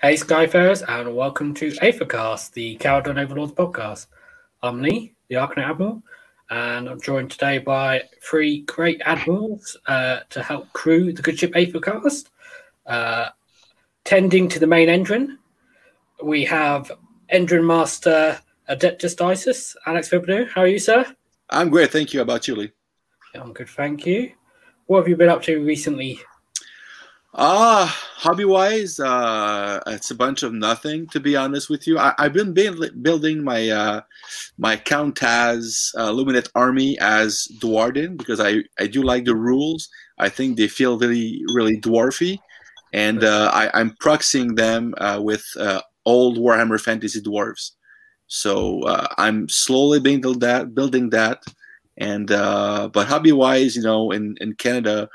[0.00, 4.06] Hey, Skyfarers, and welcome to Aethercast, the Kharadron Overlords podcast.
[4.62, 6.02] I'm Lee, the Arkanaut Admiral,
[6.50, 11.52] and I'm joined today by three great admirals uh, to help crew the good ship
[11.54, 12.26] Aethercast.
[12.86, 13.30] Uh,
[14.04, 15.36] tending to the main engine,
[16.22, 16.92] we have
[17.28, 18.38] Engine Master
[18.70, 20.48] Adeptus Isis, Alex Fibnu.
[20.48, 21.12] How are you, sir?
[21.50, 22.20] I'm great, thank you.
[22.20, 22.70] How about you, Lee?
[23.34, 24.30] I'm good, thank you.
[24.86, 26.20] What have you been up to recently?
[27.34, 31.06] Ah, uh, hobby wise, uh, it's a bunch of nothing.
[31.08, 34.00] To be honest with you, I, have been build, building my uh,
[34.56, 39.88] my Countess uh, Lumineth army as Duardin because I I do like the rules.
[40.18, 42.38] I think they feel really really dwarfy,
[42.94, 47.72] and uh, I, I'm proxying them uh, with uh, old Warhammer Fantasy dwarves.
[48.26, 51.42] So uh, I'm slowly building that, building that,
[51.98, 55.10] and uh, but hobby wise, you know, in in Canada,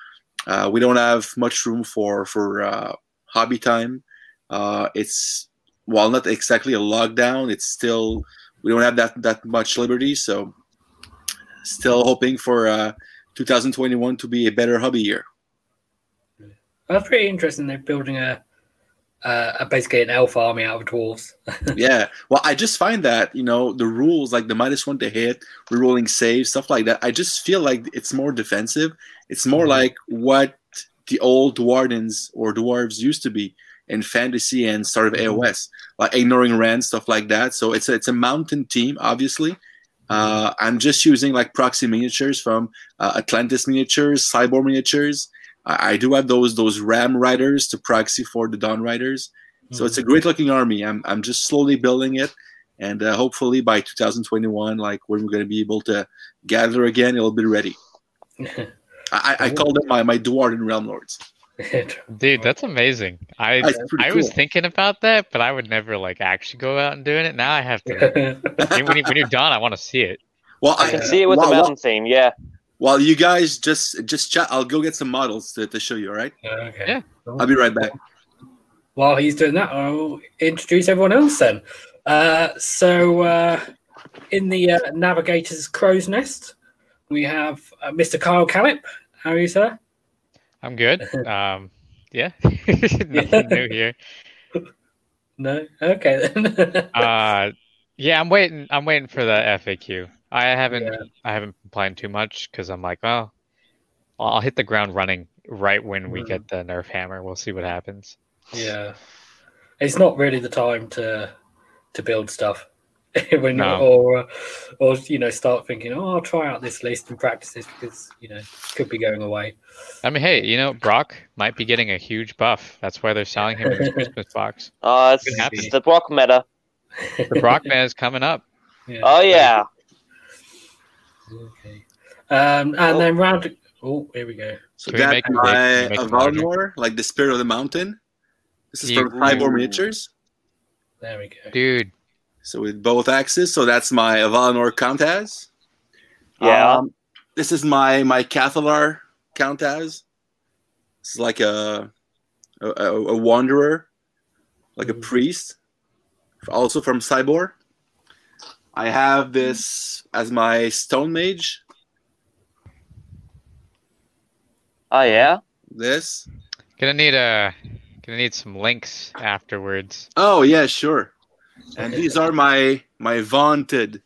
[0.47, 2.93] uh, we don't have much room for for uh,
[3.25, 4.03] hobby time.
[4.49, 5.49] Uh, it's
[5.85, 8.23] while not exactly a lockdown, it's still
[8.63, 10.15] we don't have that that much liberty.
[10.15, 10.53] So
[11.63, 12.93] still hoping for uh,
[13.35, 15.25] 2021 to be a better hobby year.
[16.89, 17.67] That's pretty interesting.
[17.67, 18.43] They're building a
[19.23, 21.31] uh, basically an elf army out of dwarves.
[21.75, 22.07] yeah.
[22.29, 25.43] Well, I just find that, you know, the rules like the minus one to hit,
[25.71, 28.91] rerolling saves, stuff like that, I just feel like it's more defensive.
[29.29, 29.69] It's more mm-hmm.
[29.69, 30.55] like what
[31.07, 33.55] the old Wardens or dwarves used to be
[33.87, 35.39] in fantasy and sort of mm-hmm.
[35.39, 37.53] AOS, like ignoring rand, stuff like that.
[37.53, 39.55] So it's a, it's a mountain team, obviously.
[40.09, 40.65] Uh, mm-hmm.
[40.65, 45.29] I'm just using like proxy miniatures from uh, Atlantis miniatures, Cyborg miniatures,
[45.65, 49.31] I, I, do have those those Ram riders to proxy for the Dawn riders.
[49.71, 50.09] So it's a mm-hmm.
[50.09, 50.85] great looking army.
[50.85, 52.33] I'm I'm just slowly building it,
[52.79, 56.07] and uh, hopefully by 2021, like when we're going to be able to
[56.45, 57.75] gather again, it'll be ready.
[59.11, 61.17] I, I call them my my Duardin Realm Lords.
[62.17, 63.19] Dude, that's amazing.
[63.37, 63.61] I
[63.99, 64.15] I cool.
[64.15, 67.35] was thinking about that, but I would never like actually go out and doing it.
[67.35, 68.39] Now I have to.
[68.69, 70.19] when, you, when you're done, I want to see it.
[70.61, 72.05] Well, I, I can see it with well, the mountain well, theme.
[72.05, 72.31] Yeah.
[72.77, 76.09] While you guys just just chat, I'll go get some models to, to show you.
[76.09, 76.33] All right?
[76.45, 76.85] Okay.
[76.87, 77.01] Yeah.
[77.39, 77.91] I'll be right back.
[78.95, 81.61] While he's doing that, I'll introduce everyone else then.
[82.05, 83.59] Uh, so, uh,
[84.31, 86.55] in the uh, Navigator's Crow's Nest,
[87.09, 88.19] we have uh, Mr.
[88.19, 88.85] Kyle Callip.
[89.11, 89.79] How are you, sir?
[90.61, 91.07] I'm good.
[91.27, 91.71] Um,
[92.13, 93.93] yeah, nothing new here.
[95.35, 96.45] No, okay then.
[96.93, 97.49] uh,
[97.97, 98.67] yeah, I'm waiting.
[98.69, 100.07] I'm waiting for the FAQ.
[100.33, 100.97] I haven't yeah.
[101.23, 103.31] I haven't been playing too much because I'm like, well,
[104.19, 106.27] I'll hit the ground running right when we mm.
[106.27, 107.21] get the nerf hammer.
[107.21, 108.17] We'll see what happens.
[108.51, 108.95] Yeah,
[109.79, 111.29] it's not really the time to
[111.93, 112.65] to build stuff
[113.31, 113.79] when no.
[113.79, 114.25] or
[114.79, 118.09] or you know start thinking, oh, I'll try out this list and practice this because
[118.19, 118.41] you know
[118.75, 119.53] could be going away.
[120.03, 122.79] I mean, hey, you know, Brock might be getting a huge buff.
[122.81, 124.71] That's why they're selling him in this Christmas box.
[124.81, 126.43] Oh, uh, it's, it's the Brock meta.
[127.17, 128.43] The Brock meta is coming up.
[128.85, 128.99] Yeah.
[129.03, 129.63] Oh yeah.
[131.31, 131.85] Okay.
[132.29, 132.99] Um, and oh.
[132.99, 133.55] then round.
[133.81, 134.57] Oh, here we go.
[134.77, 137.99] So that my Avalenor, like the spirit of the mountain.
[138.71, 140.09] This is from Cyborg Miniatures.
[140.99, 141.91] There we go, dude.
[142.41, 145.49] So with both axes, so that's my Avalenor Countess.
[146.41, 146.77] Yeah.
[146.77, 146.93] Um,
[147.35, 148.99] this is my my Cathallar
[149.35, 150.03] Countess.
[151.01, 151.91] This is like a
[152.61, 153.87] a, a wanderer,
[154.75, 155.55] like a priest,
[156.47, 157.51] also from Cyborg.
[158.73, 161.61] I have this as my stone mage.
[164.91, 165.39] Oh yeah.
[165.69, 166.27] This.
[166.79, 167.53] Gonna need a.
[168.05, 170.09] Gonna need some links afterwards.
[170.17, 171.13] Oh yeah, sure.
[171.77, 174.01] And these are my my vaunted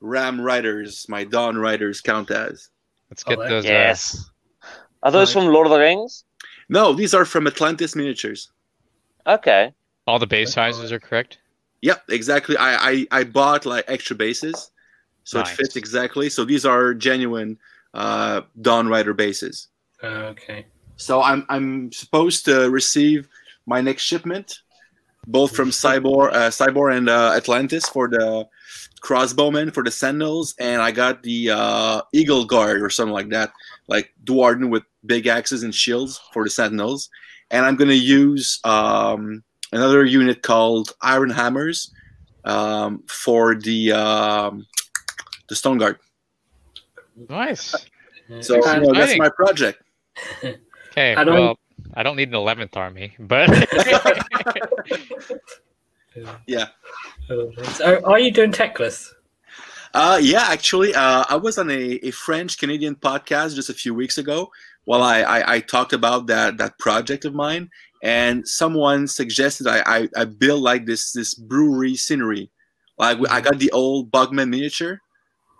[0.00, 2.70] Ram Riders, my Dawn Riders count as.
[3.10, 3.64] Let's get oh, those.
[3.64, 4.30] Uh, yes.
[4.62, 4.66] Uh,
[5.04, 6.24] are those from Lord of the Rings?
[6.68, 8.50] No, these are from Atlantis Miniatures.
[9.26, 9.72] Okay.
[10.06, 11.38] All the base sizes are correct.
[11.82, 12.56] Yep, exactly.
[12.56, 14.70] I I, I bought like extra bases,
[15.24, 15.52] so nice.
[15.52, 16.30] it fits exactly.
[16.30, 17.58] So these are genuine
[17.94, 19.68] uh, Dawn Rider bases.
[20.02, 20.66] Okay.
[20.96, 23.28] So I'm I'm supposed to receive
[23.66, 24.60] my next shipment,
[25.26, 28.48] both from Cyborg, uh, Cyborg and uh, Atlantis for the
[29.02, 33.52] crossbowmen for the Sentinels, and I got the uh, Eagle Guard or something like that,
[33.88, 37.10] like Duardin with big axes and shields for the Sentinels,
[37.50, 39.42] and I'm gonna use um,
[39.76, 41.92] another unit called Iron Hammers
[42.44, 44.66] um, for the um,
[45.48, 45.98] the Stone Guard.
[47.28, 47.74] Nice.
[48.40, 49.82] So you know, that's my project.
[50.90, 51.14] Okay.
[51.14, 51.58] I well,
[51.94, 53.48] I don't need an eleventh army, but
[56.46, 56.68] yeah.
[57.28, 59.12] So, are you doing Teclis?
[59.92, 63.94] Uh, yeah, actually, uh, I was on a, a French Canadian podcast just a few
[63.94, 64.50] weeks ago
[64.84, 67.70] while I, I, I, talked about that that project of mine,
[68.02, 72.50] and someone suggested I, I, I build like this this brewery scenery.
[72.98, 75.00] Like I got the old Bugman miniature,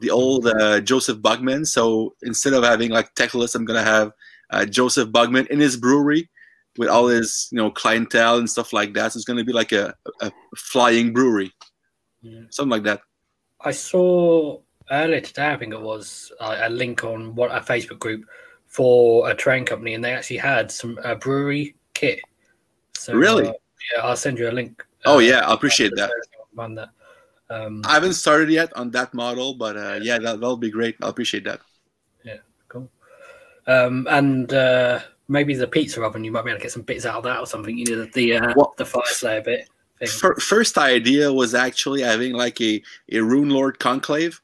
[0.00, 1.67] the old uh, Josef Bugman.
[1.67, 4.12] So instead of having like Teclis, I'm gonna have
[4.50, 6.29] uh, Josef Bugman in his brewery
[6.79, 9.12] with all his you know clientele and stuff like that.
[9.12, 11.53] So it's gonna be like a, a flying brewery,
[12.23, 12.43] Yeah.
[12.50, 13.00] something like that.
[13.61, 14.61] I saw
[14.91, 18.25] earlier today, I think it was uh, a link on what a Facebook group
[18.67, 22.21] for a train company, and they actually had some uh, brewery kit.
[22.97, 23.47] So, Really?
[23.49, 23.53] uh,
[23.95, 24.85] yeah, I'll send you a link.
[25.05, 26.11] Oh uh, yeah, I appreciate that.
[26.59, 26.91] On that.
[27.49, 30.97] Um, I haven't started yet on that model, but uh, yeah, that, that'll be great.
[31.03, 31.61] I appreciate that.
[32.25, 32.39] Yeah,
[32.69, 32.91] cool.
[33.69, 37.07] Um, and uh, maybe the pizza oven, you might be able to get some bits
[37.07, 37.77] out of that or something.
[37.79, 39.69] You know, the the, uh, Well- the fire slayer bit.
[39.99, 40.09] Thing.
[40.09, 42.83] Fir- first idea was actually having like a,
[43.13, 44.41] a Rune Lord conclave.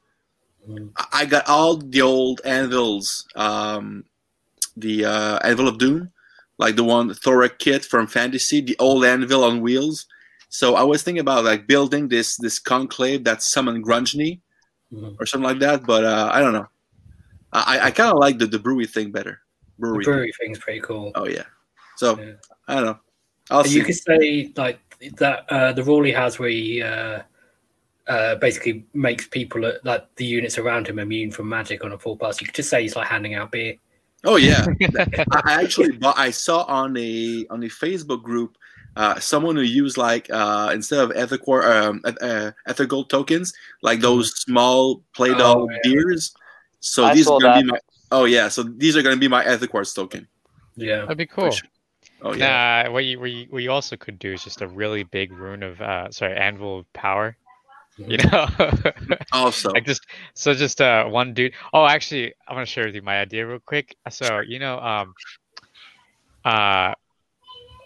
[0.67, 0.91] Mm.
[0.95, 4.05] I- I got all the old anvils, um,
[4.77, 6.09] the uh, Anvil of Doom,
[6.57, 10.05] like the one Thorek kit from Fantasy, the old anvil on wheels.
[10.49, 14.39] So I was thinking about like building this this conclave that summoned Grungni
[14.93, 15.15] Mhm.
[15.19, 16.67] or something like that, but uh, I don't know.
[17.51, 19.39] I, I kind of like the, the brewery thing better.
[19.79, 20.03] The Brewery.
[20.03, 21.11] brewery thing's pretty cool.
[21.15, 21.45] Oh yeah.
[21.97, 22.33] So Yeah.
[22.67, 22.99] I don't know.
[23.49, 23.75] I'll see.
[23.77, 24.79] You could say like
[25.17, 27.21] that uh, the rule he has where he uh,
[28.07, 32.15] uh, basically makes people like the units around him immune from magic on a full
[32.17, 32.39] pass.
[32.39, 33.75] You could just say he's like handing out beer.
[34.23, 34.65] Oh yeah,
[35.31, 38.57] I I actually bought, I saw on a on a Facebook group
[38.95, 44.31] uh, someone who used like uh, instead of ethical um, uh, ethical tokens like those
[44.39, 46.33] small play doh Oh, beers.
[46.79, 47.63] So I these are gonna that.
[47.63, 47.79] be my
[48.11, 48.47] oh yeah.
[48.49, 50.27] So these are gonna be my aetherquartz token.
[50.75, 51.51] Yeah, That'd be cool.
[51.51, 51.67] sure.
[52.21, 52.83] Oh yeah.
[52.85, 55.31] Nah, what you, what you what you also could do is just a really big
[55.33, 57.35] rune of uh sorry anvil of power.
[58.07, 58.47] You know,
[59.31, 61.53] Also, like just so just uh one dude.
[61.73, 63.95] Oh, actually, I'm gonna share with you my idea real quick.
[64.09, 65.13] So you know, um,
[66.43, 66.93] uh,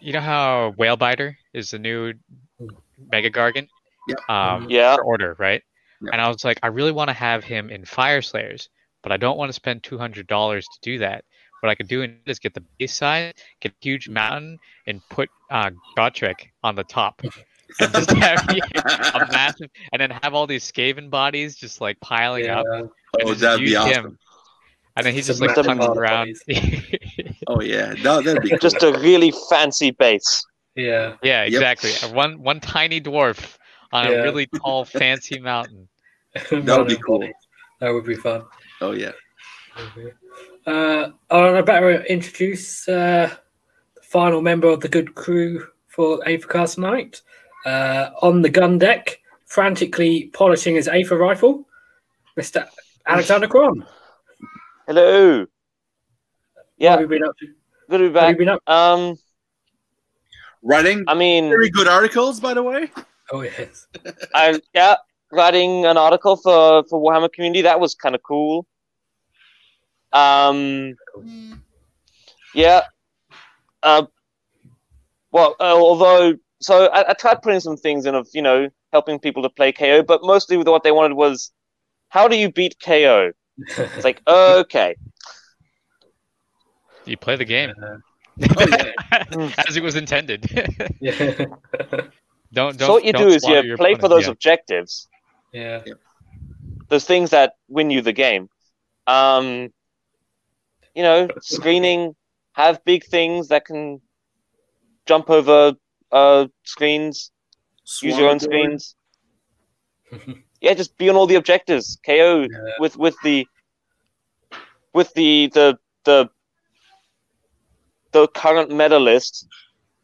[0.01, 2.13] you know how Whalebiter is the new
[3.11, 3.67] Mega Gargant.
[4.07, 4.29] Yep.
[4.29, 4.95] Um, Yeah.
[4.95, 5.61] for order, right?
[6.01, 6.13] Yep.
[6.13, 8.69] And I was like, I really want to have him in Fire Slayers,
[9.03, 11.25] but I don't want to spend two hundred dollars to do that.
[11.61, 15.27] What I could do is get the base side, get a huge mountain, and put
[15.49, 17.21] uh, Gotrek on the top,
[17.79, 18.49] and just have
[19.15, 22.61] a massive, and then have all these Skaven bodies just like piling yeah.
[22.61, 22.65] up.
[23.23, 24.05] oh that'd be awesome.
[24.05, 24.19] him.
[24.95, 26.35] And then he just like massive around.
[27.47, 28.57] Oh yeah, that, that'd be cool.
[28.57, 30.45] Just a really fancy base.
[30.75, 31.15] yeah.
[31.21, 31.91] yeah, exactly.
[32.03, 33.57] A One one tiny dwarf
[33.91, 34.11] on Yeah.
[34.17, 35.87] a really tall, fancy mountain.
[36.51, 37.27] That would be cool.
[37.79, 38.43] That would be fun.
[38.81, 39.11] Oh yeah.
[40.65, 43.33] Uh, I better introduce uh,
[43.95, 47.21] the final member of the good crew for Aethercast tonight.
[47.67, 51.67] Uh, on the gun deck, frantically polishing his Aether rifle,
[52.39, 52.65] Mr.
[53.05, 53.85] Alexander Cron.
[54.87, 55.39] Hello.
[55.39, 55.49] What
[56.77, 57.47] Yeah, have you been up to?
[57.89, 58.37] good to be What have you back.
[58.37, 58.61] been up?
[58.67, 59.17] Um,
[60.63, 62.89] Writing I mean, very good articles, by the way.
[63.33, 63.87] Oh yes.
[64.33, 64.95] I yeah,
[65.31, 68.65] writing an article for for Warhammer Community that was kind of cool.
[70.13, 70.95] Um,
[72.53, 72.81] yeah.
[73.83, 74.05] Uh,
[75.31, 79.19] well, uh, although so I, I tried putting some things in of you know helping
[79.19, 81.51] people to play KO, but mostly what they wanted was
[82.09, 83.31] how do you beat KO?
[83.57, 84.95] It's like okay,
[87.05, 87.97] You play the game Uh,
[88.57, 89.49] Oh, yeah.
[89.67, 90.45] as it was intended.
[91.01, 91.15] yeah.
[92.53, 92.77] don't don't.
[92.77, 94.31] so what you don't do is you your play for those Yeah.
[94.31, 95.07] objectives.
[95.53, 95.81] yeah.
[96.89, 98.49] those things that win you the game.
[99.07, 99.69] Um,
[100.95, 102.15] you know, screening,
[102.53, 104.01] have big things that can
[105.05, 105.73] jump over
[106.11, 107.31] uh, screens,
[108.01, 108.95] use your own Swarm screens.
[110.59, 111.99] Yeah, just be on all the objectives.
[112.03, 112.47] KO Yeah.
[112.79, 113.45] with with the
[114.93, 116.29] with the the the
[118.11, 119.47] the current meta list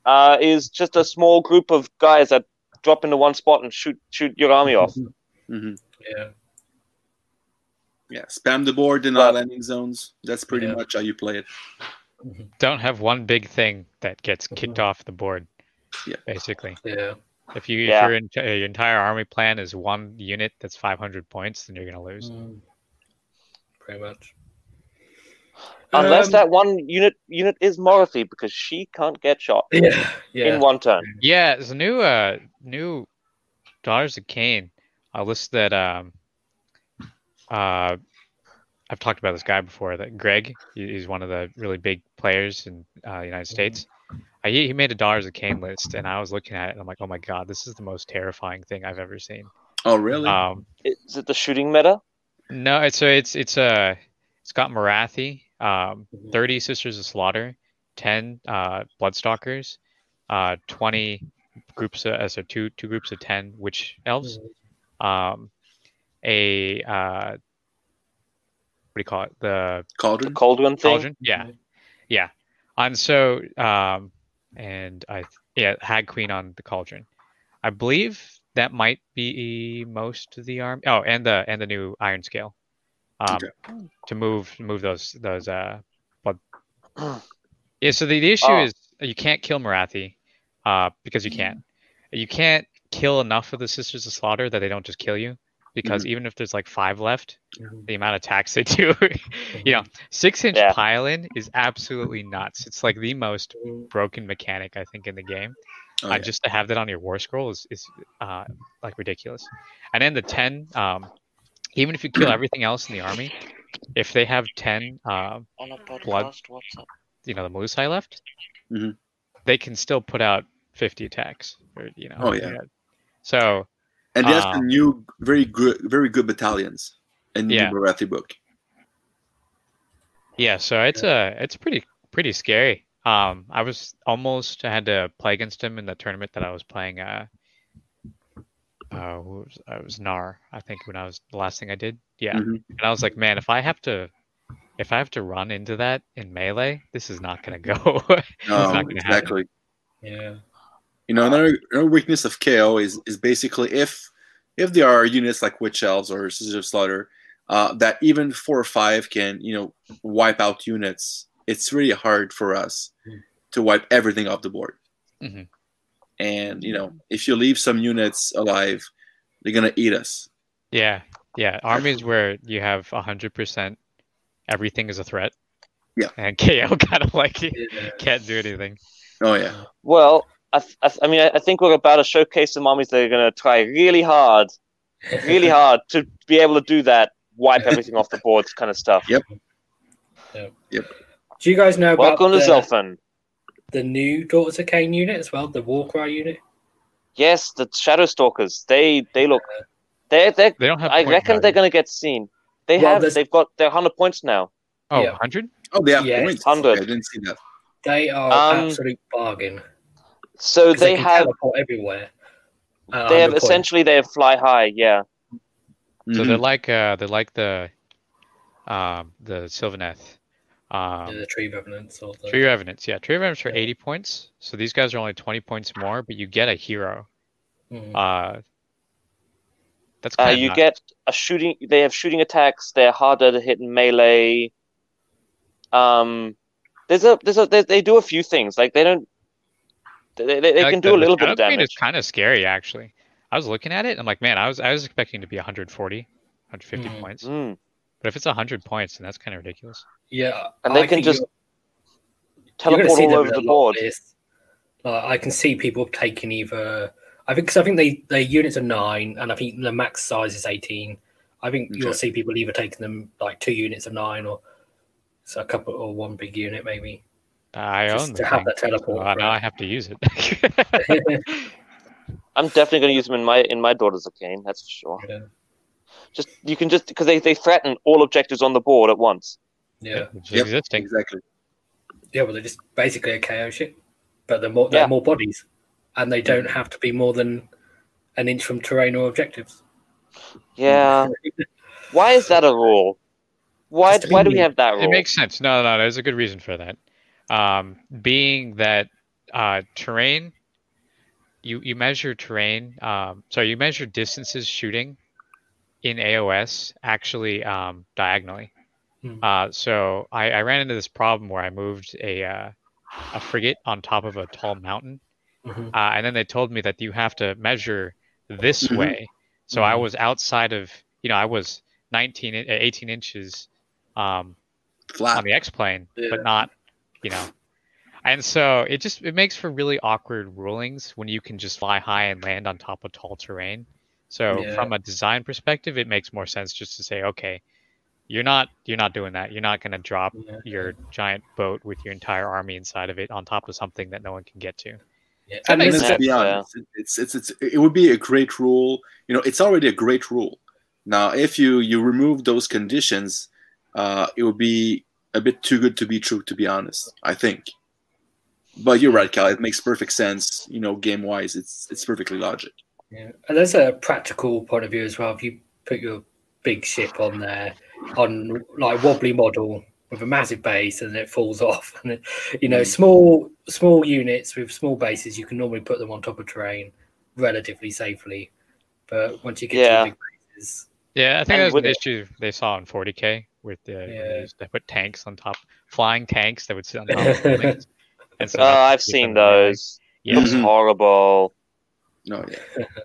[0.06, 2.46] uh, is just a small group of guys that
[2.84, 4.94] drop into one spot and shoot shoot your army off.
[5.48, 5.74] hmm
[6.16, 6.30] Yeah.
[8.12, 10.14] Yeah, spam the board in all But- landing zones.
[10.24, 10.76] That's pretty Yeah.
[10.76, 11.46] much how you play it.
[12.60, 15.48] Don't have one big thing that gets kicked off the board.
[16.08, 16.16] Yeah.
[16.26, 17.14] Basically, Yeah.
[17.56, 18.04] if you Yeah.
[18.06, 21.86] if your, ent- your entire army plan is one unit that's 500 points, then you're
[21.86, 22.30] gonna lose.
[22.30, 22.60] Mm.
[23.80, 24.34] Pretty much.
[25.96, 30.10] Unless Um, that one unit unit is Morathi because she can't get shot Yeah.
[30.34, 30.56] Yeah.
[30.56, 31.04] in one turn.
[31.22, 33.08] Yeah, there's a new uh new
[33.84, 34.70] Daughters of Khaine.
[35.14, 36.14] A list that um
[37.52, 37.98] uh
[38.90, 39.96] I've talked about this guy before.
[39.98, 43.86] That Greg, he- he's one of the really big players in uh, the United States.
[44.12, 46.72] Uh, he, he made a Daughters of Khaine list, and I was looking at it,
[46.74, 49.46] and I'm like, oh my god, this is the most terrifying thing I've ever seen.
[49.86, 50.30] Oh, really?
[50.30, 52.02] Um, Is it the shooting meta?
[52.50, 53.96] no, it's so it's it's uh
[54.42, 56.32] it's got Morathi, um, Mhm.
[56.32, 57.56] 30 Sisters of Slaughter,
[57.96, 59.78] 10 uh, Bloodstalkers,
[60.30, 61.22] uh, 20
[61.76, 64.40] groups of, so two two groups of 10 witch elves,
[65.00, 65.50] um,
[66.24, 69.36] a uh, what do you call it?
[69.40, 70.34] The cauldron, The Cauldron.
[70.36, 70.92] cauldron thing.
[70.92, 71.18] cauldron.
[71.20, 71.48] Yeah,
[72.10, 72.30] yeah.
[72.78, 74.12] And so, um,
[74.56, 77.06] and I yeah, hag queen on the cauldron.
[77.64, 78.22] I believe
[78.56, 80.82] that might be most of the arm.
[80.86, 82.56] Oh, and the and the new iron scale.
[83.20, 83.50] Um, Okay.
[84.08, 85.80] to move move those those uh,
[86.24, 86.38] but
[87.82, 87.92] yeah.
[87.92, 88.64] So the, the issue Oh.
[88.64, 90.16] is you can't kill Morathi,
[90.66, 91.60] uh, because you can't.
[92.12, 95.38] You can't kill enough of the Sisters of Slaughter that they don't just kill you.
[95.74, 97.86] Because even if there's like five left, Mhm.
[97.88, 98.94] the amount of attacks they do,
[99.66, 100.72] you know, six inch Yeah.
[100.74, 102.68] pile in is absolutely nuts.
[102.68, 103.90] It's like the most Mhm.
[103.90, 105.56] broken mechanic I think in the game.
[106.04, 106.18] Oh, uh, yeah.
[106.20, 107.90] just to have that on your war scroll is, is
[108.22, 108.46] uh,
[108.82, 109.48] like ridiculous.
[109.94, 111.10] And then the 10, um,
[111.76, 113.32] even if you kill everything else in the army,
[113.96, 116.26] if they have 10, uh, On a podcast, Blood.
[116.50, 116.88] what's up?
[117.26, 118.22] you know, the Melusai left,
[118.72, 118.98] Mhm.
[119.46, 121.56] they can still put out 50 attacks.
[121.78, 122.58] Or, you know, Oh, yeah.
[123.22, 123.68] So,
[124.16, 127.00] and they have some um, new, very good, very good battalions
[127.36, 127.70] in the Yeah.
[127.72, 128.34] Morathi book.
[130.38, 132.86] yeah, so it's a it's pretty pretty scary.
[133.06, 136.52] Um, I was almost I had to play against him in the tournament that I
[136.52, 137.00] was playing.
[137.00, 137.26] Uh,
[138.92, 141.72] uh, who was, uh, it was Nar, I think, when I was the last thing
[141.72, 141.98] I did.
[142.20, 142.64] Yeah, Mhm.
[142.70, 144.08] and I was like, man, if I have to,
[144.78, 147.74] if I have to run into that in melee, this is not gonna go.
[148.10, 149.18] it's No, not gonna happen.
[149.18, 149.44] exactly.
[150.02, 150.36] Yeah.
[151.08, 154.10] You know, another, another weakness of KO is is basically if
[154.58, 157.10] if there are units like Witch Elves or Scissor of Slaughter
[157.50, 162.32] uh, that even four or five can you know wipe out units, it's really hard
[162.32, 163.18] for us Hmm.
[163.52, 164.76] to wipe everything off the board.
[165.22, 165.48] Mhm.
[166.20, 168.88] And you know, if you leave some units alive,
[169.42, 170.30] they're gonna eat us.
[170.72, 171.02] Yeah,
[171.36, 171.60] yeah.
[171.64, 173.78] Armies where you have hundred percent,
[174.48, 175.34] everything is a threat.
[175.98, 176.10] Yeah.
[176.18, 177.90] And KO kind of like Yeah.
[178.00, 178.78] can't do anything.
[179.22, 182.04] Oh yeah, Well, I, th- I, th- I mean, I, I think we're about to
[182.04, 184.48] showcase some armies that are going to try really hard,
[185.26, 188.78] really hard to be able to do that, wipe everything off the board, kind of
[188.78, 189.04] stuff.
[189.10, 189.24] Yep.
[190.72, 190.86] Yep.
[191.40, 192.98] Do you guys know about Welcome to the, Zilfin.
[193.72, 195.48] the new Daughters of Khaine unit as well?
[195.48, 196.38] The Warcry unit?
[197.16, 198.66] Yes, the Shadow Stalkers.
[198.68, 199.44] They they look.
[200.10, 200.54] They they.
[200.60, 200.92] They don't have.
[200.92, 202.30] I point reckon they're going to get seen.
[202.68, 203.02] They Well, have.
[203.02, 203.50] there's- They've got.
[203.58, 204.50] They're hundred points now.
[204.90, 205.10] Oh, Yeah.
[205.12, 205.48] 100?
[205.74, 206.46] oh they have Yeah, points.
[206.46, 206.70] 100.
[206.72, 207.38] Okay, I didn't see that.
[207.84, 209.62] They are Um, absolute bargain.
[210.38, 211.24] So 'Cause they can have.
[211.26, 212.10] teleport everywhere.
[212.94, 213.84] at They have 100 essentially.
[213.84, 214.72] They have fly high.
[214.76, 215.04] Yeah.
[216.12, 216.28] So Mhm.
[216.28, 217.70] they're like uh they're like the
[218.68, 220.18] um the Sylvaneth.
[220.72, 220.78] Yeah,
[221.10, 222.30] Um the Tree Revenants or the.
[222.30, 222.98] Tree Revenants, yeah.
[223.00, 223.56] Tree Revenants are Yeah.
[223.56, 224.32] 80 points.
[224.40, 227.08] So these guys are only 20 points more, but you get a hero.
[227.72, 227.96] Mhm.
[227.96, 228.42] Uh
[230.02, 231.56] that's Uh, kind you get a shooting.
[231.68, 232.72] They have shooting attacks.
[232.74, 234.52] They're harder to hit in melee.
[235.72, 236.36] Um,
[236.90, 238.58] there's a there's a they, they do a few things.
[238.58, 239.08] Like they don't.
[240.16, 241.60] They, they, they can do a little bit of damage.
[241.62, 242.94] It's kind of scary actually.
[243.32, 243.98] I was looking at it.
[243.98, 247.02] I'm like, man, I was I was expecting to be 140, 150 Mhm.
[247.02, 247.24] points.
[247.24, 247.58] Mm.
[248.02, 249.84] But if it's 100 points, then that's kind of ridiculous.
[250.10, 250.48] Yeah.
[250.64, 251.30] And they I can just you're-
[252.46, 252.54] you're
[252.86, 253.78] Teleport all over the board.
[253.78, 253.94] of.
[254.84, 256.94] Like, I can see people taking either.
[257.28, 260.04] I think 'cause I think they their units are nine, and I think the max
[260.04, 260.98] size is eighteen.
[261.42, 264.42] I think you'll see people either taking them like two units of nine, or
[265.26, 267.04] so a couple or one big unit maybe.
[267.56, 268.46] I Just own to the have thing.
[268.46, 269.32] that teleport so now.
[269.32, 269.98] I have to use it.
[272.36, 274.44] I'm definitely going to use them in my in my Daughters of Khaine.
[274.44, 275.00] That's for sure.
[275.08, 275.20] yeah.
[276.14, 279.38] Just you can just because they, they threaten all objectives on the board at once.
[279.82, 280.46] Yeah, Which Yep.
[280.46, 280.84] existing.
[280.84, 281.20] Exactly.
[282.14, 282.24] yeah.
[282.24, 283.76] Well, they're just basically a KO ship,
[284.28, 284.88] but they're more they're Yeah.
[284.88, 285.46] more bodies,
[285.96, 287.48] and they don't have to be more than
[288.18, 289.62] an inch from terrain or objectives.
[290.56, 291.08] Yeah.
[291.92, 292.98] Why is that a rule?
[293.70, 294.84] Why why do we have that rule?
[294.84, 295.42] It makes sense.
[295.42, 296.78] No, No, no, there's a good reason for that.
[297.34, 298.90] Um, being that
[299.34, 300.34] uh, terrain,
[301.42, 302.76] you you measure terrain.
[302.82, 304.98] Um, sorry, you measure distances shooting
[305.84, 308.54] in AOS actually um, diagonally.
[309.04, 309.20] Hmm.
[309.22, 312.52] Uh, so I, I ran into this problem where I moved a uh,
[313.14, 315.00] a frigate on top of a tall mountain,
[315.44, 315.74] Mhm.
[315.74, 317.96] uh, and then they told me that you have to measure
[318.30, 318.74] this Mhm.
[318.74, 319.12] way.
[319.48, 319.82] So I Mhm.
[319.82, 320.72] was outside of,
[321.04, 321.62] you know, I was
[321.92, 323.50] 19, uh, 18 inches
[323.96, 324.36] um,
[325.14, 326.10] on the X plane, Yeah.
[326.10, 326.50] but not,
[327.04, 327.26] you know.
[328.06, 331.80] And so it just it makes for really awkward rulings when you can just fly
[331.80, 333.66] high and land on top of tall terrain.
[334.10, 334.56] So Yeah.
[334.56, 337.42] from a design perspective, it makes more sense just to say, okay,
[338.08, 339.32] you're not you're not doing that.
[339.32, 340.40] You're not going to drop Yeah.
[340.44, 344.04] your giant boat with your entire army inside of it on top of something that
[344.04, 344.78] no one can get to.
[345.26, 345.38] Yeah.
[345.48, 347.98] That And makes it's- let's be sense, honest, it's, it's it's it would be a
[347.98, 348.82] great rule.
[349.08, 350.40] You know, it's already a great rule.
[350.86, 353.30] Now, if you you remove those conditions,
[353.76, 356.24] uh, it would be a bit too good to be true.
[356.24, 357.46] To be honest, I think.
[358.64, 359.28] but you're right, Cal.
[359.28, 360.48] It makes perfect sense.
[360.50, 362.52] You know, game wise, it's it's perfectly logic.
[362.92, 365.14] Yeah, and there's a practical point of view as well.
[365.14, 366.04] If you put your
[366.44, 367.54] big ship on there
[367.98, 372.02] on like wobbly model with a massive base and it falls off, and it,
[372.42, 372.68] you know, Mm.
[372.68, 376.72] small small units with small bases, you can normally put them on top of terrain
[377.18, 378.32] relatively safely.
[378.90, 379.80] But once you get Yeah.
[379.80, 379.96] to big
[380.36, 383.60] bases, Yeah, I think And that was an it- issue they saw in 40k with
[383.66, 384.26] the Yeah.
[384.40, 385.36] they put tanks on top,
[385.68, 387.68] flying tanks that would sit on top of buildings.
[388.20, 389.80] And so Oh, I've seen those.
[390.04, 390.42] Yeah, Looks Mhm.
[390.42, 391.36] horrible.
[392.06, 392.26] No,
[392.58, 392.66] yeah.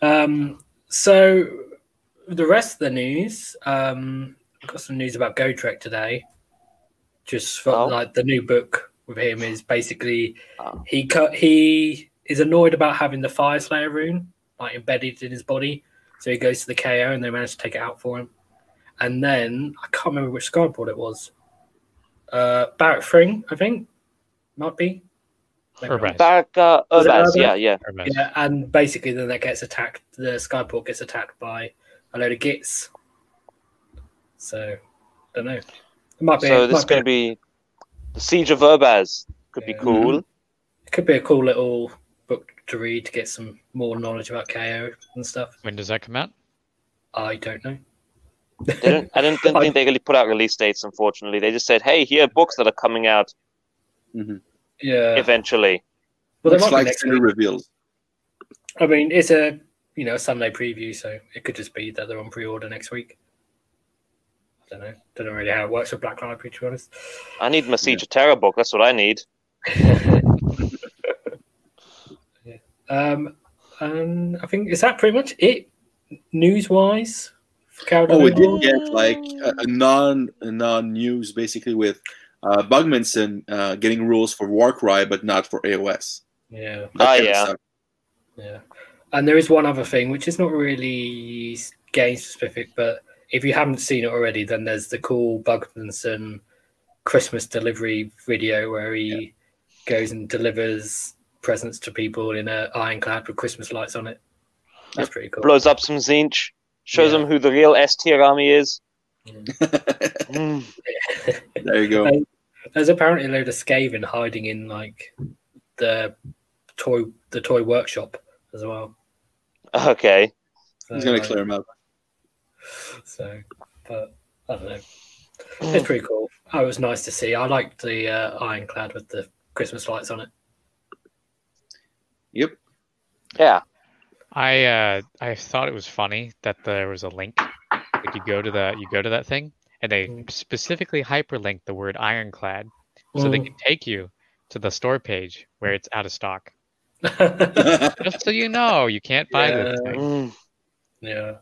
[0.00, 1.44] Um, so
[2.28, 6.24] the rest of the news, um, I've got some news about Gotrek today.
[7.24, 7.86] Just for, Oh.
[7.86, 10.82] like the new book with him is basically Oh.
[10.86, 15.42] he cut he is annoyed about having the Fire Slayer rune like embedded in his
[15.42, 15.82] body,
[16.20, 18.30] so he goes to the KO and they manage to take it out for him.
[19.00, 21.30] And then I can't remember which skyboard it was.
[22.32, 23.88] Uh, Barak-Thryng, I think,
[24.56, 25.02] might be.
[25.80, 26.20] Maybe not.
[26.20, 27.36] Uh, Urbaz, Urbaz?
[27.36, 27.76] yeah, yeah.
[27.88, 28.08] Urbaz.
[28.12, 30.02] Yeah, and basically then that gets attacked.
[30.16, 31.72] The skyport gets attacked by
[32.14, 32.90] a load of gits.
[34.36, 34.76] So, I
[35.36, 35.54] don't know.
[35.56, 35.64] It
[36.20, 36.48] might be.
[36.48, 37.38] So it this is might going to be
[38.14, 39.26] the Siege of Urbaz.
[39.52, 39.78] Could be Yeah.
[39.78, 40.18] cool.
[40.18, 41.92] It could be a cool little
[42.26, 45.56] book to read to get some more knowledge about KO and stuff.
[45.62, 46.30] When does that come out?
[47.14, 47.78] I don't know.
[48.64, 50.82] They don't, I didn't, don't I- think they really put out release dates.
[50.84, 53.32] Unfortunately, they just said, "Hey, here are books that are coming out
[54.14, 55.14] Yeah.
[55.16, 55.82] eventually."
[56.42, 57.70] well, there Looks might be like next Cinder reveals.
[58.80, 59.58] I mean, it's a
[59.96, 62.90] you know a Sunday preview, so it could just be that they're on pre-order next
[62.90, 63.18] week.
[64.66, 64.94] I don't know.
[65.14, 66.92] Don't know really how it works with Black Library, to be honest.
[67.40, 68.54] I need my Siege of Terra book.
[68.56, 69.20] That's what I need.
[72.44, 72.56] yeah.
[72.90, 73.36] Um,
[73.80, 75.68] and I think is that pretty much it
[76.32, 76.68] news
[77.86, 78.08] wise.
[78.10, 82.00] Oh, we did get like a, a non a non news basically with
[82.42, 86.22] uh, Bugmanson uh, getting rules for Warcry, but not for AOS.
[86.50, 87.54] Yeah, That Ah, yeah.
[88.36, 88.58] yeah.
[89.12, 91.58] And there is one other thing which is not really
[91.92, 96.40] game specific, but if you haven't seen it already, then there's the cool Bugmanson
[97.04, 99.34] Christmas delivery video where he
[99.86, 104.20] goes and delivers presents to people in a ironclad with Christmas lights on it.
[104.94, 105.42] That's pretty cool.
[105.42, 106.50] Blows up some Tzeentch.
[106.88, 107.18] Shows Yeah.
[107.18, 108.80] them who the real S tier army is.
[109.26, 109.44] Mm.
[110.28, 110.62] Mm.
[111.64, 112.04] there you go.
[112.06, 112.22] Hey.
[112.74, 115.14] There's apparently a load of Skaven hiding in like
[115.76, 116.14] the
[116.76, 118.16] toy the toy workshop
[118.54, 118.94] as well.
[119.74, 120.30] Okay.
[120.88, 121.66] He's gonna So, clear him up.
[123.04, 123.40] So,
[123.86, 124.14] but
[124.48, 124.78] I don't know.
[125.60, 126.28] It's pretty cool.
[126.52, 127.34] Oh, it was nice to see.
[127.34, 130.28] I liked the uh, ironclad with the Christmas lights on it.
[132.32, 132.52] Yep.
[133.38, 133.60] Yeah.
[134.38, 137.42] I uh, I thought it was funny that there was a link.
[138.04, 140.30] Like you go to the you go to that thing, and they Mm.
[140.30, 142.70] specifically hyperlink the word ironclad,
[143.16, 143.46] so they Mm.
[143.46, 144.10] can take you
[144.50, 146.52] to the store page where it's out of stock.
[148.04, 149.90] Just so you know, you can't buy this Yeah.
[149.90, 150.32] thing.
[151.02, 151.38] Mm.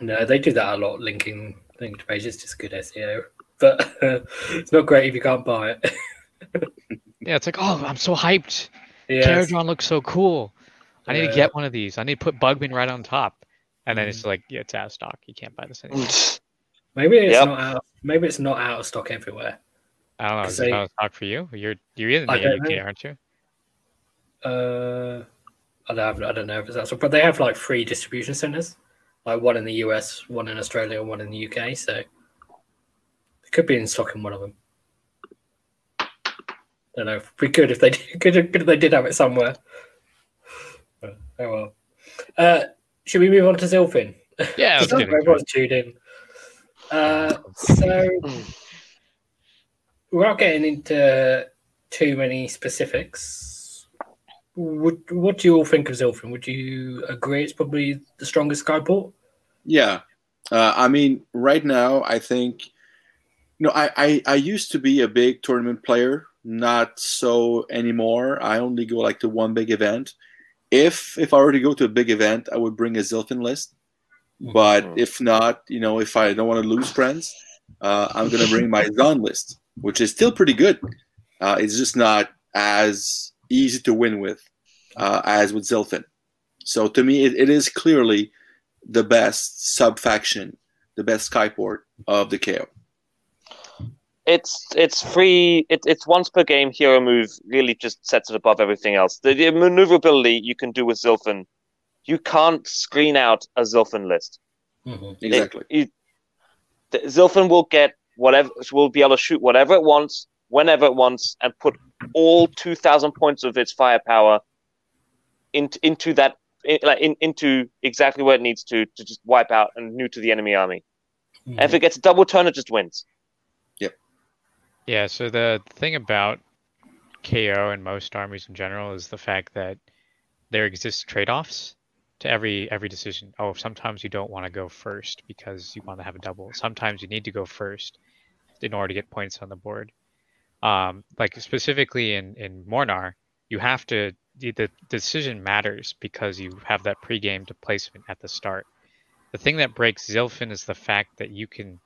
[0.00, 2.36] No, they do that a lot, linking link to pages.
[2.38, 3.22] Just good SEO,
[3.58, 3.92] but
[4.50, 5.92] it's not great if you can't buy it.
[7.20, 8.70] Yeah, it's like, oh, I'm so hyped.
[9.08, 10.54] yeah, Kharadron looks so cool.
[11.10, 11.30] I need Yeah.
[11.30, 11.98] to get one of these.
[11.98, 13.44] I need to put Bugman right on top.
[13.86, 14.10] And then Mm.
[14.10, 15.18] it's like, yeah, it's out of stock.
[15.26, 16.06] You can't buy this anymore.
[16.94, 17.48] maybe it's Yep.
[17.48, 17.84] not out.
[18.02, 19.58] Maybe it's not out of stock everywhere.
[20.18, 20.42] I don't know.
[20.42, 21.48] Because Is it they- out of stock for you?
[21.52, 22.82] You're you're in the UK, know.
[22.82, 23.16] aren't you?
[24.44, 25.24] Uh,
[25.88, 28.76] I don't, I don't know if it's that, but they have like three distribution centers,
[29.26, 31.74] like one in the US, one in Australia, and one in the UK.
[31.76, 32.08] So it
[33.50, 34.54] could be in stock in one of them.
[35.98, 36.06] I
[36.96, 37.20] don't know.
[37.40, 39.54] We could if they did, could, could if they did have it somewhere.
[41.40, 41.74] But, oh well.
[42.36, 42.64] Uh,
[43.04, 44.14] should we move on to Zilfin?
[44.58, 45.94] Yeah, let's get into Everyone's tuned in.
[46.90, 48.08] Uh, so,
[50.10, 51.46] without getting into
[51.88, 53.86] too many specifics,
[54.54, 56.30] would, what do you all think of Zilfin?
[56.30, 59.12] Would you agree it's probably the strongest Skyport?
[59.64, 60.00] Yeah.
[60.50, 62.66] Uh, I mean, right now, I think,
[63.58, 68.42] you know, I, I, I used to be a big tournament player, not so anymore.
[68.42, 70.14] I only go like to one big event.
[70.70, 73.42] If if I were to go to a big event, I would bring a Zilfin
[73.42, 73.74] list.
[74.40, 74.98] But Mhm.
[74.98, 77.34] if not, you know, if I don't want to lose friends,
[77.80, 80.80] uh, I'm going to bring my Zon list, which is still pretty good.
[81.40, 84.40] Uh, it's just not as easy to win with
[84.96, 86.04] uh, as with Zilfin.
[86.64, 88.32] So to me, it, it is clearly
[88.88, 90.56] the best sub faction,
[90.96, 92.66] the best Skyport of the KO.
[94.34, 95.66] It's it's free.
[95.68, 97.28] It, it's once per game hero move.
[97.46, 99.18] Really, just sets it above everything else.
[99.18, 101.46] The, the maneuverability you can do with Zilfin,
[102.04, 104.38] you can't screen out a Zilfin list.
[104.86, 105.16] Mhm.
[105.20, 105.64] Exactly.
[105.68, 105.90] It,
[106.92, 108.50] you, Zilfin will get whatever.
[108.72, 111.76] Will be able to shoot whatever it wants whenever it wants and put
[112.12, 114.40] all 2,000 points of its firepower
[115.52, 119.50] into into that in, like in, into exactly where it needs to to just wipe
[119.50, 120.84] out and new to the enemy army.
[121.48, 121.58] Mm-hmm.
[121.58, 123.04] And if it gets a double turn, it just wins.
[124.90, 125.06] Yeah.
[125.06, 126.40] So the thing about
[127.22, 129.78] KO and most armies in general is the fact that
[130.50, 131.76] there exists trade-offs
[132.18, 133.32] to every every decision.
[133.38, 136.50] Oh, sometimes you don't want to go first because you want to have a double.
[136.54, 137.98] Sometimes you need to go first
[138.62, 139.92] in order to get points on the board.
[140.60, 143.12] Um, like specifically in in Mornar,
[143.48, 148.18] you have to the, the decision matters because you have that pregame to placement at
[148.18, 148.66] the start.
[149.30, 151.78] The thing that breaks Zilfin is the fact that you can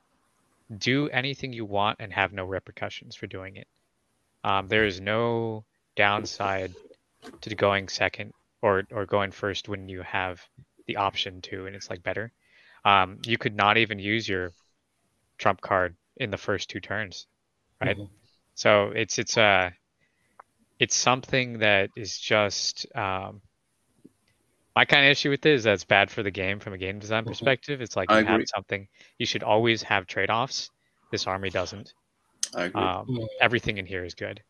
[0.75, 3.67] do anything you want and have no repercussions for doing it.
[4.43, 6.73] Um, there is no downside
[7.41, 10.41] to going second or or going first when you have
[10.87, 12.31] the option to, and it's like better.
[12.83, 14.51] Um, you could not even use your
[15.37, 17.27] trump card in the first two turns,
[17.81, 17.97] right?
[17.97, 18.13] Mm-hmm.
[18.53, 19.69] So it's it's a uh,
[20.79, 23.41] it's something that is just um,
[24.75, 26.99] my kind of issue with it is that's bad for the game from a game
[26.99, 27.29] design mm-hmm.
[27.29, 27.81] perspective.
[27.81, 28.33] It's like I you agree.
[28.33, 28.87] have something
[29.19, 30.69] you should always have trade offs.
[31.11, 31.93] This army doesn't.
[32.55, 32.81] I agree.
[32.81, 34.41] Um, everything in here is good.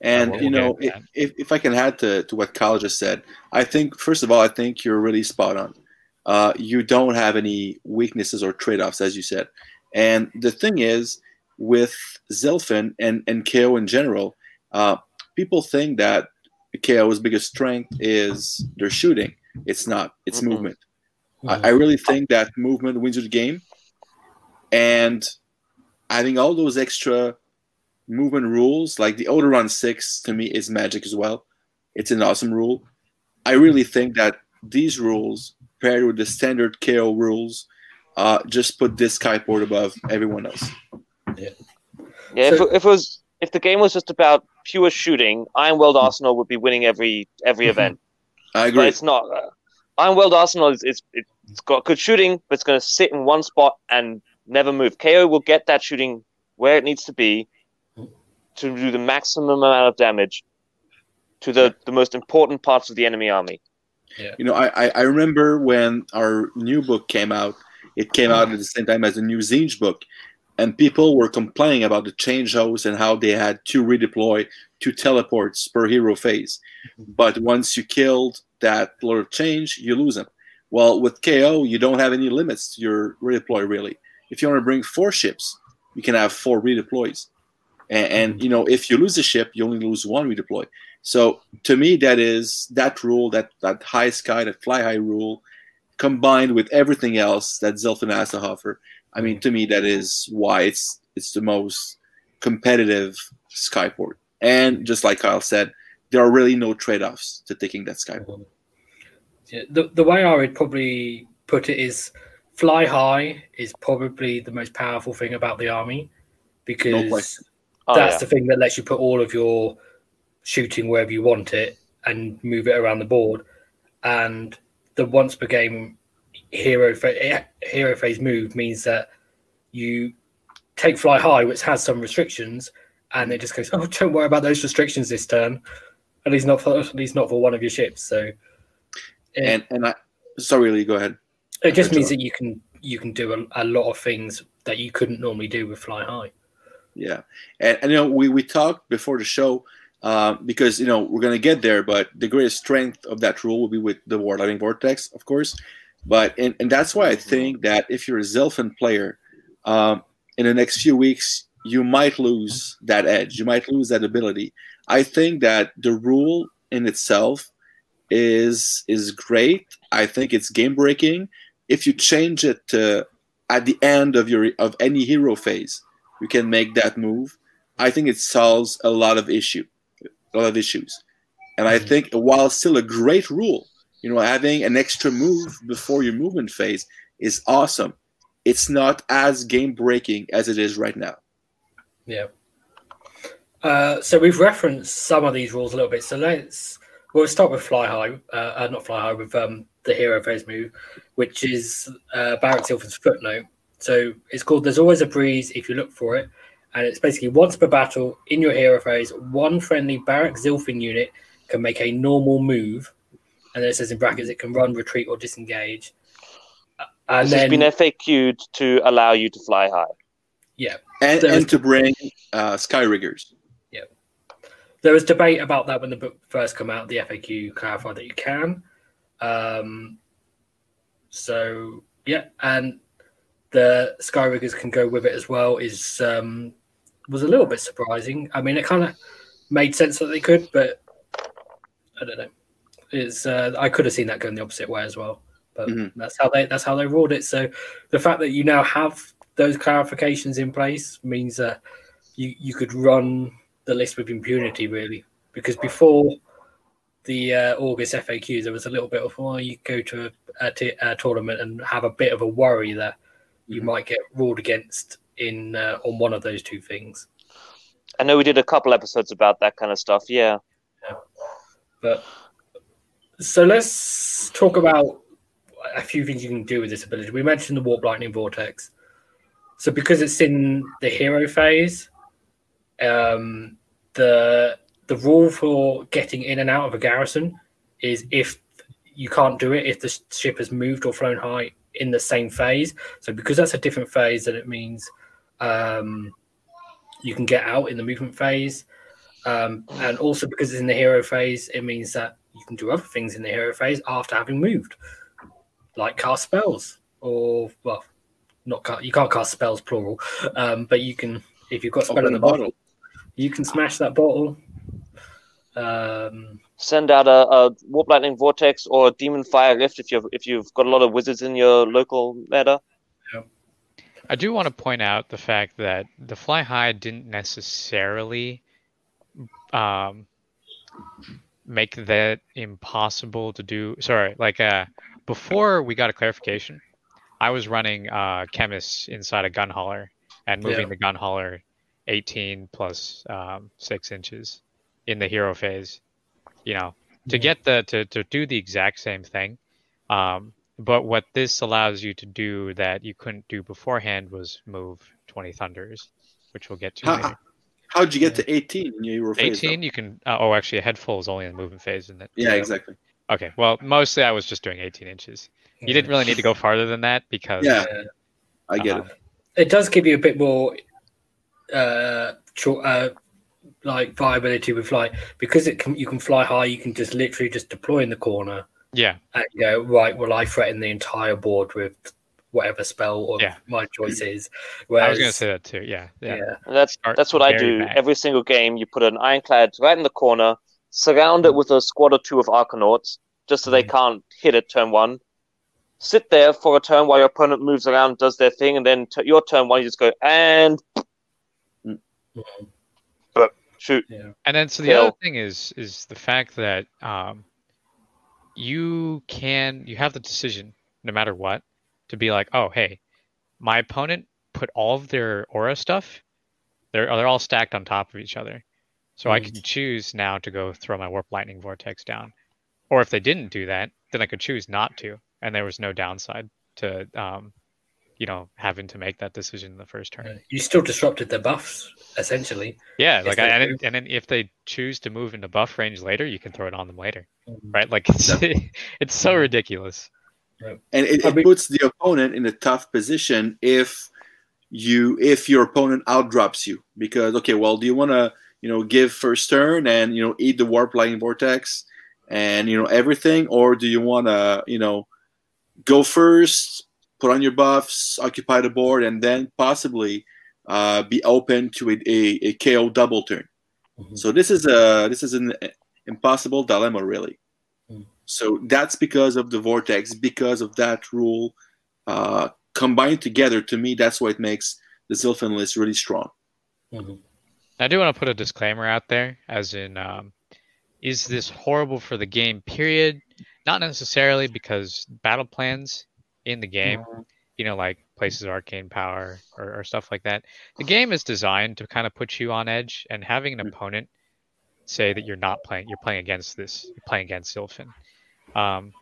[0.00, 0.78] And we'll, you know,
[1.14, 3.22] if, if I can add to, to what Kyle just said,
[3.52, 5.74] I think first of all, I think you're really spot on.
[6.26, 9.48] Uh, you don't have any weaknesses or trade offs, as you said.
[9.94, 11.20] And the thing is,
[11.58, 11.96] with
[12.32, 14.36] Zilfin and, and KO in general,
[14.72, 14.96] uh,
[15.36, 16.28] people think that
[16.78, 19.34] KO's biggest strength is their shooting.
[19.66, 20.50] It's not, it's mm-hmm.
[20.50, 20.78] movement.
[21.44, 21.64] Mm-hmm.
[21.64, 23.62] I, I, really think that movement wins you the game.
[24.72, 25.26] And
[26.08, 27.36] I think all those extra
[28.08, 31.46] movement rules, like the Auto Run 6, to me is magic as well.
[31.94, 32.84] It's an awesome rule.
[33.44, 37.66] I really think that these rules, paired with the standard KO rules,
[38.16, 40.68] uh, just put this skyboard above everyone else.
[41.36, 41.50] Yeah.
[42.34, 42.50] Yeah.
[42.50, 46.36] So, if, if it was if the game was just about pure shooting, Ironweld Arsenal
[46.36, 47.70] would be winning every every mm-hmm.
[47.70, 48.00] event.
[48.54, 48.82] I agree.
[48.82, 49.24] But it's not.
[49.24, 49.50] Uh,
[49.98, 53.42] Ironweld Arsenal is, is it's got good shooting, but it's going to sit in one
[53.42, 54.98] spot and never move.
[54.98, 56.24] KO will get that shooting
[56.56, 57.48] where it needs to be
[58.56, 60.44] to do the maximum amount of damage
[61.40, 63.60] to the, the most important parts of the enemy army.
[64.18, 64.34] Yeah.
[64.38, 67.54] You know, I, I remember when our new book came out,
[67.96, 70.02] it came out at the same time as the new Tzeentch book,
[70.60, 74.46] and people were complaining about the change house and how they had to redeploy
[74.80, 76.60] two teleports per hero phase.
[76.98, 77.12] Mm-hmm.
[77.12, 80.26] But once you killed that Lord of Change, you lose them.
[80.70, 83.98] Well, with KO, you don't have any limits to your redeploy, really.
[84.30, 85.58] If you want to bring four ships,
[85.94, 87.28] you can have four redeploys.
[87.88, 88.42] And, and mm-hmm.
[88.42, 90.66] you know, if you lose a ship, you only lose one redeploy.
[91.02, 95.42] So to me, that is that rule, that that high sky, that fly high rule,
[95.96, 98.78] combined with everything else that Zilfin has to offer
[99.14, 101.98] I mean, to me, that is why it's it's the most
[102.40, 103.16] competitive
[103.54, 104.12] skyport.
[104.40, 105.72] And just like Kyle said,
[106.10, 108.44] there are really no trade-offs to taking that skyport.
[109.46, 112.12] Yeah, the the way I would probably put it is,
[112.54, 116.08] fly high is probably the most powerful thing about the army,
[116.64, 117.16] because no
[117.88, 118.18] oh, that's yeah.
[118.18, 119.76] the thing that lets you put all of your
[120.42, 123.44] shooting wherever you want it and move it around the board.
[124.04, 124.56] And
[124.94, 125.98] the once per game
[126.50, 126.94] hero
[127.62, 129.10] hero phase move means that
[129.72, 130.12] you
[130.76, 132.70] take fly high, which has some restrictions,
[133.14, 135.60] and it just goes, "Oh, don't worry about those restrictions this turn."
[136.26, 138.02] At least not for at least not for one of your ships.
[138.02, 138.30] So,
[139.34, 139.94] it, and and I
[140.38, 141.16] sorry, Lee, go ahead.
[141.62, 144.78] It just means that you can you can do a, a, lot of things that
[144.78, 146.32] you couldn't normally do with fly high.
[146.94, 147.22] Yeah,
[147.60, 149.64] and, and you know we we talked before the show.
[150.02, 153.60] Uh, because you know we're gonna get there, but the greatest strength of that rule
[153.60, 155.54] will be with the Warp Lightning Vortex, of course.
[156.06, 159.18] But and, and that's why I think that if you're a Zilfin player,
[159.64, 160.02] um,
[160.38, 163.38] in the next few weeks you might lose that edge.
[163.38, 164.52] You might lose that ability.
[164.88, 167.50] I think that the rule in itself
[168.10, 169.66] is is great.
[169.92, 171.28] I think it's game breaking.
[171.68, 173.06] If you change it to
[173.48, 175.82] at the end of your of any hero phase,
[176.20, 177.36] you can make that move.
[177.78, 179.64] I think it solves a lot of issue,
[180.34, 181.02] a lot of issues.
[181.56, 181.88] And I mm-hmm.
[181.88, 183.66] think while still a great rule,
[184.02, 186.86] you know, having an extra move before your movement phase
[187.18, 187.94] is awesome.
[188.44, 191.16] It's not as game breaking as it is right now.
[192.06, 192.26] Yeah.
[193.62, 196.02] Uh, so we've referenced some of these rules a little bit.
[196.02, 196.78] So let's
[197.12, 200.46] we'll start with fly high, uh, uh, not fly high, with um, the hero phase
[200.46, 200.72] move,
[201.16, 203.44] which is uh, Barak-Zilfin's footnote.
[203.78, 206.30] So it's called "There's always a breeze if you look for it,"
[206.74, 211.10] and it's basically once per battle in your hero phase, one friendly Barrack Zilfin unit
[211.48, 212.92] can make a normal move
[213.54, 215.94] and then it says in brackets it can run, retreat, or disengage.
[216.78, 219.84] Uh, and this then, has been FAQ'd to allow you to fly high.
[220.56, 220.76] Yeah.
[221.00, 221.94] and, and to bring
[222.32, 223.32] uh, Skyriggers.
[223.70, 223.82] Yeah,
[224.82, 226.88] there was debate about that when the book first came out.
[226.88, 228.62] The FAQ clarified that you can.
[229.20, 229.98] Um,
[231.10, 232.78] so yeah, and
[233.50, 235.56] the sky riggers can go with it as well.
[235.58, 236.52] Is um,
[237.08, 238.30] was a little bit surprising.
[238.32, 238.96] I mean, it kind of
[239.50, 240.82] made sense that they could, but
[242.00, 242.28] I don't know.
[242.92, 245.22] It's uh, I could have seen that going the opposite way as well,
[245.54, 245.98] but mm-hmm.
[245.98, 247.24] that's how they that's how they ruled it.
[247.24, 247.48] So
[247.90, 249.00] the fact that you now have
[249.36, 251.62] those clarifications in place means that
[252.16, 253.32] you you could run
[253.64, 256.16] the list with impunity, really, because before
[257.04, 260.46] the uh, August FAQ, there was a little bit of, well, you go to a,
[260.46, 262.96] a, t- a tournament and have a bit of a worry that
[263.46, 263.66] you mm-hmm.
[263.66, 267.06] might get ruled against in uh, on one of those two things.
[267.98, 270.04] I know we did a couple episodes about that kind of stuff.
[270.08, 270.38] Yeah.
[270.88, 270.96] yeah.
[271.82, 272.04] But
[273.20, 275.02] so let's talk about
[275.76, 277.10] a few things you can do with this ability.
[277.10, 278.70] We mentioned the warp lightning vortex.
[279.58, 281.90] So because it's in the hero phase,
[282.80, 283.58] um,
[283.92, 287.38] the the rule for getting in and out of a garrison
[287.80, 288.40] is if
[288.94, 292.30] you can't do it if the ship has moved or flown high in the same
[292.30, 292.74] phase.
[293.00, 294.90] So because that's a different phase, then it means
[295.40, 296.10] um,
[297.02, 298.64] you can get out in the movement phase.
[299.26, 302.70] Um, and also because it's in the hero phase, it means that you can do
[302.70, 304.74] other things in the hero phase after having moved,
[305.76, 307.84] like cast spells or well,
[308.46, 310.00] not cast, you can't cast spells plural,
[310.34, 312.52] um, but you can if you've got spell in the bottle,
[313.16, 314.36] you can smash that bottle.
[315.54, 320.06] Um, Send out a, a warp lightning vortex or a demon fire lift if you've
[320.12, 322.60] if you've got a lot of wizards in your local meta.
[324.08, 328.42] I do want to point out the fact that the fly high didn't necessarily
[329.52, 330.06] um,
[331.50, 333.76] make that impossible to do.
[333.80, 334.66] Sorry, like uh,
[335.04, 336.60] before we got a clarification,
[337.20, 339.90] I was running uh, chemists inside a gun hauler
[340.26, 340.70] and moving yeah.
[340.70, 341.42] the gun hauler
[341.88, 344.40] 18 plus um, six inches
[344.86, 345.80] in the hero phase.
[346.44, 346.74] You know,
[347.08, 349.36] to get the to to do the exact same thing.
[349.90, 354.78] Um, but what this allows you to do that you couldn't do beforehand was move
[355.08, 355.88] 20 thunders,
[356.32, 357.18] which we'll get to later.
[357.70, 359.42] How'd you get to 18 in your phase?
[359.42, 360.00] 18, you can.
[360.06, 362.10] Uh, oh, actually, a head full is only in the movement phase, isn't it?
[362.16, 362.76] Yeah, exactly.
[363.08, 365.30] Okay, well, mostly I was just doing 18 inches.
[365.60, 367.44] You didn't really need to go farther than that because.
[367.44, 367.64] Yeah,
[368.48, 368.90] I get uh, it.
[369.36, 370.56] It does give you a bit more,
[371.52, 372.12] uh,
[372.46, 372.88] uh,
[373.64, 375.76] like viability with fly because it can.
[375.76, 376.46] You can fly high.
[376.46, 378.96] You can just literally just deploy in the corner yeah.
[379.14, 381.72] And go, right, well, I threaten the entire board with
[382.32, 383.36] whatever spell or yeah.
[383.48, 384.30] my choice is.
[384.68, 385.62] Whereas, I was going to say that too.
[385.62, 385.88] Yeah.
[386.00, 386.16] Yeah.
[386.16, 386.36] yeah.
[386.46, 387.76] That's that's what I do bad.
[387.76, 388.56] every single game.
[388.56, 390.36] You put an ironclad right in the corner,
[390.70, 393.70] surround it with a squad or two of Arkanauts, just so they mm-hmm.
[393.70, 395.00] can't hit it turn one.
[395.78, 398.86] Sit there for a turn while your opponent moves around, does their thing, and then
[398.86, 400.62] t- your turn one, you just go and.
[401.66, 402.44] Mm-hmm.
[403.14, 403.84] But shoot.
[403.88, 404.12] Yeah.
[404.26, 404.82] And then so the Kill.
[404.82, 407.24] other thing is is the fact that um,
[408.36, 410.52] you can you have the decision
[410.84, 411.42] no matter what
[411.90, 412.80] to be like, oh hey,
[413.38, 416.02] my opponent put all of their aura stuff,
[416.72, 418.44] they're they're all stacked on top of each other.
[418.96, 419.12] So mm.
[419.12, 422.12] I can choose now to go throw my warp lightning vortex down.
[422.70, 425.58] Or if they didn't do that, then I could choose not to, and there was
[425.58, 427.32] no downside to um,
[428.00, 430.20] you know having to make that decision in the first turn.
[430.30, 432.56] You still disrupted their buffs essentially.
[432.78, 436.06] Yeah, like I, and, and then if they choose to move into buff range later,
[436.06, 437.50] you can throw it on them later, mm-hmm.
[437.52, 437.70] right?
[437.70, 438.10] Like it's
[438.80, 439.90] it's so ridiculous.
[440.72, 443.88] And it, it puts the opponent in a tough position if
[444.50, 448.62] you if your opponent outdrops you because okay, well, do you want to you know
[448.62, 451.64] give first turn and you know eat the warp lightning vortex
[452.08, 454.86] and you know everything, or do you want to you know
[455.64, 456.66] go first,
[457.00, 460.04] put on your buffs, occupy the board, and then possibly
[460.48, 463.28] uh, be open to a, a, a KO double turn.
[463.78, 463.94] Mm-hmm.
[463.96, 465.32] So this is a this is an
[465.86, 467.19] impossible dilemma, really.
[468.10, 471.32] So that's because of the vortex, because of that rule
[471.86, 473.40] uh, combined together.
[473.40, 476.08] To me, that's what makes the Zilfin list really strong.
[476.74, 476.94] Mm-hmm.
[477.60, 480.12] I do want to put a disclaimer out there, as in, um,
[480.82, 482.42] is this horrible for the game?
[482.46, 483.00] Period.
[483.46, 485.86] Not necessarily because battle plans
[486.24, 487.02] in the game, mm-hmm.
[487.36, 490.24] you know, like places arcane power or, or stuff like that.
[490.58, 493.88] The game is designed to kind of put you on edge, and having an opponent
[494.66, 497.68] say that you're not playing, you're playing against this, you're playing against Zilfin.
[498.34, 498.72] Um,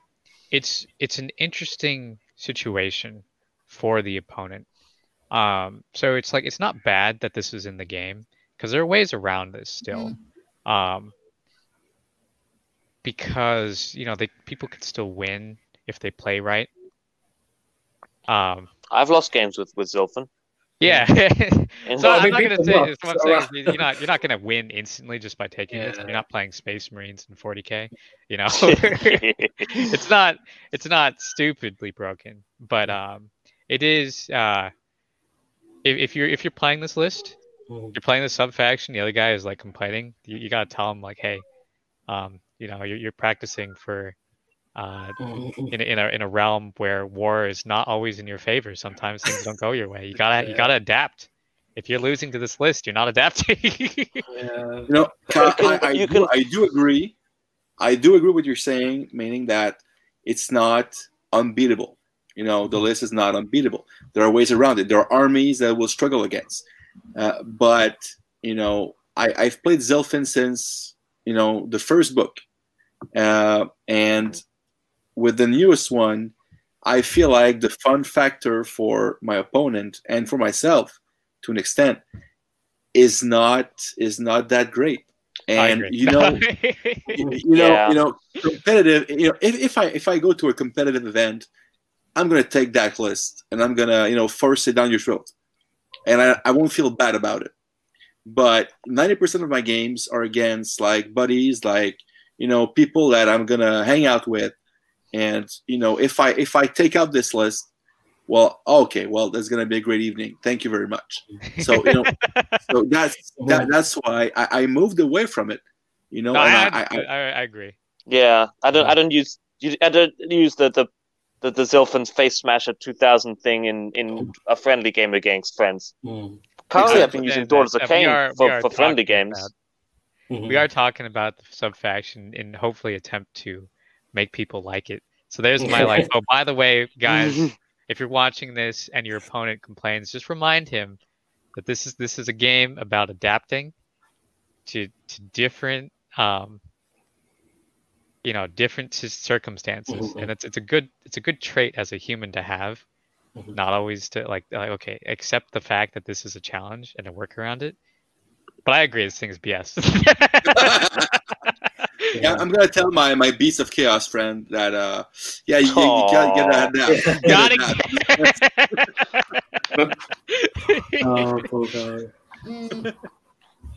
[0.50, 3.22] it's it's an interesting situation
[3.66, 4.66] for the opponent.
[5.30, 8.80] Um, so it's like it's not bad that this is in the game because there
[8.80, 10.16] are ways around this still.
[10.66, 10.70] Mm.
[10.70, 11.12] Um,
[13.02, 16.68] because you know they people can still win if they play right.
[18.26, 20.28] Um, I've lost games with with Zilfin.
[20.80, 21.06] Yeah.
[21.98, 24.20] So I'm not gonna say must, is I'm so, saying is you're not you're not
[24.20, 25.96] gonna win instantly just by taking this.
[25.96, 26.04] Yeah.
[26.04, 27.88] You're not playing Space Marines in 40k.
[28.28, 30.36] You know, it's not
[30.72, 33.30] it's not stupidly broken, but um,
[33.68, 34.28] it is.
[34.28, 34.70] Uh,
[35.84, 37.36] if, if you're if you're playing this list,
[37.70, 37.94] Mhm.
[37.94, 38.92] you're playing the sub faction.
[38.94, 40.14] The other guy is like complaining.
[40.24, 41.40] You, you gotta tell him like, hey,
[42.08, 44.14] um, you know, you're, you're practicing for.
[44.78, 45.12] Uh,
[45.72, 48.76] in a, in a in a realm where war is not always in your favor.
[48.76, 50.06] Sometimes things don't go your way.
[50.06, 51.30] You gotta you gotta adapt.
[51.74, 53.56] If you're losing to this list, you're not adapting.
[54.36, 54.82] Yeah.
[54.82, 57.16] You know, I, I, I you do, can- I do agree.
[57.80, 59.78] I do agree with what you're saying, meaning that
[60.24, 60.94] it's not
[61.32, 61.98] unbeatable.
[62.36, 63.84] You know, the list is not unbeatable.
[64.12, 64.88] There are ways around it.
[64.88, 66.62] There are armies that will struggle against.
[67.16, 67.96] Uh, but
[68.42, 72.36] you know, I, I've played Zilfin since you know the first book,
[73.16, 74.40] uh, and
[75.18, 76.32] with the newest one,
[76.84, 80.86] I feel like the fun factor for my opponent and for myself,
[81.42, 81.98] to an extent,
[82.94, 85.02] is not is not that great.
[85.48, 86.38] And you know,
[87.08, 87.88] you know, Yeah.
[87.88, 89.02] you know, competitive.
[89.10, 91.46] You know, if, if I if I go to a competitive event,
[92.16, 95.26] I'm gonna take that list and I'm gonna you know force it down your throat,
[96.06, 97.52] and I, I won't feel bad about it.
[98.26, 101.96] But 90% of my games are against like buddies, like
[102.42, 104.52] you know people that I'm gonna hang out with,
[105.14, 107.64] and you know if I if I take out this list,
[108.26, 110.36] well, okay, well that's gonna be a great evening.
[110.42, 111.22] Thank you very much.
[111.60, 112.04] So you know,
[112.70, 115.60] so that's that, that's why I, I moved away from it.
[116.10, 117.72] You know, No, and I, I, I, I, I agree.
[118.06, 120.86] yeah, I don't I don't use you- I don't use the the
[121.40, 125.94] the, the Zilfin's face smasher 2000 thing in in a friendly game against friends.
[126.04, 126.40] Mhm.
[126.68, 129.38] Currently, I I've been using understand Daughters that, of Khaine for, for friendly games.
[129.38, 129.52] about-
[130.30, 130.48] Mhm.
[130.48, 133.66] We are talking about the sub faction and hopefully attempt to
[134.12, 135.02] make people like it.
[135.28, 136.06] So there's my like.
[136.14, 137.56] Oh, by the way, guys,
[137.88, 140.98] if you're watching this and your opponent complains, just remind him
[141.56, 143.72] that this is this is a game about adapting
[144.66, 146.60] to to different um
[148.24, 150.18] you know different c- circumstances Mhm.
[150.18, 152.84] and it's it's a good it's a good trait as a human to have
[153.34, 153.54] Mhm.
[153.54, 157.06] not always to like like okay accept the fact that this is a challenge and
[157.06, 157.76] to work around it
[158.64, 159.74] but i agree this thing is bs
[162.14, 165.04] Yeah, I'm gonna tell my my beast of chaos friend that uh
[165.46, 167.20] yeah you, you, you gotta get that down.
[167.28, 168.34] got Get it
[169.76, 169.92] down.
[171.04, 171.98] Oh, poor guy.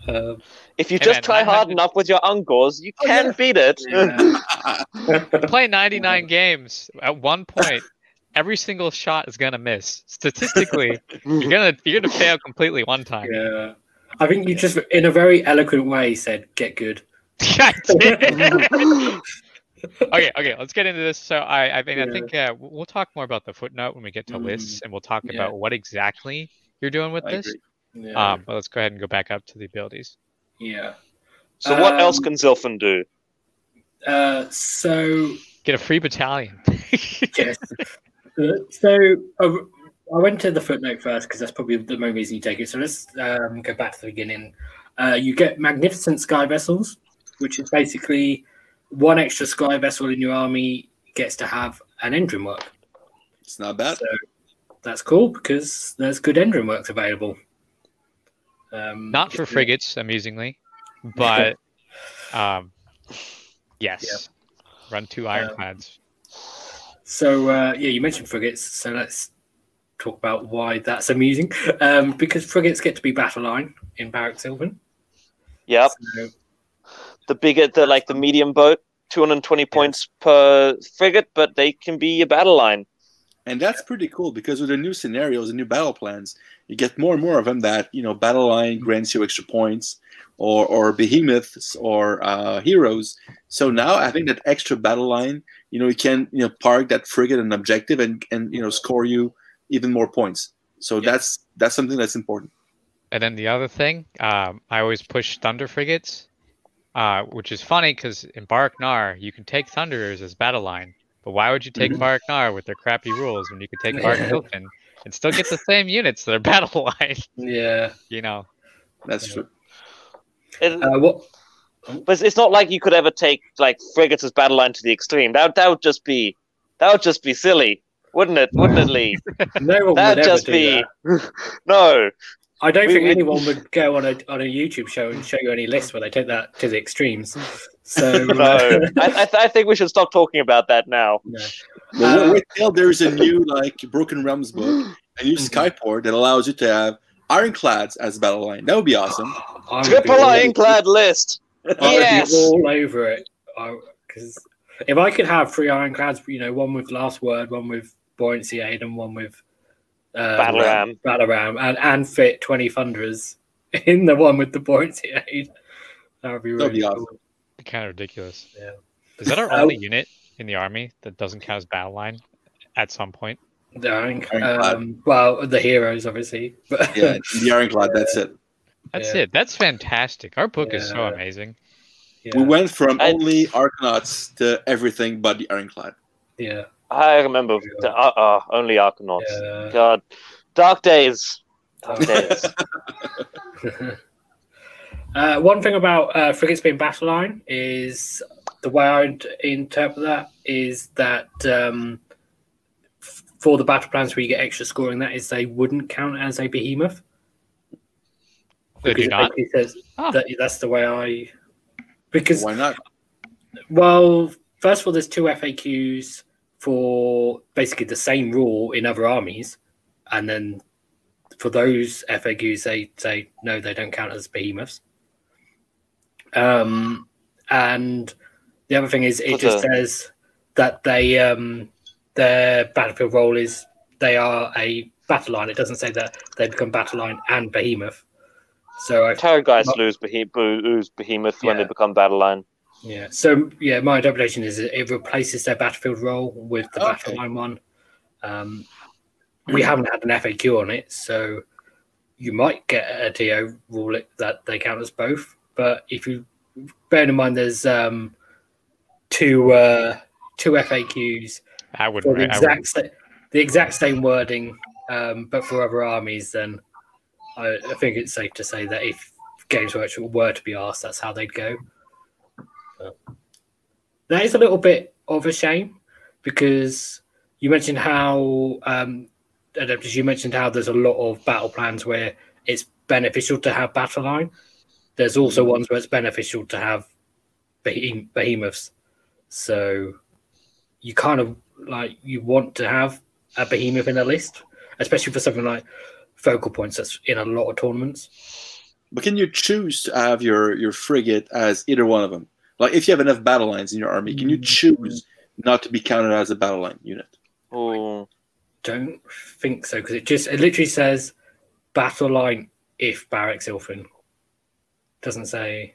[0.07, 0.41] Um,
[0.77, 3.31] If you Hey, just man, try hard enough with your uncles, you Oh, can yeah.
[3.37, 3.79] beat it.
[3.87, 4.33] yeah.
[5.47, 7.83] play 99 games at one point
[8.35, 13.27] every single shot is gonna miss statistically you're gonna you're gonna fail completely one time
[13.31, 13.73] yeah.
[14.19, 17.01] I think you just, in a very eloquent way, said, "Get good."
[17.59, 19.21] I did.
[20.13, 22.85] okay okay let's get into this so i i mean i think uh, we'll we'll
[22.85, 24.43] talk more about the footnote when we get to Mm.
[24.45, 25.33] lists and we'll talk Yeah.
[25.33, 26.49] about what exactly
[26.81, 27.55] you're doing with I this.
[27.95, 28.33] Yeah.
[28.33, 30.17] um but let's go ahead and go back up to the abilities
[30.59, 30.93] yeah.
[31.57, 33.03] So what else Um, can Zilfin do?
[34.05, 36.59] Uh, so get a free battalion
[37.37, 37.57] yes.
[38.69, 39.49] So uh,
[40.13, 42.69] I went to the footnote first because that's probably the main reason you take it.
[42.69, 44.53] So let's um, go back to the beginning.
[44.99, 46.97] Uh, you get magnificent sky vessels,
[47.41, 48.45] which is basically
[48.89, 52.71] one extra sky vessel in your army gets to have an engine work.
[53.41, 53.97] It's not bad.
[53.97, 54.05] So
[54.81, 57.37] that's cool because there's good engine works available.
[58.73, 60.57] Um, not for frigates amusingly
[61.17, 61.57] but
[62.33, 62.71] um
[63.81, 64.29] yes
[64.89, 65.99] run two ironclads
[67.03, 68.61] So uh, yeah, you mentioned frigates.
[68.61, 69.31] So let's
[69.99, 71.51] talk about why that's amusing.
[71.81, 74.75] Um, because frigates get to be battle line in Barak-Zilfin.
[75.67, 76.29] Yep, So,
[77.27, 78.79] the bigger, the like the medium boat,
[79.09, 82.85] 220 points per frigate, but they can be a battle line.
[83.45, 86.35] And that's pretty cool because with the new scenarios and new battle plans,
[86.67, 89.43] you get more and more of them that, you know, Battle Line grants you extra
[89.43, 89.99] points
[90.37, 93.17] or, or behemoths or uh, heroes.
[93.47, 96.89] So now I think that extra battle line, you know, you can, you know, park
[96.89, 99.33] that frigate and objective and, and, you know, score you
[99.69, 100.53] even more points.
[100.79, 101.11] So Yeah.
[101.11, 102.51] that's, that's something that's important.
[103.11, 106.27] And then the other thing, um, I always push Thunder frigates,
[106.95, 110.93] uh, which is funny because in Barak Nar, you can take Thunderers as battle line.
[111.23, 111.99] But why would you take Mhm.
[111.99, 114.19] Baraknar with their crappy rules when you could take Barak
[114.53, 114.65] Zilfin
[115.05, 117.15] and still get the same units that are battle line?
[117.35, 117.93] yeah.
[118.09, 118.45] You know,
[119.05, 119.33] That's Yeah.
[119.33, 119.47] true.
[120.61, 121.25] It- Uh, what?
[122.05, 124.91] but it's not like you could ever take like frigates as battle line to the
[124.91, 125.31] extreme.
[125.33, 126.35] That that would just be
[126.79, 127.83] that would just be silly,
[128.13, 128.49] wouldn't it?
[128.53, 129.17] Wouldn't it, Lee?
[129.61, 131.31] No one would That'd ever just do be that.
[131.65, 132.09] no.
[132.63, 135.25] I don't we- think we- anyone would go on a on a YouTube show and
[135.25, 137.35] show you any lists where they take that to the extremes.
[137.83, 141.21] So No, I, I, th- I think we should stop talking about that now.
[141.25, 141.39] no.
[141.99, 145.71] Well, Uh, wait till there's a new like Broken Realms book, a use Mhm.
[145.79, 146.97] Skyport that allows you to have
[147.29, 148.65] ironclads as battle line.
[148.65, 149.33] That would be awesome.
[149.71, 151.41] I would Triple ironclad list.
[151.65, 152.31] I would Yes.
[152.31, 153.27] be all over it.
[154.07, 154.37] Because
[154.87, 158.61] if I could have three ironclads, you know, one with last word, one with buoyancy
[158.61, 159.41] aid, and one with
[160.15, 160.99] uh, Battle ram.
[161.03, 163.37] battle ram, and, and fit twenty thunderers
[163.85, 165.49] in the one with the buoyancy aid,
[166.21, 167.07] that would be really be cool.
[167.65, 168.47] Kind of ridiculous.
[168.59, 168.71] Yeah.
[169.19, 170.07] Is that our Uh, only unit
[170.39, 172.19] in the army that doesn't count as battle line
[172.75, 173.39] at some point?
[173.75, 174.75] The ironc- Ironclad.
[174.75, 177.91] um, well, the heroes obviously, but Yeah, the ironclad.
[177.93, 178.35] That's it.
[178.91, 179.21] That's Yeah.
[179.21, 179.31] it.
[179.31, 180.33] That's fantastic.
[180.37, 181.55] Our book is so amazing.
[182.23, 185.93] yeah, We went from I- only Arkanauts to everything but the ironclad.
[186.37, 189.21] yeah, I remember the, uh, uh, only Arkanauts.
[189.29, 189.69] yeah.
[189.71, 190.01] God,
[190.55, 191.41] dark days.
[191.81, 192.45] Dark days.
[195.13, 198.23] Uh, one thing about uh, frigates being battle line is
[198.61, 201.99] the way I interpret that is that um,
[203.39, 206.39] for the battle plans where you get extra scoring, that is they wouldn't count as
[206.39, 207.01] a behemoth.
[208.85, 209.31] They do Because not.
[209.35, 210.11] basically says Oh.
[210.13, 211.29] that, that's the way I.
[212.11, 212.77] Because Why not?
[213.69, 214.31] well,
[214.61, 216.23] first of all, there's two FAQs
[216.61, 219.57] for basically the same rule in other armies,
[220.11, 220.61] and then
[221.39, 224.81] for those FAQs, they say no, they don't count as behemoths.
[226.33, 227.07] Um,
[227.49, 228.13] and
[228.67, 229.73] the other thing is, it What's just that?
[229.73, 230.11] says
[230.55, 231.69] that they um,
[232.13, 233.65] their battlefield role is
[233.99, 235.49] they are a battle line.
[235.49, 238.03] It doesn't say that they become battle line and behemoth.
[238.85, 242.45] So I Terror guys Not- lose, behe- lose behemoth when they become battle line.
[242.83, 243.07] Yeah.
[243.11, 246.91] So yeah, my interpretation is it it replaces their battlefield role with the Okay.
[246.91, 247.59] battle line one.
[248.23, 248.65] Um,
[249.47, 251.41] we haven't had an FAQ on it, so
[252.17, 255.35] you might get a DO rule that they count as both.
[255.55, 256.25] But if you
[256.89, 258.15] bear in mind, there's um,
[259.09, 259.97] two uh,
[260.37, 261.41] two FAQs
[261.75, 262.03] I would.
[262.03, 262.81] for the I would exact sa-
[263.31, 264.57] the exact same wording,
[264.89, 266.59] um, but for other armies, then
[267.37, 269.11] I, I think it's safe to say that if
[269.49, 271.57] Games Workshop were to be asked, that's how they'd go.
[274.07, 275.79] That is a little bit of a shame
[276.21, 277.01] because
[277.39, 279.07] you mentioned how um,
[279.55, 282.15] Adeptus, you mentioned how there's a lot of battle plans where
[282.45, 284.31] it's beneficial to have battle line.
[284.95, 286.87] There's also ones where it's beneficial to have
[287.63, 288.71] behem- behemoths.
[289.29, 289.93] So
[290.81, 293.01] you kind of like you want to have
[293.37, 294.43] a behemoth in a list,
[294.79, 295.63] especially for something like
[296.15, 298.09] focal points that's in a lot of tournaments.
[298.91, 302.27] But can you choose to have your your frigate as either one of them?
[302.61, 304.43] Like if you have enough battle lines in your army, can you mm.
[304.43, 305.07] choose
[305.43, 307.07] not to be counted as a battle line unit?
[307.51, 308.07] Ooh.
[308.61, 309.01] Don't
[309.39, 311.13] think so because it just it literally says
[311.73, 313.85] battle line if Barak-Zilfin.
[315.01, 315.73] Doesn't say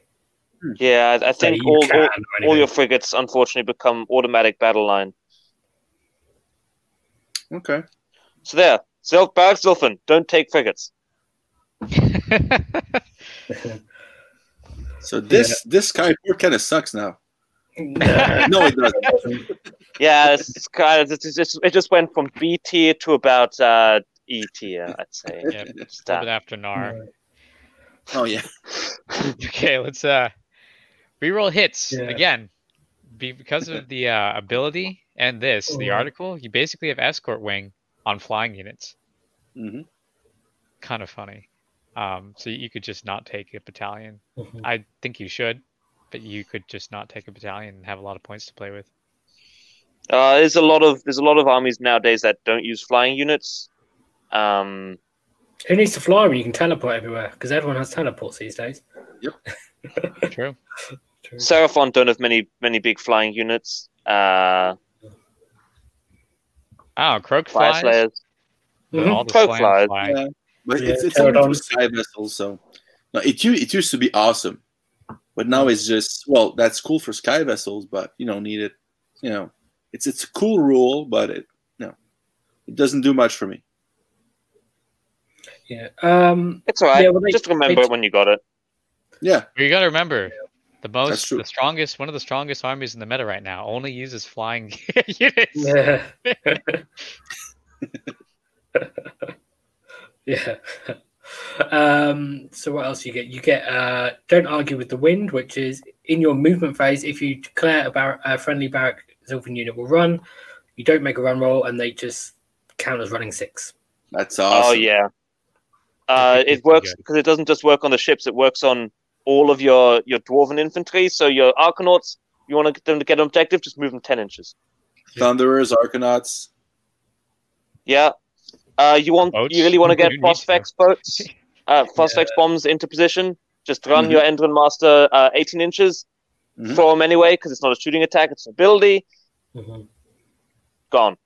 [0.63, 0.75] hmm.
[0.79, 2.09] Yeah, I, I think all, all,
[2.45, 5.13] all your frigates unfortunately become automatic battle line.
[7.53, 7.83] Okay.
[8.45, 10.93] So there, Self Barak-Zilfin, don't take frigates.
[15.07, 17.19] So this this guy kind of sucks now.
[17.79, 19.51] No, it doesn't.
[20.01, 23.59] Yeah, it's, it's kind of it's just it just went from B tier to about
[23.61, 25.43] uh, E tier, I'd say.
[25.51, 26.95] yeah, a Just little bit after Nar.
[28.15, 28.43] Oh yeah.
[29.45, 30.29] okay, let's uh
[31.21, 32.05] reroll hits Yeah.
[32.11, 32.51] again.
[33.17, 35.95] Be, because of the uh, ability and this, the Mhm.
[35.95, 37.73] article, you basically have escort wing
[38.05, 38.95] on flying units.
[39.57, 39.83] Mm-hmm.
[40.83, 41.49] Kind of funny.
[41.97, 44.21] Um, so you could just not take a battalion.
[44.37, 44.61] Mhm.
[44.65, 45.63] I think you should,
[46.11, 48.55] but you could just not take a battalion and have a lot of points to
[48.55, 48.87] play with.
[50.11, 53.17] Uh, there's a lot of there's a lot of armies nowadays that don't use flying
[53.17, 53.71] units.
[54.31, 54.99] Um,
[55.69, 57.31] Who needs to fly when you can teleport everywhere?
[57.33, 58.83] Because everyone has teleports these days.
[59.23, 59.35] Yep.
[60.31, 60.55] True.
[61.23, 61.39] True.
[61.39, 63.89] Seraphon don't have many many big flying units.
[64.05, 64.75] Uh,
[66.99, 67.81] Oh, Kroak Fire flies.
[67.81, 68.23] Slayers.
[68.93, 69.13] Mhm.
[69.13, 69.87] All the Kroak flies.
[69.87, 70.09] fly.
[70.11, 70.27] Yeah.
[70.67, 71.63] But Yeah, it's it's only for Terradons.
[71.63, 72.59] sky vessels, so
[73.15, 74.61] no, it it used to be awesome,
[75.37, 78.73] but now it's just well, that's cool for sky vessels, but you don't need it.
[79.23, 79.51] You know,
[79.93, 81.47] it's it's a cool rule, but it
[81.79, 81.95] no,
[82.67, 83.63] it doesn't do much for me.
[85.69, 85.89] Yeah.
[86.03, 87.03] Um, It's alright.
[87.03, 88.41] Yeah, well, they- Just remember it when you got it.
[89.23, 90.31] Yeah, you got to remember,
[90.83, 93.91] the most, the strongest, one of the strongest armies in the meta right now only
[93.93, 94.73] uses flying
[95.07, 95.53] units.
[95.55, 96.03] yeah.
[100.27, 100.57] yeah.
[101.71, 103.27] Um, so what else you get?
[103.27, 107.05] You get uh, don't argue with the wind, which is in your movement phase.
[107.05, 110.21] If you declare a, bar- a friendly barrack Zilfin unit will run,
[110.77, 112.35] you don't make a run roll, and they just
[112.79, 113.73] count as running six.
[114.13, 114.71] that's awesome.
[114.71, 115.09] Oh yeah.
[116.09, 118.91] Uh, it works because it doesn't just work on the ships; it works on
[119.25, 121.09] all of your your dwarven infantry.
[121.09, 122.17] So your Arkanauts,
[122.49, 124.55] you want to get them to get an objective, just move them ten inches.
[125.19, 126.49] Thunderers, Arkanauts.
[127.85, 128.11] Yeah,
[128.79, 129.57] Uh, you want Boats?
[129.57, 130.21] you really want to get You.
[130.21, 131.21] Phosphex boats,
[131.67, 133.37] uh, Phosphex bombs into position.
[133.67, 134.11] Just run Mhm.
[134.13, 136.05] your Endrinmaster uh, 18 inches,
[136.59, 136.75] Mhm.
[136.75, 139.05] throw them anyway because it's not a shooting attack; it's an ability.
[139.55, 139.89] Mhm.
[140.91, 141.17] Gone.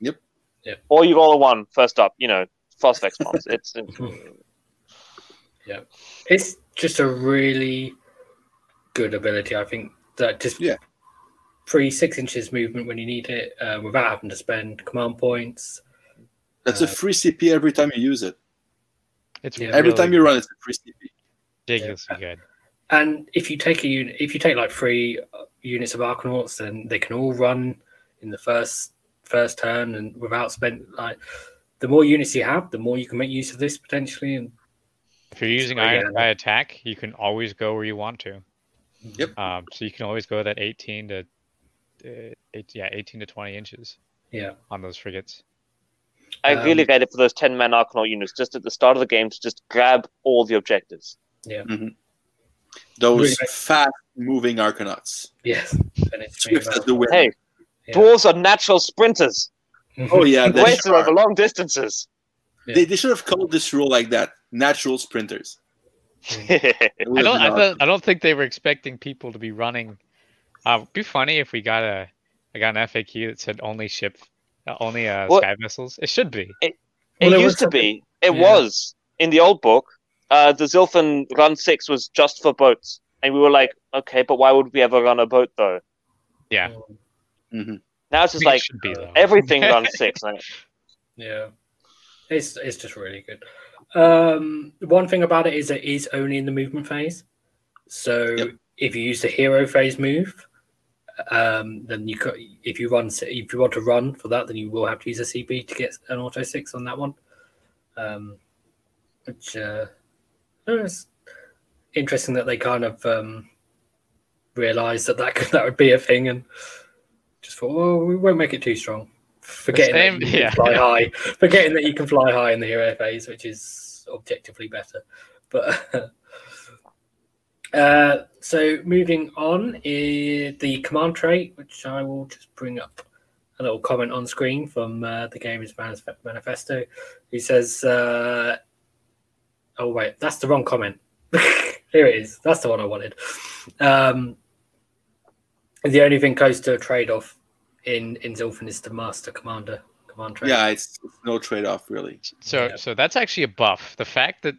[0.00, 0.16] Yep.
[0.64, 0.82] Yep.
[0.88, 2.14] Or you roll a one first up.
[2.18, 2.46] You know,
[2.82, 3.46] Phosphex bombs.
[3.46, 4.00] it's, it's
[6.26, 7.94] It's just a really
[8.94, 9.56] good ability.
[9.56, 10.76] I think that just Yeah.
[11.66, 15.80] free six inches movement when you need it uh, without having to spend command points.
[16.64, 18.36] That's a Uh, free CP every time you use it.
[19.42, 19.70] It's Yeah.
[19.72, 21.08] Every time you run, it's a free CP.
[21.68, 22.38] ridiculously good.
[22.90, 26.58] And if you take a unit, if you take like three uh, units of Arkanauts,
[26.58, 27.80] then they can all run
[28.20, 28.92] in the first
[29.22, 31.18] first turn and without spend like
[31.78, 34.34] the more units you have, the more you can make use of this potentially.
[34.36, 34.52] And
[35.32, 36.10] If you're using Oh, Iron yeah.
[36.10, 38.42] Sky Attack, you can always go where you want to.
[39.18, 39.38] Yep.
[39.38, 41.18] Um, so you can always go that 18 to,
[42.04, 43.96] uh, eight, yeah, 18 to 20 inches
[44.30, 45.42] yeah, on those frigates.
[46.44, 48.96] I Um, really get it for those 10 man Arkanaut units just at the start
[48.96, 51.16] of the game to just grab all the objectives.
[51.44, 51.62] Yeah.
[52.98, 53.64] Those Really nice.
[53.64, 55.28] fast moving Arkanauts.
[55.44, 55.72] yes.
[55.72, 57.12] And it's Swift as the wind.
[57.12, 57.30] Hey,
[57.88, 57.94] Yeah.
[57.94, 59.50] dwarves are natural sprinters.
[60.10, 61.14] Oh yeah, they, Racer sure over are.
[61.14, 62.08] long distances.
[62.66, 64.30] they, they should have called this rule like that.
[64.50, 65.58] Natural sprinters.
[66.48, 69.98] I don't, I don't, I don't think they were expecting people to be running.
[70.64, 72.08] Uh, it'd be funny if we got a,
[72.54, 74.16] I got an FAQ that said only ship,
[74.80, 75.42] only uh, What?
[75.42, 75.98] sky vessels.
[76.02, 76.50] It should be.
[76.60, 76.74] It
[77.20, 78.02] Well, there used to be.
[78.20, 78.40] It yeah.
[78.40, 79.86] was in the old book.
[80.30, 84.36] Uh, the Zilfin Run Six was just for boats, and we were like, okay, but
[84.36, 85.80] why would we ever run a boat though?
[86.50, 86.70] Yeah.
[87.52, 87.80] Mhm.
[88.10, 90.22] Now it's just think it like be everything runs six.
[90.22, 90.40] Like,
[91.16, 91.48] Yeah,
[92.30, 93.42] it's it's just really good.
[93.94, 97.24] Um, one thing about it is it is only in the movement phase.
[97.88, 98.48] So Yep.
[98.78, 100.46] if you use the hero phase move,
[101.30, 104.56] um, then you could, if you run if you want to run for that, then
[104.56, 107.14] you will have to use a CP to get an auto six on that one.
[107.96, 108.36] Um,
[109.24, 109.86] which uh,
[110.66, 111.06] it's
[111.94, 113.48] interesting that they kind of um,
[114.54, 116.44] realized that that could, that would be a thing and
[117.40, 119.08] just thought, well, we won't make it too strong.
[119.40, 120.50] Forgetting same- that you yeah.
[120.50, 124.06] can fly high, forgetting that you can fly high in the hero phase, which is
[124.12, 125.04] objectively better.
[125.50, 125.90] But
[127.72, 133.02] uh, so moving on is the command trait, which I will just bring up
[133.58, 135.72] a little comment on screen from uh, the Gamers
[136.24, 136.84] Manifesto,
[137.30, 138.56] who says, uh,
[139.78, 140.98] "Oh wait, that's the wrong comment.
[141.92, 142.38] Here it is.
[142.44, 143.14] That's the one I wanted."
[143.80, 144.36] Um,
[145.84, 147.36] the only thing close to a trade-off
[147.84, 150.50] in in Zilfin is the Master Commander command trait.
[150.50, 152.20] Yeah, it's, it's no trade off really.
[152.40, 152.76] So, Yeah.
[152.76, 153.96] so that's actually a buff.
[153.96, 154.54] The fact that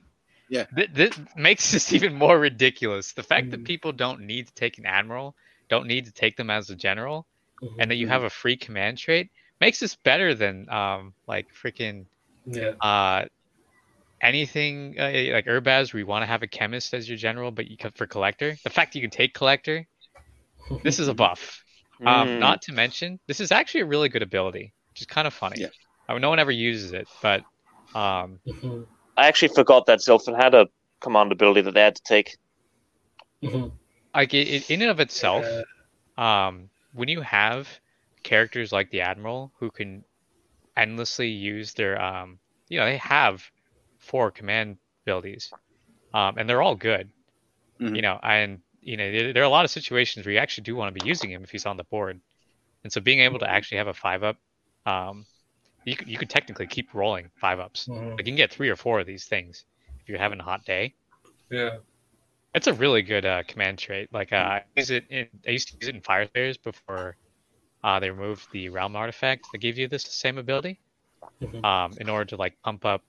[0.49, 0.65] Yeah.
[0.75, 3.13] th- this makes this even more ridiculous.
[3.13, 3.65] The fact that Mhm.
[3.65, 5.35] people don't need to take an admiral,
[5.69, 7.27] don't need to take them as a general,
[7.61, 7.79] Mhm.
[7.79, 12.05] and that you have a free command trait makes this better than um like freaking
[12.45, 12.73] yeah.
[12.81, 13.25] uh
[14.21, 17.67] anything uh, like Urbaz where you want to have a chemist as your general, but
[17.67, 18.55] you can for collector.
[18.63, 19.85] The fact that you can take collector,
[20.83, 21.59] this is a buff.
[22.05, 25.25] Um, mm, not to mention, this is actually a really good ability, which is kind
[25.25, 25.57] of funny.
[25.59, 25.67] Yeah.
[26.09, 27.45] Uh, no one ever uses it, but
[27.95, 28.85] um, Mhm.
[29.17, 30.67] I actually forgot that Zilfin had a
[31.01, 32.37] command ability that they had to take.
[33.41, 33.71] Mhm.
[34.13, 35.63] like it, it, in and of itself, Uh,
[36.17, 37.67] um, when you have
[38.23, 40.03] characters like the admiral who can
[40.77, 42.39] endlessly use their, um,
[42.69, 43.43] you know, they have
[43.99, 45.53] four command abilities,
[46.13, 47.11] um, and they're all good.
[47.79, 47.95] Mhm.
[47.95, 50.63] You know, and you know there, there are a lot of situations where you actually
[50.63, 52.19] do want to be using him if he's on the board,
[52.83, 54.37] and so being able to actually have a five up,
[54.85, 55.25] um,
[55.85, 57.87] you could, you could technically keep rolling five ups.
[57.87, 58.11] mhm.
[58.11, 59.65] Like you can get three or four of these things
[60.01, 60.93] if you're having a hot day.
[61.49, 61.77] Yeah.
[62.55, 64.09] It's a really good uh, command trait.
[64.13, 67.17] Like uh, I use it in, I used to use it in Fyreslayers before
[67.83, 70.79] uh, they removed the Realm artifact that gave you this same ability.
[71.41, 71.63] Mhm.
[71.63, 73.01] Um, in order to like pump up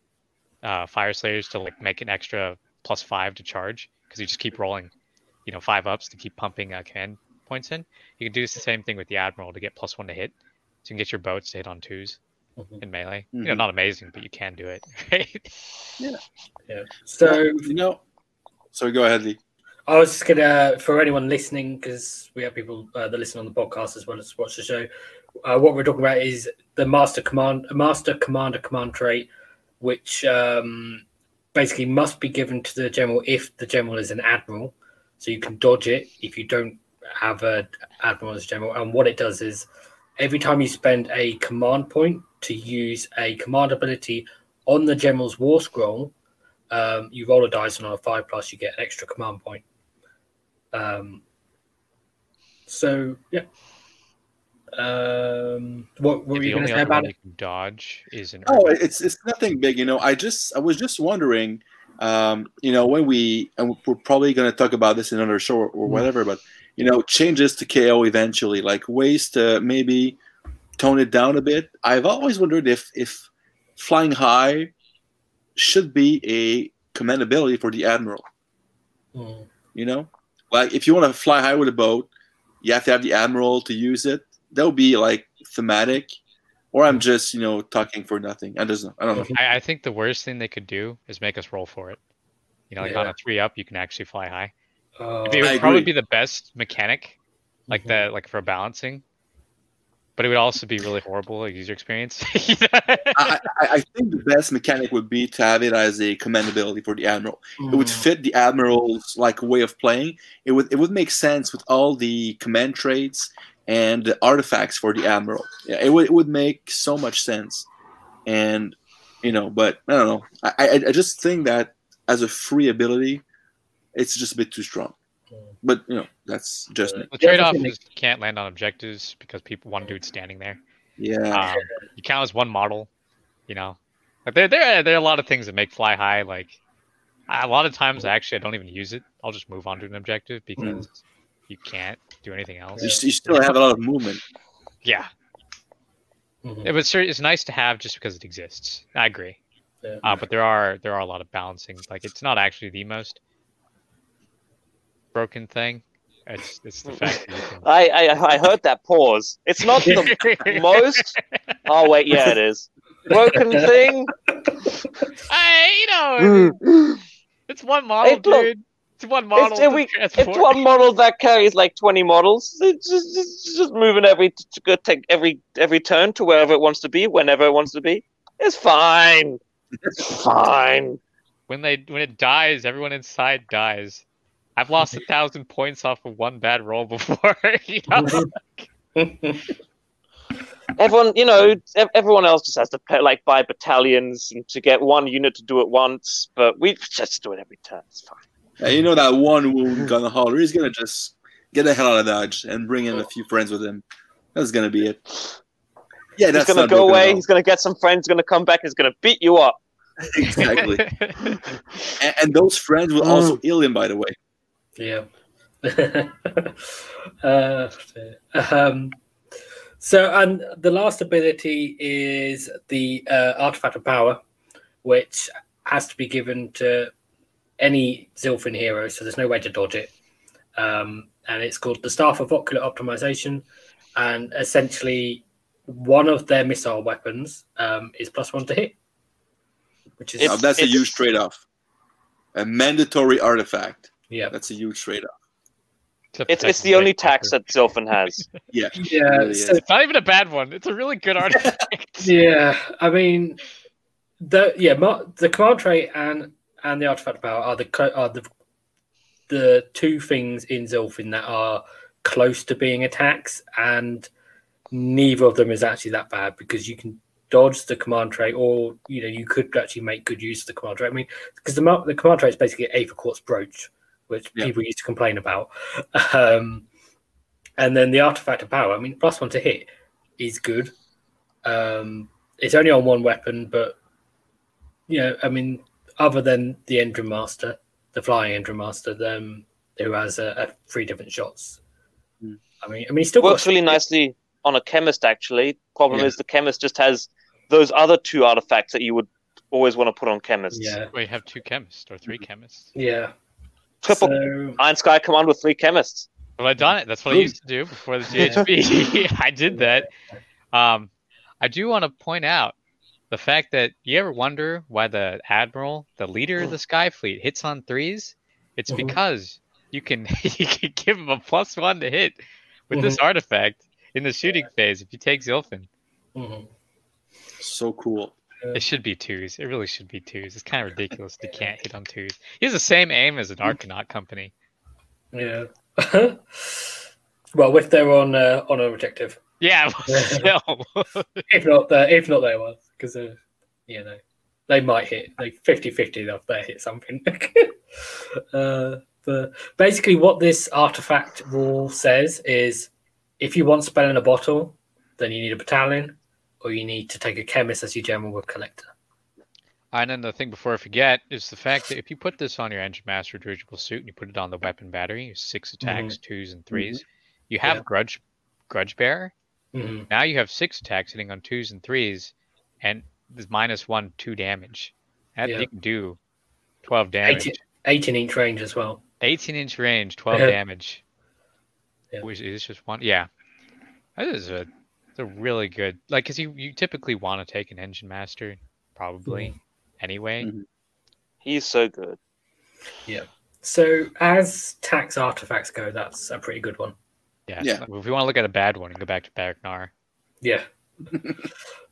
[0.63, 4.59] uh, Fyreslayers to like make an extra plus five to charge because you just keep
[4.59, 4.91] rolling,
[5.47, 7.85] you know, five ups to keep pumping uh, command points in.
[8.19, 10.33] You can do the same thing with the Admiral to get plus one to hit.
[10.85, 12.19] So you can get your boats to hit on twos
[12.59, 12.83] Mhm.
[12.83, 13.27] in melee.
[13.33, 13.59] You know, Mhm.
[13.59, 15.53] not amazing, but you can do it, right?
[15.99, 16.17] Yeah.
[17.05, 18.01] So you know,
[18.71, 19.39] sorry, go ahead, Lee.
[19.87, 23.45] I was just gonna, for anyone listening, because we have people uh, that listen on
[23.45, 24.87] the podcast as well as watch the show.
[25.45, 29.29] Uh, what we're talking about is the master command, master commander command trait,
[29.81, 31.05] which um,
[31.53, 34.73] basically must be given to the general if the general is an admiral.
[35.19, 36.79] So you can dodge it if you don't
[37.15, 37.69] have a
[38.03, 38.73] admiral as general.
[38.75, 39.67] And what it does is
[40.19, 44.27] every time you spend a command point to use a command ability
[44.67, 46.13] on the general's war scroll,
[46.71, 49.43] um, you roll a dice and on a five plus, you get an extra command
[49.45, 49.65] point.
[50.73, 51.23] Um,
[52.67, 53.43] so yeah,
[54.77, 57.17] Um, what were you going to say about it?
[57.37, 58.79] dodge is an Oh, urban.
[58.81, 59.99] it's it's nothing big, you know.
[59.99, 61.63] I just I was just wondering,
[62.01, 65.39] um, you know, when we and we're probably going to talk about this in another
[65.39, 65.93] show or, or Mm.
[65.93, 66.41] whatever, but
[66.77, 70.19] you know, changes to KO eventually, like ways to maybe
[70.79, 71.71] tone it down a bit.
[71.83, 73.29] I've always wondered if if
[73.77, 74.73] flying high
[75.57, 78.25] should be a commendability for the admiral.
[79.15, 79.47] Mm.
[79.75, 80.09] You know,
[80.53, 82.09] like if you want to fly high with a boat,
[82.63, 84.23] you have to have the admiral to use it.
[84.53, 86.09] That would be like thematic.
[86.73, 88.59] Or I'm just, you know, talking for nothing.
[88.59, 89.25] I just, I don't know.
[89.39, 92.01] I, I think the worst thing they could do is make us roll for it.
[92.69, 94.53] You know, like on a three up, you can actually fly high.
[94.99, 95.93] Oh, it would I probably agree.
[95.93, 97.17] be the best mechanic,
[97.69, 97.89] like Mhm.
[97.89, 99.05] the like for balancing.
[100.17, 102.23] But it would also be really horrible like user experience.
[102.35, 106.85] I, I, I think the best mechanic would be to have it as a commendability
[106.85, 107.43] for the admiral.
[107.59, 108.03] It would Mm.
[108.03, 110.19] fit the admiral's like way of playing.
[110.45, 113.31] It would it would make sense with all the command traits
[113.67, 115.45] and the artifacts for the admiral.
[115.67, 117.67] Yeah, it would it would make so much sense.
[118.27, 118.77] And
[119.25, 120.25] you know, but I don't know.
[120.45, 121.75] I I, I just think that
[122.07, 123.23] as a free ability,
[123.95, 124.95] it's just a bit too strong.
[125.35, 125.57] Mm.
[125.63, 127.05] But you know, that's just me.
[127.11, 127.71] the trade off definitely.
[127.71, 130.59] is you can't land on objectives because people one dude standing there.
[130.99, 131.53] Yeah.
[131.53, 131.57] Um,
[131.97, 132.89] you count as one model,
[133.49, 133.77] you know.
[134.27, 136.23] Like there, there, there are a lot of things that make fly high.
[136.23, 136.49] Like
[137.29, 139.03] a lot of times, actually, I don't even use it.
[139.23, 140.89] I'll just move on to an objective because
[141.49, 142.81] you can't do anything else.
[142.83, 144.21] You, you still have a lot of movement.
[144.83, 145.07] Yeah,
[146.45, 146.67] Mhm.
[146.67, 146.95] it was.
[146.95, 148.85] It's nice to have just because it exists.
[148.95, 149.37] I agree.
[149.83, 149.97] Yeah.
[150.05, 151.79] Uh, but there are there are a lot of balancing.
[151.91, 153.21] Like it's not actually the most
[155.15, 155.83] broken thing.
[156.27, 157.37] It's it's the fact can.
[157.65, 159.39] I, I I heard that pause.
[159.47, 161.17] It's not the most.
[161.67, 162.69] Oh wait, yeah, it is.
[163.07, 164.07] Broken thing.
[165.31, 166.95] I, you know, hmm.
[167.49, 168.63] it's one model, Hey, look, dude.
[168.97, 169.59] It's one model.
[169.59, 172.57] It's, we, it's one model that carries like twenty models.
[172.61, 176.61] It's just, it's just moving every to go take every every turn to wherever it
[176.61, 178.05] wants to be, whenever it wants to be.
[178.41, 179.39] It's fine.
[179.83, 180.99] It's fine.
[181.49, 184.07] when they when it dies, everyone inside dies.
[184.57, 187.37] I've lost a thousand points off of one bad roll before.
[187.67, 188.25] you know?
[190.79, 191.55] Everyone, you know,
[191.95, 195.43] everyone else just has to pay, like buy battalions and to get one unit to
[195.43, 196.29] do it once.
[196.35, 197.83] But we just do it every turn.
[197.89, 198.19] It's fine.
[198.59, 200.39] Yeah, you know that one wound gonna holler.
[200.39, 201.17] He's gonna just
[201.53, 203.83] get the hell out of Dodge and bring in a few friends with him.
[204.33, 205.43] That's gonna be it.
[206.17, 207.03] Yeah, He's that's gonna go away.
[207.03, 207.15] at all.
[207.17, 208.09] He's gonna get some friends.
[208.09, 208.61] Gonna come back.
[208.63, 209.61] He's gonna beat you up.
[210.17, 210.79] exactly.
[212.03, 213.43] and, and those friends will also mm.
[213.43, 214.09] heal him, by the way.
[214.77, 215.05] Yeah.
[217.23, 217.71] uh,
[218.51, 218.91] um,
[219.79, 224.21] so, and the last ability is the uh, artifact of power,
[224.83, 225.31] which
[225.65, 226.91] has to be given to
[227.59, 229.91] any Zilfin hero, so there's no way to dodge it.
[230.57, 233.43] Um, and it's called the Staff of Ocular Optimization,
[233.97, 235.25] and essentially,
[235.67, 238.75] one of their missile weapons um, is plus one to hit,
[239.97, 241.47] which is It's- Now, that's a huge trade-off.
[242.35, 243.93] A mandatory artifact.
[244.09, 245.11] Yeah, That's a huge trade-off.
[246.15, 248.29] To It's it's the only tax that Zilfin has.
[248.53, 248.69] Yeah.
[248.75, 249.01] yeah.
[249.03, 250.53] really so- It's not even a bad one.
[250.53, 252.07] It's a really good artifact.
[252.07, 253.39] Yeah, I mean,
[254.21, 256.33] the yeah, mar- the command trait and
[256.63, 258.23] and the artifact power are the co- are the
[259.29, 261.65] the two things in Zilfin that are
[262.05, 264.09] close to being attacks, and
[264.71, 267.01] neither of them is actually that bad because you can
[267.31, 270.53] dodge the command trait, or you know you could actually make good use of the
[270.53, 270.93] command trait.
[270.93, 273.69] I mean, because the the command trait is basically aetherquartz brooch,
[274.09, 274.45] which Yeah.
[274.47, 275.51] people used to complain about,
[276.13, 276.67] um,
[277.59, 278.75] and then the artifact of power.
[278.75, 279.69] I mean, plus one to hit
[280.19, 280.71] is good.
[281.45, 283.79] Um, it's only on one weapon, but
[284.89, 285.63] you know, I mean,
[285.99, 287.57] other than the Endrin Master,
[287.93, 289.47] the Flying Endrin Master, them
[289.79, 291.61] who has a, a three different shots.
[292.21, 292.35] Hmm.
[292.63, 295.05] I mean, I mean, he still Works got really nicely on a chemist.
[295.05, 296.07] Actually, problem Yeah.
[296.07, 297.09] is the chemist just has
[297.51, 299.07] those other two artifacts that you would
[299.51, 300.61] always want to put on chemists.
[300.63, 302.73] Yeah, We have two chemists or three chemists.
[302.75, 303.13] yeah.
[303.85, 306.09] Triple So, Iron Sky Command with three chemists.
[306.39, 306.89] Well, I done it.
[306.89, 309.17] That's what I used to do before the GHB.
[309.21, 309.89] I did that.
[310.53, 310.91] Um,
[311.41, 312.55] I do want to point out
[313.11, 317.21] the fact that you ever wonder why the admiral, the leader of the Sky Fleet,
[317.23, 318.17] hits on threes.
[318.57, 318.77] It's Mhm.
[318.79, 322.15] because you can you can give him a plus one to hit
[322.69, 323.63] with this artifact
[323.95, 324.81] in the shooting phase.
[324.81, 325.69] If you take Zilfin,
[326.17, 326.49] mhm.
[327.41, 328.15] So cool.
[328.55, 329.39] It should be twos.
[329.39, 330.35] It really should be twos.
[330.35, 331.17] It's kind of ridiculous.
[331.21, 332.19] They can't hit on twos.
[332.41, 334.33] He has the same aim as an Arkanaut company.
[335.13, 335.45] yeah.
[337.35, 340.23] well, if they're on uh, on an objective, Yeah, if
[341.45, 343.15] not, uh, if not, they was because uh,
[343.67, 343.97] you know
[344.47, 347.03] they might hit like 50-50 they'll they hit something.
[348.33, 352.71] uh, but basically, what this artifact rule says is,
[353.21, 354.55] if you want spell in a bottle,
[354.99, 355.97] then you need a battalion,
[356.45, 358.67] or you need to take a chemist as your general with collector.
[359.73, 362.39] And then the thing before I forget is the fact that if you put this
[362.39, 365.53] on your engine master dirigible suit and you put it on the weapon battery, six
[365.53, 366.85] attacks, twos and 3s
[367.29, 367.63] you have Yeah.
[367.65, 368.01] grudge
[368.49, 369.13] grudge bearer.
[369.53, 372.13] hmm Now you have six attacks hitting on twos and threes,
[372.61, 374.75] and there's minus one two damage.
[375.17, 375.45] That Yeah.
[375.47, 375.99] can do
[376.63, 377.27] twelve damage.
[377.27, 377.35] 18,
[377.65, 378.83] 18 inch range as well.
[379.01, 380.85] 18 inch range, 12 damage.
[381.93, 382.03] Yeah.
[382.03, 382.81] Which is just one.
[382.83, 383.07] Yeah.
[383.97, 384.47] That is a,
[384.95, 388.37] it's a really good, like, because you, you typically want to take an engine master,
[388.77, 389.39] probably, Mm-hmm.
[389.81, 390.25] anyway.
[390.25, 390.45] Mhm.
[391.19, 391.99] He's so good.
[392.87, 393.03] Yeah.
[393.41, 396.75] So as tax artifacts go, that's a pretty good one.
[397.27, 397.41] Yeah.
[397.43, 397.59] Yeah.
[397.67, 399.69] so if you want to look at a bad one, you go back to Baraknar.
[400.23, 400.43] Yeah.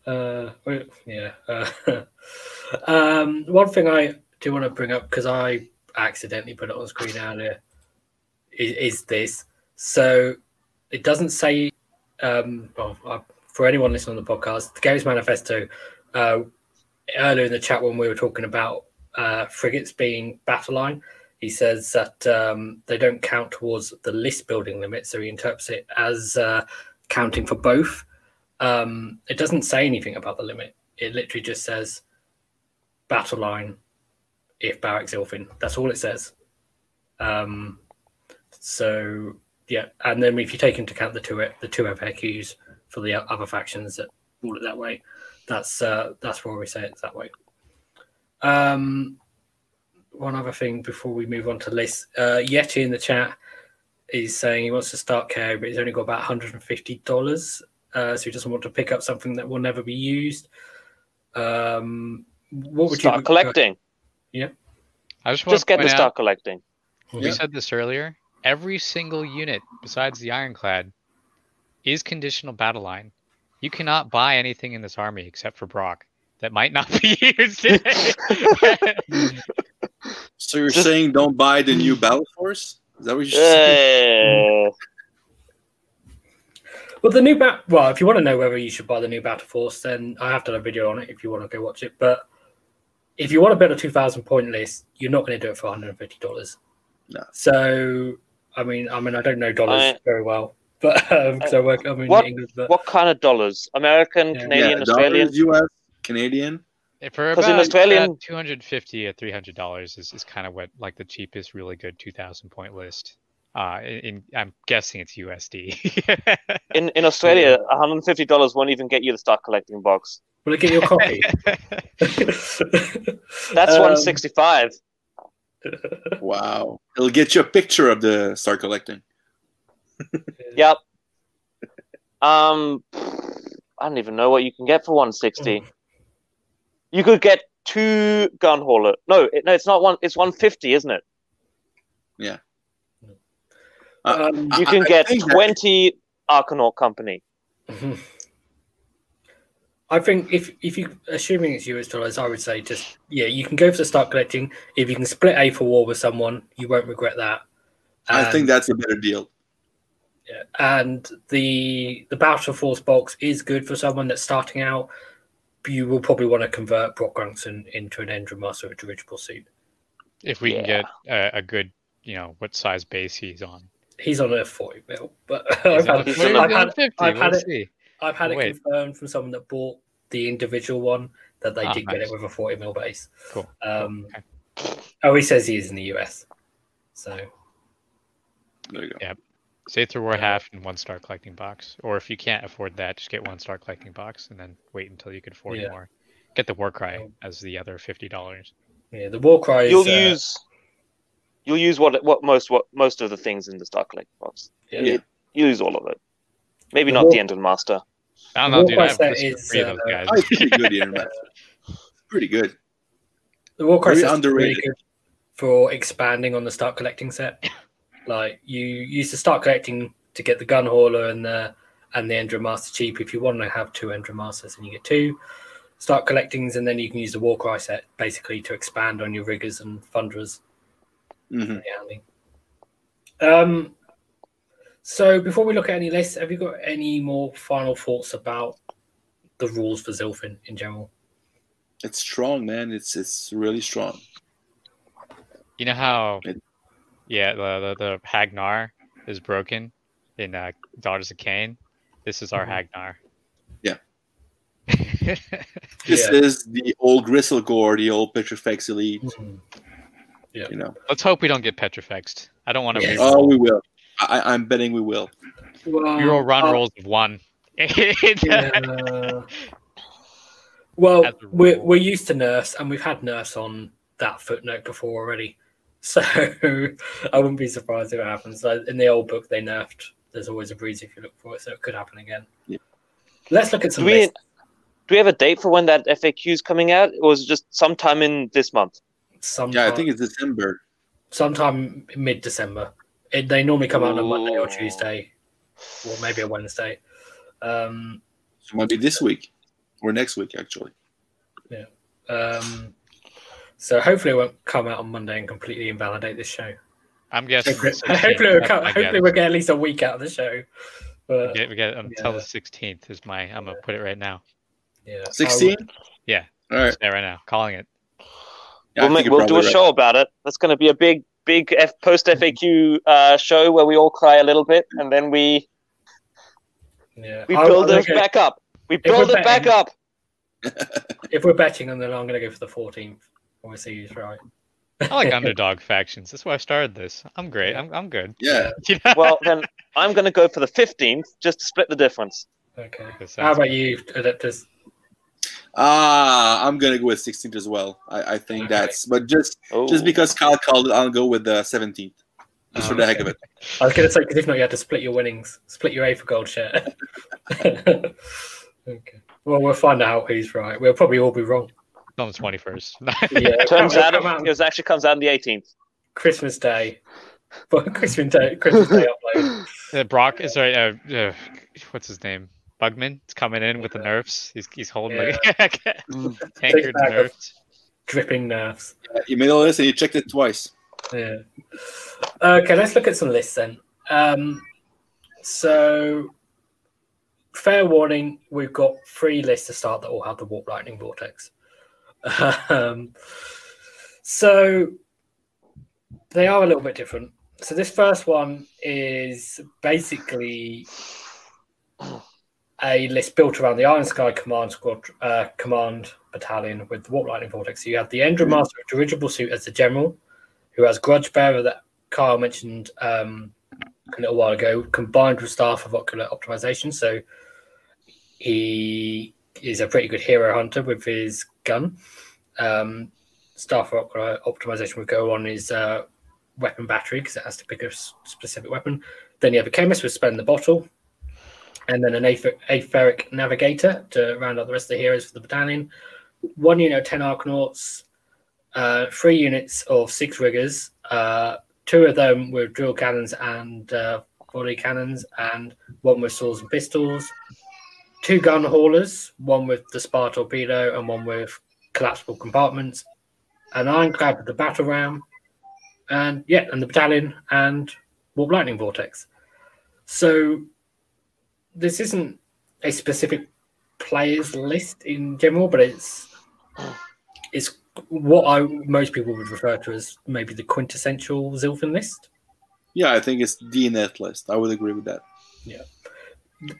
[0.06, 0.50] uh,
[1.06, 1.32] yeah.
[1.48, 2.04] Uh,
[2.88, 6.86] um, one thing I do want to bring up because I accidentally put it on
[6.88, 7.60] screen earlier
[8.52, 9.44] is, is this.
[9.76, 10.34] So
[10.90, 11.71] it doesn't say.
[12.22, 15.68] Um, well, for anyone listening on the podcast, the Games Manifesto.
[16.14, 16.40] Uh,
[17.18, 18.84] earlier in the chat when we were talking about
[19.16, 21.02] uh, frigates being battle line,
[21.40, 25.70] he says that um, they don't count towards the list building limit, so he interprets
[25.70, 26.64] it as uh,
[27.08, 28.04] counting for both.
[28.60, 30.76] Um, it doesn't say anything about the limit.
[30.98, 32.02] It literally just says
[33.08, 33.76] battle line
[34.60, 35.48] if Barak-Zilfin.
[35.58, 36.32] That's all it says.
[37.18, 37.80] Um,
[38.50, 39.34] so
[39.72, 42.56] yeah, and then if you take into account the two the two FAQs
[42.88, 44.08] for the other factions that
[44.42, 45.00] rule it that way,
[45.48, 47.30] that's uh, that's why we say it that way.
[48.42, 49.16] Um,
[50.10, 53.34] one other thing before we move on to lists, uh, Yeti in the chat
[54.10, 57.62] is saying he wants to start care, but he's only got about 150 dollars,
[57.94, 60.48] uh, so he doesn't want to pick up something that will never be used.
[61.34, 63.78] Um, what would Start you collecting.
[64.32, 64.48] Yeah,
[65.24, 66.62] I just want Just get to to point out, start collecting.
[67.14, 67.30] we Yeah.
[67.30, 68.14] said this earlier,
[68.44, 70.92] every single unit besides the Ironclad
[71.84, 73.12] is conditional battle line.
[73.60, 76.06] You cannot buy anything in this army except for Brokk
[76.40, 78.04] that might not be used today.
[80.36, 82.80] So you're saying don't buy the new Battle Force?
[82.98, 84.66] Is that what you're saying?
[84.66, 84.70] Uh,
[87.02, 87.62] Well, the new bat.
[87.68, 90.16] Well, if you want to know whether you should buy the new Battle Force, then
[90.20, 91.10] I have done a video on it.
[91.10, 92.28] If you want to go watch it, but
[93.16, 95.50] if you want to build a two thousand point list, you're not going to do
[95.50, 96.58] it for one hundred and fifty dollars.
[97.08, 97.24] No.
[97.32, 98.18] So,
[98.56, 101.86] I mean, I mean, I don't know dollars I- very well, but because I work,
[101.86, 102.50] I mean, in What- England.
[102.54, 103.68] But what kind of dollars?
[103.74, 104.40] American, Yeah.
[104.42, 105.26] Canadian, yeah, Australian?
[105.28, 105.68] dollars, US,
[106.02, 106.64] Canadian.
[107.12, 110.46] For 'Cause in about Australian- two hundred fifty or three hundred dollars is, is kind
[110.46, 113.16] of what like the cheapest really good two thousand point list.
[113.54, 115.56] Uh, in, in I'm guessing it's USD.
[116.74, 120.22] In in Australia, $150 won't even get you the stock collecting box.
[120.46, 121.20] will it get your copy?
[121.98, 124.70] That's Um, 165.
[126.20, 126.80] Wow.
[126.96, 129.02] It'll get you a picture of the Star Collecting.
[130.56, 130.76] Yep.
[132.20, 135.62] Um, I don't even know what you can get for 160.
[136.92, 138.94] You could get two gun hauler.
[139.08, 139.96] No, it, no, it's not one.
[140.02, 141.04] It's 150, isn't it?
[142.18, 142.38] Yeah.
[144.04, 145.92] Um, You can I get think that- 20
[146.30, 147.22] Arkanaut Company.
[149.92, 153.44] I think if if you assuming it's US dollars, I would say just yeah, you
[153.44, 154.50] can go for the start collecting.
[154.76, 157.42] If you can split A for war with someone, you won't regret that.
[158.08, 159.30] I think that's a better deal.
[160.28, 164.88] Yeah, and the the Battle Force box is good for someone that's starting out.
[165.68, 169.46] You will probably want to convert Brokk Grungsson into an Endrinmaster a dirigible suit.
[170.24, 171.70] if we can get a, a good,
[172.02, 173.68] you know, what size base he's on.
[174.00, 176.92] He's on a 40 mil, but I've had, a he's 40, on a- I've had,
[176.98, 177.68] I've had it-
[178.00, 178.60] I've had it Wait.
[178.64, 179.78] confirmed from someone that bought
[180.12, 181.10] the individual one
[181.40, 183.08] that they Ah, did get it with a 40 mil base.
[183.32, 183.50] Cool.
[183.62, 184.22] Um, Okay.
[185.02, 186.26] Oh, he says he is in the US.
[186.94, 187.18] So
[188.70, 188.98] There you go.
[189.00, 189.14] Yeah.
[189.68, 190.20] Say through war Yeah.
[190.20, 191.76] half and one star collecting box.
[191.82, 194.90] Or if you can't afford that, just get one star collecting box and then wait
[194.90, 195.70] until you can afford Yeah.
[195.70, 195.88] more.
[196.36, 198.52] Get the war cry as the other fifty dollars.
[198.90, 199.70] yeah, the war cry is.
[199.70, 200.36] You'll uh, use
[201.44, 204.50] you'll use what what most what most of the things in the star collecting box.
[204.70, 204.80] Yeah.
[204.82, 205.02] You,
[205.34, 206.00] you use all of it.
[206.72, 207.80] Maybe The not war- the Engine Master.
[208.36, 208.78] I don't The know, dude.
[208.78, 210.08] I have set is, three of those uh, guys.
[210.12, 211.06] It's pretty good here, man.
[212.08, 212.56] Pretty good.
[213.56, 214.64] The war cry Very set's really underrated.
[214.64, 214.74] good
[215.34, 217.48] for expanding on the start collecting set.
[218.06, 221.54] Like you used to start collecting to get the gun hauler and the
[221.94, 223.00] and the Endrinmaster cheap.
[223.00, 225.18] If you want to have two Endrinmasters, and you get two
[225.78, 229.14] start collectings, and then you can use the war cry set basically to expand on
[229.14, 230.40] your riggers and thunderers.
[231.30, 231.56] hmm
[233.20, 233.74] Um,
[234.82, 238.58] so before we look at any lists, have you got any more final thoughts about
[239.38, 240.90] the rules for Zilfin in general?
[241.84, 242.72] It's strong, man.
[242.72, 243.98] It's it's really strong.
[245.58, 246.42] You know how, It-
[247.08, 248.72] yeah, the, the the Hagg Nar
[249.06, 249.72] is broken
[250.18, 251.56] in uh, Daughters of Khaine.
[252.04, 252.48] This is our Mhm.
[252.48, 252.98] Hagg Nar.
[253.62, 253.76] Yeah.
[254.66, 255.20] this
[255.86, 256.10] Yeah.
[256.12, 259.02] is the old Gristlegore, the old Petrifex Elite.
[259.02, 259.38] Mhm.
[260.34, 260.74] You know.
[260.88, 262.30] Let's hope we don't get petrifexed.
[262.46, 262.82] I don't want to.
[262.82, 262.98] Yes.
[263.00, 263.60] Oh, we will.
[263.98, 265.10] I, I'm betting we will.
[265.66, 267.20] Well, Euro run uh, rolls of one.
[267.58, 269.22] yeah.
[270.76, 275.36] Well, we're, we're used to Nurse, and we've had Nurse on that footnote before already.
[275.84, 278.44] So I wouldn't be surprised if it happens.
[278.44, 279.82] Like, In the old book, they nerfed.
[280.12, 282.24] There's always a breeze if you look for it, so it could happen again.
[282.46, 282.58] Yeah.
[283.32, 284.12] Let's look at Do some we do
[284.90, 287.52] we have a date for when that FAQ is coming out, or is it just
[287.52, 288.80] sometime in this month?
[289.18, 290.60] Sometime, Yeah, I think it's December.
[291.10, 292.72] sometime mid December.
[293.12, 295.12] It, they normally come out on a Monday or Tuesday,
[295.88, 296.78] or maybe a Wednesday.
[297.42, 298.02] Um,
[298.40, 299.32] So it might be this week
[299.82, 300.72] or next week, actually.
[302.08, 302.74] um,
[303.56, 306.52] so hopefully it won't come out on Monday and completely invalidate this show.
[307.12, 307.54] I'm guessing.
[307.54, 310.08] Hopefully, hopefully, we'll, come, my hopefully we'll get at least a week out of the
[310.08, 310.42] show.
[311.06, 312.18] But We get, we get until Yeah.
[312.18, 313.22] the 16th is my.
[313.22, 314.22] I'm gonna put it right now.
[314.86, 315.56] yeah, 16?
[316.06, 316.24] Yeah.
[316.50, 316.76] All right.
[316.80, 317.66] Say right now, calling it.
[318.76, 319.52] Yeah, we'll make, we'll do a right.
[319.52, 320.08] show about it.
[320.24, 323.90] That's going to be a big, big F- post FAQ uh, show where we all
[323.90, 325.48] cry a little bit, and then we
[326.96, 327.24] yeah.
[327.28, 328.42] we build it go- back up.
[328.68, 329.70] We build it back up.
[331.12, 332.96] If we're betting, and then I'm going to go for the 14th.
[333.42, 334.18] We'll see who's right.
[334.80, 336.10] I like underdog factions.
[336.10, 337.04] That's why I started this.
[337.16, 337.54] I'm great.
[337.54, 338.14] I'm I'm good.
[338.18, 338.50] Yeah.
[338.68, 338.94] You know?
[338.96, 339.42] Well, then
[339.76, 342.26] I'm going to go for the 15th just to split the difference.
[342.58, 342.86] Okay.
[343.18, 343.52] How about good.
[343.52, 344.46] you, Adeptus?
[345.54, 347.78] Ah, I'm gonna go with 16th as well.
[347.88, 348.54] I, I think Okay.
[348.54, 349.66] that's, but just Oh.
[349.68, 351.92] just because Kyle called it, I'll go with the 17th,
[352.56, 353.16] just for the heck of it.
[353.60, 355.72] I was going to say because if not, you had to split your winnings, split
[355.72, 356.64] your aethergold share.
[358.68, 359.00] okay.
[359.24, 360.60] Well, we'll find out who's right.
[360.60, 361.50] We'll probably all be wrong.
[361.98, 362.72] on the 21st.
[363.12, 363.44] Yeah.
[363.44, 365.54] turns it'll out come it was actually comes out on the 18th.
[365.94, 366.80] Christmas Day.
[367.50, 369.46] But Christmas Day, Christmas Day upload.
[369.74, 370.54] Uh, Brokk is sorry.
[370.54, 371.12] Uh, uh,
[371.70, 372.28] what's his name?
[372.62, 373.00] Bugman.
[373.08, 374.30] Is coming in with the nerfs.
[374.34, 375.18] He's he's holding like
[376.36, 377.34] tankard bag of- nerfs.
[377.86, 378.76] Dripping nerves.
[379.08, 380.50] You made all this and you checked it twice.
[380.92, 381.18] Yeah.
[382.22, 383.58] Okay, let's look at some lists then.
[383.90, 384.40] Um,
[385.22, 386.14] so,
[387.34, 391.32] fair warning, we've got three lists to start that all have the Warp Lightning Vortex.
[392.48, 392.94] Um,
[394.02, 394.68] so,
[396.10, 397.10] they are a little bit different.
[397.40, 400.66] So, this first one is basically
[402.64, 407.08] a list built around the Iron Sky Command Squad, uh, Command Battalion with the Warp
[407.08, 407.64] Lightning Vortex.
[407.64, 409.96] So, you have the Endrinmaster of Dirigible Suit as the general
[410.52, 413.32] who has Grudge Bearer that Kyle mentioned um,
[413.96, 416.72] a little while ago, combined with Staff of Ocular Optimization.
[416.72, 417.00] So
[418.18, 421.76] he is a pretty good hero hunter with his gun.
[422.38, 422.92] Um,
[423.34, 425.82] Staff of Ocular Optimization would go on his uh,
[426.38, 427.70] weapon battery because it has to pick a
[428.04, 428.82] specific weapon.
[429.20, 430.68] Then you have a chemist with Spend the Bottle.
[431.68, 435.14] And then an Aether- Aetheric Navigator to round out the rest of the heroes for
[435.14, 435.70] the battalion.
[436.36, 437.84] One unit of 10 Arkanauts,
[438.54, 441.36] uh, three units of six riggers, uh,
[441.66, 444.02] two of them with drill cannons and uh,
[444.32, 447.10] volley cannons, and one with swords and pistols.
[448.02, 451.38] Two gun haulers, one with the spar torpedo and one with
[451.72, 452.84] collapsible compartments.
[453.54, 455.02] An ironclad with the battle ram,
[455.90, 457.70] and yeah, and the battalion and
[458.16, 459.06] warp lightning vortex.
[459.84, 460.42] So
[461.54, 462.18] this isn't
[462.62, 463.28] a specific
[463.78, 466.08] players list in general, but it's
[467.32, 472.10] it's what I most people would refer to as maybe the quintessential Zilfin list.
[472.74, 474.30] Yeah, I think it's the net list.
[474.30, 475.02] I would agree with that.
[475.44, 475.62] Yeah,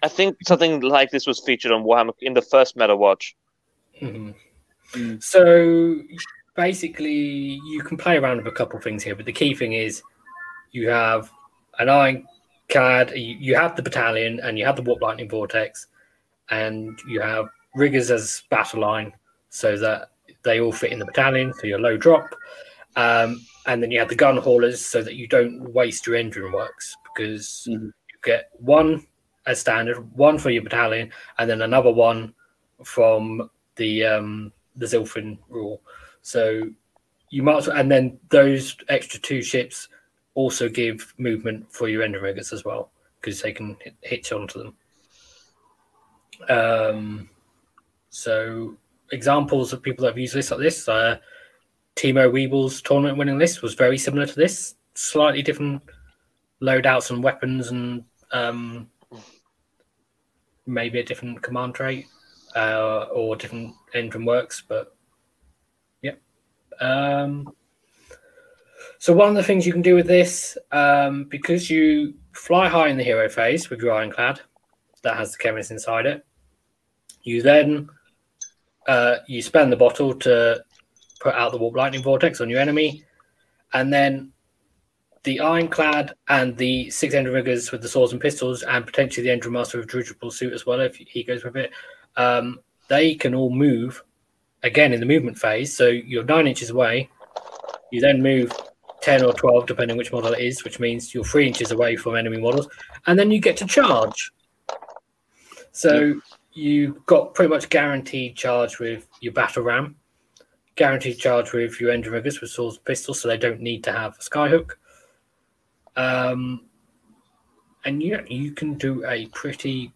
[0.02, 3.36] I think something like this was featured on Warhammer in the first Meta Watch.
[4.00, 4.34] Mhm.
[4.92, 5.22] Mm.
[5.22, 6.00] So
[6.54, 9.72] basically, you can play around with a couple of things here, but the key thing
[9.72, 10.02] is
[10.72, 11.30] you have
[11.78, 11.88] an
[12.74, 15.86] you, you have the battalion, and you have the warp lightning vortex,
[16.50, 19.12] and you have riggers as battle line,
[19.50, 20.10] so that
[20.42, 22.34] they all fit in the battalion, so you're low drop.
[22.96, 26.52] Um, and then you have the gun haulers, so that you don't waste your engine
[26.52, 27.86] works because Mhm.
[27.86, 27.92] you
[28.22, 29.06] get one
[29.46, 32.34] as standard, one for your battalion, and then another one
[32.84, 35.82] from the um, the Zilfin rule.
[36.22, 36.70] So
[37.30, 39.88] you might, as well, and then those extra two ships
[40.34, 44.74] also give movement for your Endrinriggers as well because they can hit, hitch onto them.
[46.48, 47.30] Um,
[48.10, 48.76] so
[49.12, 51.18] examples of people that have used lists like this, uh,
[51.96, 55.82] Timo Weeble's tournament winning list was very similar to this, slightly different
[56.62, 58.88] loadouts and weapons and um,
[60.66, 62.06] maybe a different command trait
[62.56, 64.96] uh, or different engine works, but
[66.00, 66.14] yeah.
[66.80, 67.52] Um,
[69.02, 72.86] so one of the things you can do with this, um, because you fly high
[72.86, 74.40] in the hero phase with your ironclad,
[75.02, 76.24] that has the chemist inside it.
[77.24, 77.88] You then
[78.86, 80.62] uh, you spend the bottle to
[81.18, 83.02] put out the warp lightning vortex on your enemy,
[83.72, 84.30] and then
[85.24, 89.80] the ironclad and the six Endrinriggers with the swords and pistols, and potentially the Endrinmaster
[89.80, 91.72] with Dirigible suit as well, if he goes with it,
[92.16, 94.04] um, they can all move
[94.62, 95.76] again in the movement phase.
[95.76, 97.10] So you're nine inches away.
[97.90, 98.52] You then move
[99.02, 102.16] 10 or 12, depending which model it is, which means you're three inches away from
[102.16, 102.68] enemy models.
[103.06, 104.30] And then you get to charge.
[105.72, 106.16] So yep.
[106.52, 109.96] you got pretty much guaranteed charge with your battle ram,
[110.76, 114.14] guaranteed charge with your Endrinriggers with swords and pistols, so they don't need to have
[114.14, 114.72] a skyhook.
[115.96, 116.66] Um,
[117.84, 119.92] and yeah, you can do a pretty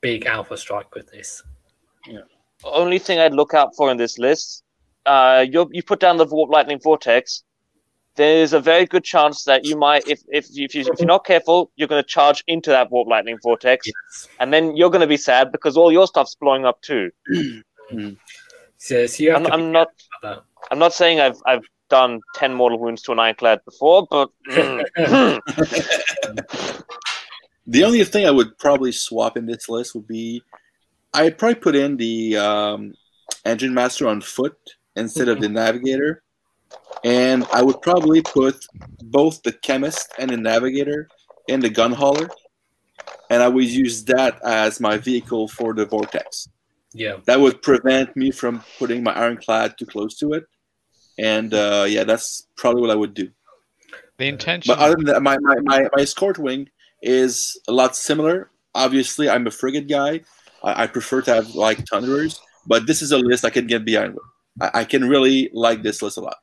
[0.00, 1.42] big alpha strike with this.
[2.06, 2.20] Yeah.
[2.64, 4.64] Only thing I'd look out for in this list,
[5.06, 7.44] uh, you you put down the warp lightning vortex.
[8.16, 11.24] There's a very good chance that you might, if if if, you, if you're not
[11.24, 14.28] careful, you're going to charge into that warp lightning vortex, yes.
[14.38, 17.10] and then you're going to be sad because all your stuff's blowing up too.
[17.92, 18.16] mm.
[18.78, 19.88] so, so I'm, I'm not.
[20.70, 24.30] I'm not saying I've I've done 10 mortal wounds to an ironclad before, but.
[27.66, 30.42] the only thing I would probably swap in this list would be
[31.14, 32.94] I'd probably put in the um,
[33.44, 34.56] master on foot
[34.96, 35.54] instead of the mm-hmm.
[35.54, 36.23] navigator.
[37.04, 38.64] And I would probably put
[39.02, 41.08] both the chemist and the navigator
[41.48, 42.28] in the gun hauler.
[43.30, 46.48] And I would use that as my vehicle for the vortex.
[46.92, 47.16] Yeah.
[47.26, 50.44] That would prevent me from putting my ironclad too close to it
[51.18, 53.30] and uh, yeah, that's probably what I would do.
[54.18, 54.72] The intention.
[54.72, 56.68] But other than that, my, my, my, my escort wing
[57.02, 58.50] is a lot similar.
[58.74, 60.20] Obviously, I'm a frigate guy.
[60.62, 63.84] I, I prefer to have like thunderers, but this is a list I can get
[63.84, 64.24] behind with.
[64.60, 66.36] I, I can really like this list a lot.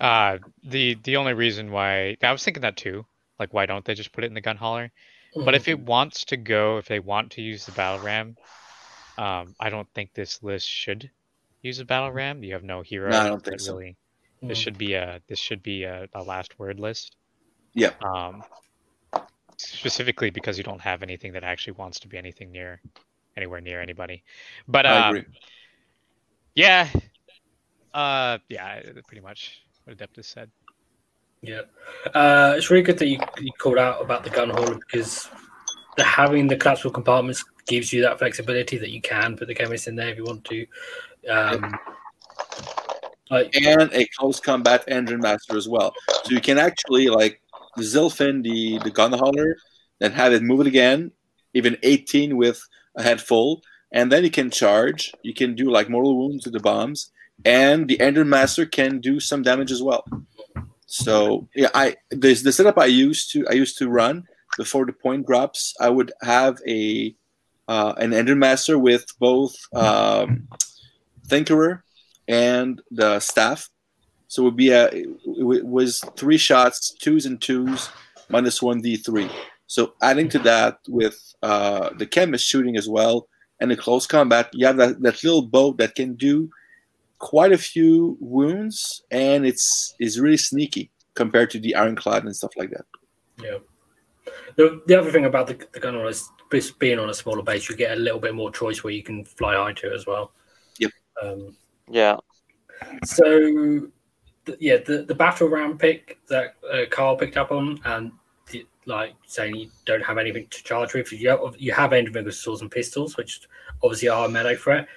[0.00, 3.06] Uh the the only reason why I was thinking that too.
[3.38, 4.90] Like, why don't they just put it in the gun hauler?
[5.34, 5.44] Mm-hmm.
[5.44, 8.36] But if it wants to go, if they want to use the battle ram,
[9.18, 11.10] um, I don't think this list should
[11.62, 12.42] use a battle ram?
[12.42, 13.10] You have no hero.
[13.10, 13.76] No, I don't think so.
[13.76, 13.96] Really,
[14.42, 17.16] this should be a this should be a, a last word list.
[17.74, 17.90] Yeah.
[18.02, 18.42] Um,
[19.58, 22.80] specifically because you don't have anything that actually wants to be anything near
[23.36, 24.22] anywhere near anybody.
[24.66, 25.26] But I um.
[26.54, 26.88] Yeah.
[27.92, 30.50] Uh, yeah, pretty much what Adeptus said.
[31.42, 31.62] Yeah,
[32.12, 35.28] uh, it's really good that you, you called out about the gun hauler because
[35.96, 39.86] the, having the collapsible compartments gives you that flexibility that you can put the chemist
[39.86, 40.66] in there if you want to.
[41.30, 41.72] Um,
[43.30, 45.92] like, and a close combat engine master as well.
[46.24, 47.40] So you can actually like
[47.78, 49.56] Zilfin the the gun hauler,
[50.00, 51.12] then have it move it again,
[51.54, 52.60] even 18 with
[52.96, 53.62] a head full,
[53.92, 55.12] and then you can charge.
[55.22, 57.12] You can do like mortal wounds with the bombs,
[57.44, 60.04] and the Endrinmaster can do some damage as well.
[60.86, 64.24] So yeah, I there's the setup I used to I used to run
[64.56, 65.74] before the point drops.
[65.80, 67.14] I would have a
[67.68, 70.48] uh, an master with both um,
[71.28, 71.82] Tinkerer
[72.28, 73.68] and the staff.
[74.28, 77.90] So it would be a it was three shots, twos and twos,
[78.28, 79.30] minus one d three.
[79.66, 83.28] So adding to that with uh, the chemist shooting as well
[83.60, 86.48] and the close combat, you have that, that little boat that can do
[87.18, 92.52] quite a few wounds and it's is really sneaky compared to the ironclad and stuff
[92.56, 92.84] like that.
[93.42, 93.58] Yeah.
[94.56, 96.30] The, the other thing about the, the gun is
[96.78, 99.24] being on a smaller base, you get a little bit more choice where you can
[99.24, 100.32] fly high to as well.
[101.22, 101.56] Um,
[101.88, 102.16] yeah.
[103.04, 103.88] So,
[104.58, 108.12] yeah, the, the battle ram pick that uh, Carl picked up on, and
[108.50, 112.34] the, like saying you don't have anything to charge with, you have, you have Endrinriggers
[112.34, 113.40] swords and pistols, which
[113.82, 114.88] obviously are a melee threat.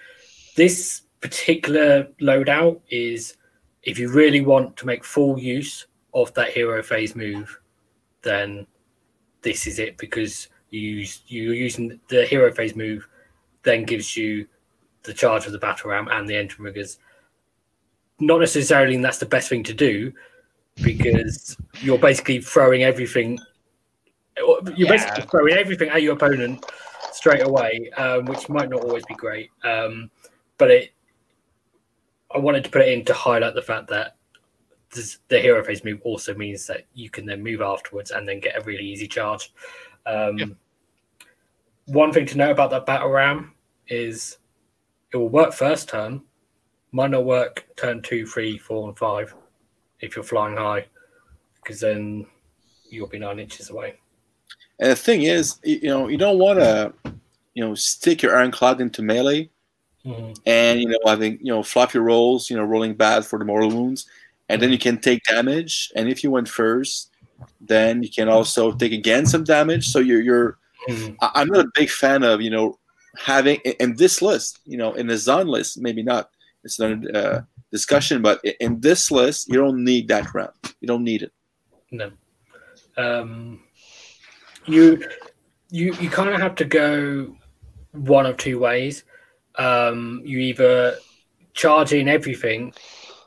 [0.56, 3.36] This particular loadout is
[3.84, 7.60] if you really want to make full use of that hero phase move,
[8.22, 8.66] then
[9.42, 13.08] this is it because you use, you're using the hero phase move,
[13.64, 14.48] then gives you
[15.04, 16.98] the charge of the battle ram and the Endrinriggers.
[18.20, 20.12] Not necessarily that's the best thing to do
[20.84, 23.40] because you're basically throwing everything.
[24.38, 24.90] You're yeah.
[24.90, 26.66] basically throwing everything at your opponent
[27.14, 29.50] straight away, um, which might not always be great.
[29.64, 30.12] Um,
[30.58, 30.92] but it,
[32.34, 34.16] I wanted to put it in to highlight the fact that
[34.94, 38.40] this, the hero phase move also means that you can then move afterwards and then
[38.40, 39.54] get a really easy charge.
[40.06, 40.46] Um, yeah.
[41.88, 43.54] One thing to note about that battle ram
[43.88, 44.38] is
[45.12, 46.22] it will work first turn,
[46.92, 49.34] might not work turn two, three, four, and five
[50.00, 50.86] if you're flying high,
[51.56, 52.26] because then
[52.90, 53.96] you'll be nine inches away.
[54.80, 56.94] And the thing is, you know, you don't want to,
[57.54, 59.50] you know, stick your ironclad into melee,
[60.06, 60.34] mm-hmm.
[60.46, 63.40] and you know, I think you know, flop your rolls, you know, rolling bad for
[63.40, 64.06] the mortal wounds,
[64.48, 64.62] and mm-hmm.
[64.62, 65.92] then you can take damage.
[65.96, 67.12] And if you went first,
[67.62, 69.88] then you can also take again some damage.
[69.88, 70.58] So you're, you're.
[70.88, 71.16] Mm-hmm.
[71.22, 72.80] I'm not a big fan of you know
[73.18, 76.30] having in this list, you know, in the Zon list, maybe not.
[76.64, 77.42] It's not a uh,
[77.72, 80.56] discussion, but in this list, you don't need that ramp.
[80.82, 81.32] You don't need it.
[81.92, 82.12] No.
[82.98, 83.62] Um,
[84.66, 85.04] you
[85.70, 87.36] you you kind of have to go
[87.92, 89.04] one of two ways.
[89.60, 90.98] Um, you either
[91.54, 92.74] charge in everything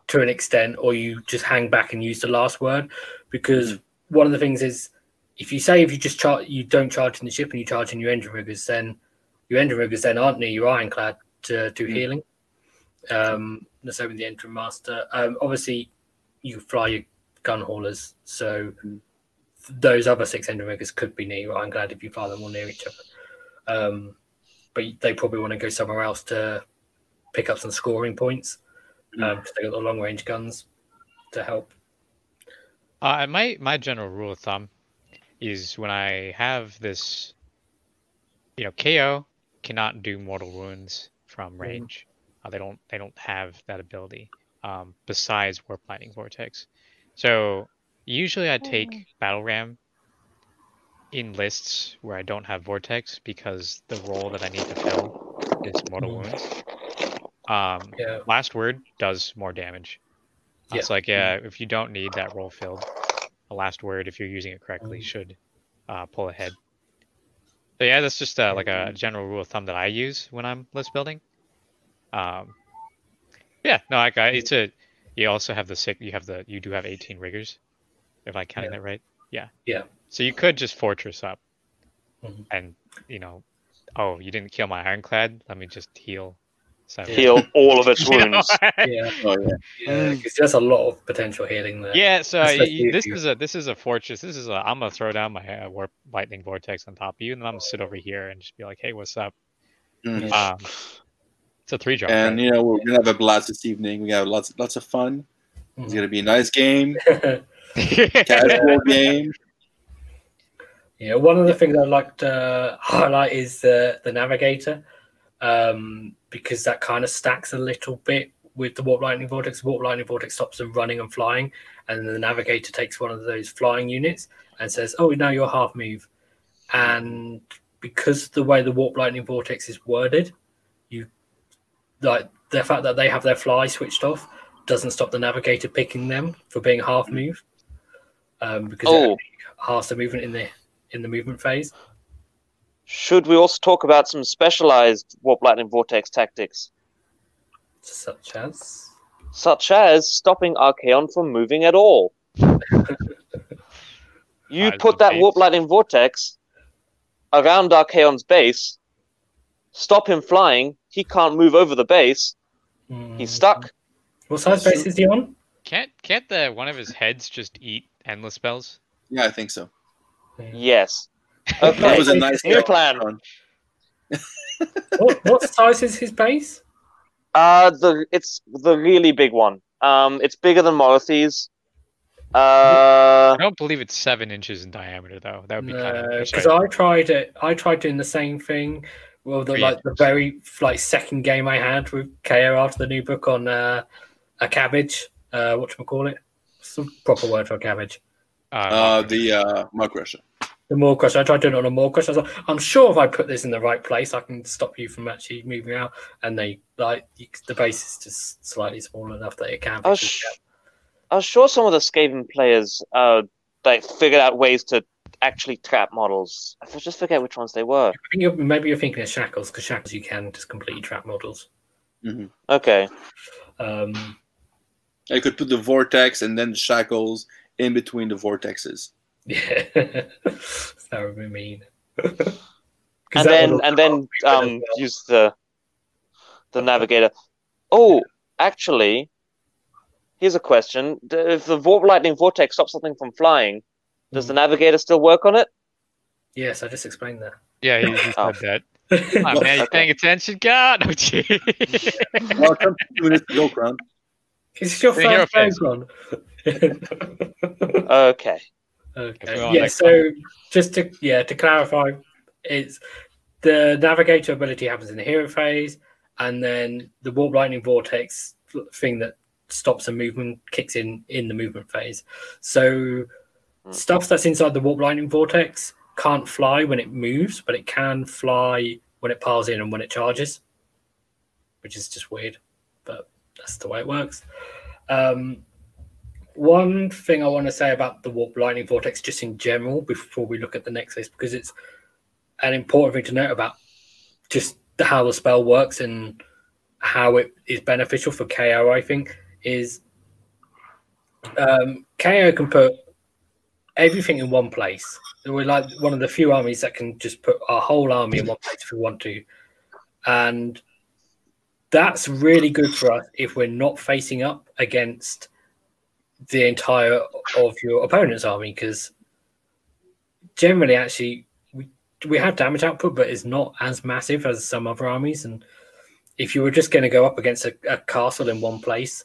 [0.08, 2.90] to an extent, or you just hang back and use the last word.
[3.30, 3.80] Because mm.
[4.08, 4.88] one of the things is,
[5.38, 7.66] if you say if you just charge, you don't charge in the ship and you
[7.66, 8.96] charge in your engine riggers, then
[9.48, 11.94] your engine riggers then aren't near your ironclad to do mm.
[11.94, 12.22] healing.
[13.10, 15.04] Um, the same with the engine master.
[15.12, 15.90] Um, obviously,
[16.42, 17.02] you fly your
[17.42, 19.00] gun haulers, so mm.
[19.68, 22.48] those other six engine riggers could be near your ironclad if you fly them all
[22.48, 23.76] near each other.
[23.78, 24.16] Um,
[24.74, 26.64] but they probably want to go somewhere else to
[27.34, 28.58] pick up some scoring points
[29.10, 30.66] because um, they got the long range guns
[31.32, 31.72] to help.
[33.00, 34.68] Uh, my my general rule of thumb
[35.40, 37.34] is when I have this,
[38.56, 39.26] you know, KO
[39.62, 41.62] cannot do mortal wounds from mm-hmm.
[41.62, 42.06] range.
[42.06, 42.46] Mm.
[42.46, 44.30] Uh, they don't they don't have that ability
[44.62, 46.66] um, besides warp lightning vortex.
[47.14, 47.68] So
[48.04, 49.06] usually I take mm.
[49.18, 49.78] battle ram
[51.12, 55.60] in lists where I don't have vortex because the role that I need to fill
[55.64, 56.22] is mortal mm.
[56.22, 56.62] wounds.
[57.48, 58.20] Um, yeah.
[58.26, 60.00] Last word does more damage.
[60.72, 60.78] Yeah.
[60.78, 62.82] It's like yeah, if you don't need that role filled,
[63.50, 65.02] a last word, if you're using it correctly, mm.
[65.02, 65.36] should
[65.88, 66.52] uh, pull ahead.
[67.78, 70.46] So yeah, that's just uh, like a general rule of thumb that I use when
[70.46, 71.20] I'm list building.
[72.12, 72.54] Um,
[73.64, 74.72] yeah, no, like I, it's a.
[75.16, 75.98] You also have the sick.
[76.00, 76.44] You have the.
[76.46, 77.58] You do have 18 riggers,
[78.24, 78.78] if I'm counting yeah.
[78.78, 79.02] that right.
[79.30, 79.48] Yeah.
[79.66, 79.82] Yeah.
[80.12, 81.38] So you could just fortress up,
[82.22, 82.42] mm-hmm.
[82.50, 82.74] and
[83.08, 83.42] you know,
[83.96, 85.42] oh, you didn't kill my ironclad.
[85.48, 86.36] Let me just heal
[86.86, 88.54] so heal all of its wounds.
[88.60, 90.14] yeah, oh, yeah, yeah.
[90.36, 91.96] there's a lot of potential healing there.
[91.96, 94.20] Yeah, so this is a this is a fortress.
[94.20, 97.20] This is a I'm gonna throw down my uh, warp lightning vortex on top of
[97.22, 99.32] you, and then I'm gonna sit over here and just be like, hey, what's up?
[100.04, 100.30] Mm-hmm.
[100.30, 100.58] Um,
[101.62, 102.10] it's a three drop.
[102.10, 102.44] And right?
[102.44, 104.02] you know we're gonna have a blast this evening.
[104.02, 105.24] We got lots lots of fun.
[105.78, 105.84] Mm-hmm.
[105.84, 106.98] It's gonna be a nice game,
[107.74, 109.32] casual game.
[111.02, 114.84] Yeah, one of the things I'd like to highlight is uh, the navigator
[115.40, 119.62] um, because that kind of stacks a little bit with the warp lightning vortex.
[119.62, 121.50] The warp lightning vortex stops them running and flying,
[121.88, 124.28] and then the navigator takes one of those flying units
[124.60, 126.06] and says, "Oh, now you're half move."
[126.72, 127.40] And
[127.80, 130.32] because the way the warp lightning vortex is worded,
[130.88, 131.08] you
[132.00, 134.28] like the fact that they have their fly switched off
[134.66, 137.42] doesn't stop the navigator picking them for being half move,
[138.40, 139.14] um, because oh.
[139.14, 139.18] it
[139.58, 140.48] halves the movement in the
[140.92, 141.72] in the movement phase.
[142.84, 146.70] Should we also talk about some specialized warp lightning vortex tactics?
[147.80, 148.90] Such as?
[149.32, 152.12] Such as stopping Archaon from moving at all.
[154.50, 156.38] you put that warp lightning vortex
[157.32, 158.78] around Archaon's base,
[159.72, 162.36] stop him flying, he can't move over the base,
[162.90, 163.18] mm.
[163.18, 163.72] he's stuck.
[164.28, 165.34] What size base is he on?
[165.64, 168.80] Can't can't the one of his heads just eat endless spells?
[169.10, 169.70] Yeah, I think so.
[170.52, 171.08] Yes.
[171.60, 171.80] Okay.
[171.80, 173.00] that was a nice new plan.
[174.98, 176.62] what, what size is his base?
[177.34, 179.60] Uh the it's the really big one.
[179.82, 181.50] Um, it's bigger than Morathi's.
[182.34, 185.44] Uh, I don't believe it's seven inches in diameter, though.
[185.48, 187.36] That would be no, kind of because I tried it.
[187.42, 188.86] I tried doing the same thing.
[189.24, 193.02] Well, the like the very like second game I had with KO after the new
[193.02, 193.82] book on uh,
[194.40, 195.08] a cabbage.
[195.32, 196.16] Uh, what do we call it?
[196.58, 198.00] What's the proper word for a cabbage?
[198.50, 200.18] Uh, uh the uh, mud crusher
[200.72, 201.20] the more question.
[201.20, 202.14] I tried doing it on a more question.
[202.14, 204.42] I was like, I'm sure if I put this in the right place, I can
[204.42, 205.92] stop you from actually moving out.
[206.22, 207.06] And they like
[207.46, 209.82] the base is just slightly small enough that it can.
[209.84, 210.24] I was, sh-
[211.10, 213.20] I was sure some of the Skaven players uh
[213.66, 214.82] like figured out ways to
[215.20, 216.56] actually trap models.
[216.62, 217.90] I just forget which ones they were.
[217.90, 221.04] I think you're, maybe you're thinking of shackles because shackles you can just completely trap
[221.04, 221.50] models.
[222.02, 222.26] Mm-hmm.
[222.48, 222.88] Okay.
[223.58, 224.16] Um,
[225.10, 227.26] I could put the vortex and then the shackles
[227.58, 228.92] in between the vortexes.
[229.26, 231.62] Yeah, that would be mean.
[232.02, 234.60] and then and then um, well.
[234.76, 235.34] use the
[236.52, 237.10] the navigator.
[237.70, 238.02] Oh,
[238.38, 239.08] actually,
[240.18, 243.62] here's a question: If the warp lightning vortex stops something from flying,
[244.12, 244.36] does the hmm.
[244.36, 245.48] navigator still work on it?
[246.34, 247.34] Yes, I just explained that.
[247.60, 248.32] Yeah, he, he oh.
[248.32, 248.62] said that.
[249.24, 250.36] oh, man, you paying attention?
[250.38, 251.24] God, oh, gee.
[252.36, 253.76] Welcome to two minutes to go, Crown.
[254.60, 255.86] Is your first phone,
[256.46, 258.40] okay.
[258.96, 259.54] Okay.
[259.54, 259.66] Yeah.
[259.66, 260.10] So
[260.50, 261.92] just to yeah to clarify,
[262.44, 262.78] it's
[263.40, 265.78] the navigator ability happens in the hero phase,
[266.18, 268.34] and then the warp lightning vortex
[268.74, 269.16] thing that
[269.48, 272.04] stops a movement kicks in in the movement phase.
[272.40, 273.04] So
[273.64, 273.72] hmm.
[273.72, 278.04] stuff that's inside the warp lightning vortex can't fly when it moves, but it can
[278.04, 280.40] fly when it piles in and when it charges,
[281.62, 282.38] which is just weird,
[282.84, 284.22] but that's the way it works.
[284.88, 285.38] Um,
[286.34, 290.26] one thing I want to say about the warp lightning vortex, just in general, before
[290.26, 291.52] we look at the next list, because it's
[292.42, 293.54] an important thing to note about
[294.30, 296.22] just how the spell works and
[296.78, 298.70] how it is beneficial for KO.
[298.70, 299.80] I think is
[301.38, 302.72] um, KO can put
[303.76, 304.98] everything in one place.
[305.26, 308.26] We're like one of the few armies that can just put our whole army in
[308.26, 309.22] one place if we want to,
[310.06, 310.60] and
[311.70, 315.28] that's really good for us if we're not facing up against
[316.28, 317.00] the entire
[317.38, 318.92] of your opponent's army because
[320.36, 321.68] generally actually we
[322.08, 325.24] we have damage output but it's not as massive as some other armies.
[325.24, 325.44] And
[326.18, 329.04] if you were just going to go up against a, a, castle in one place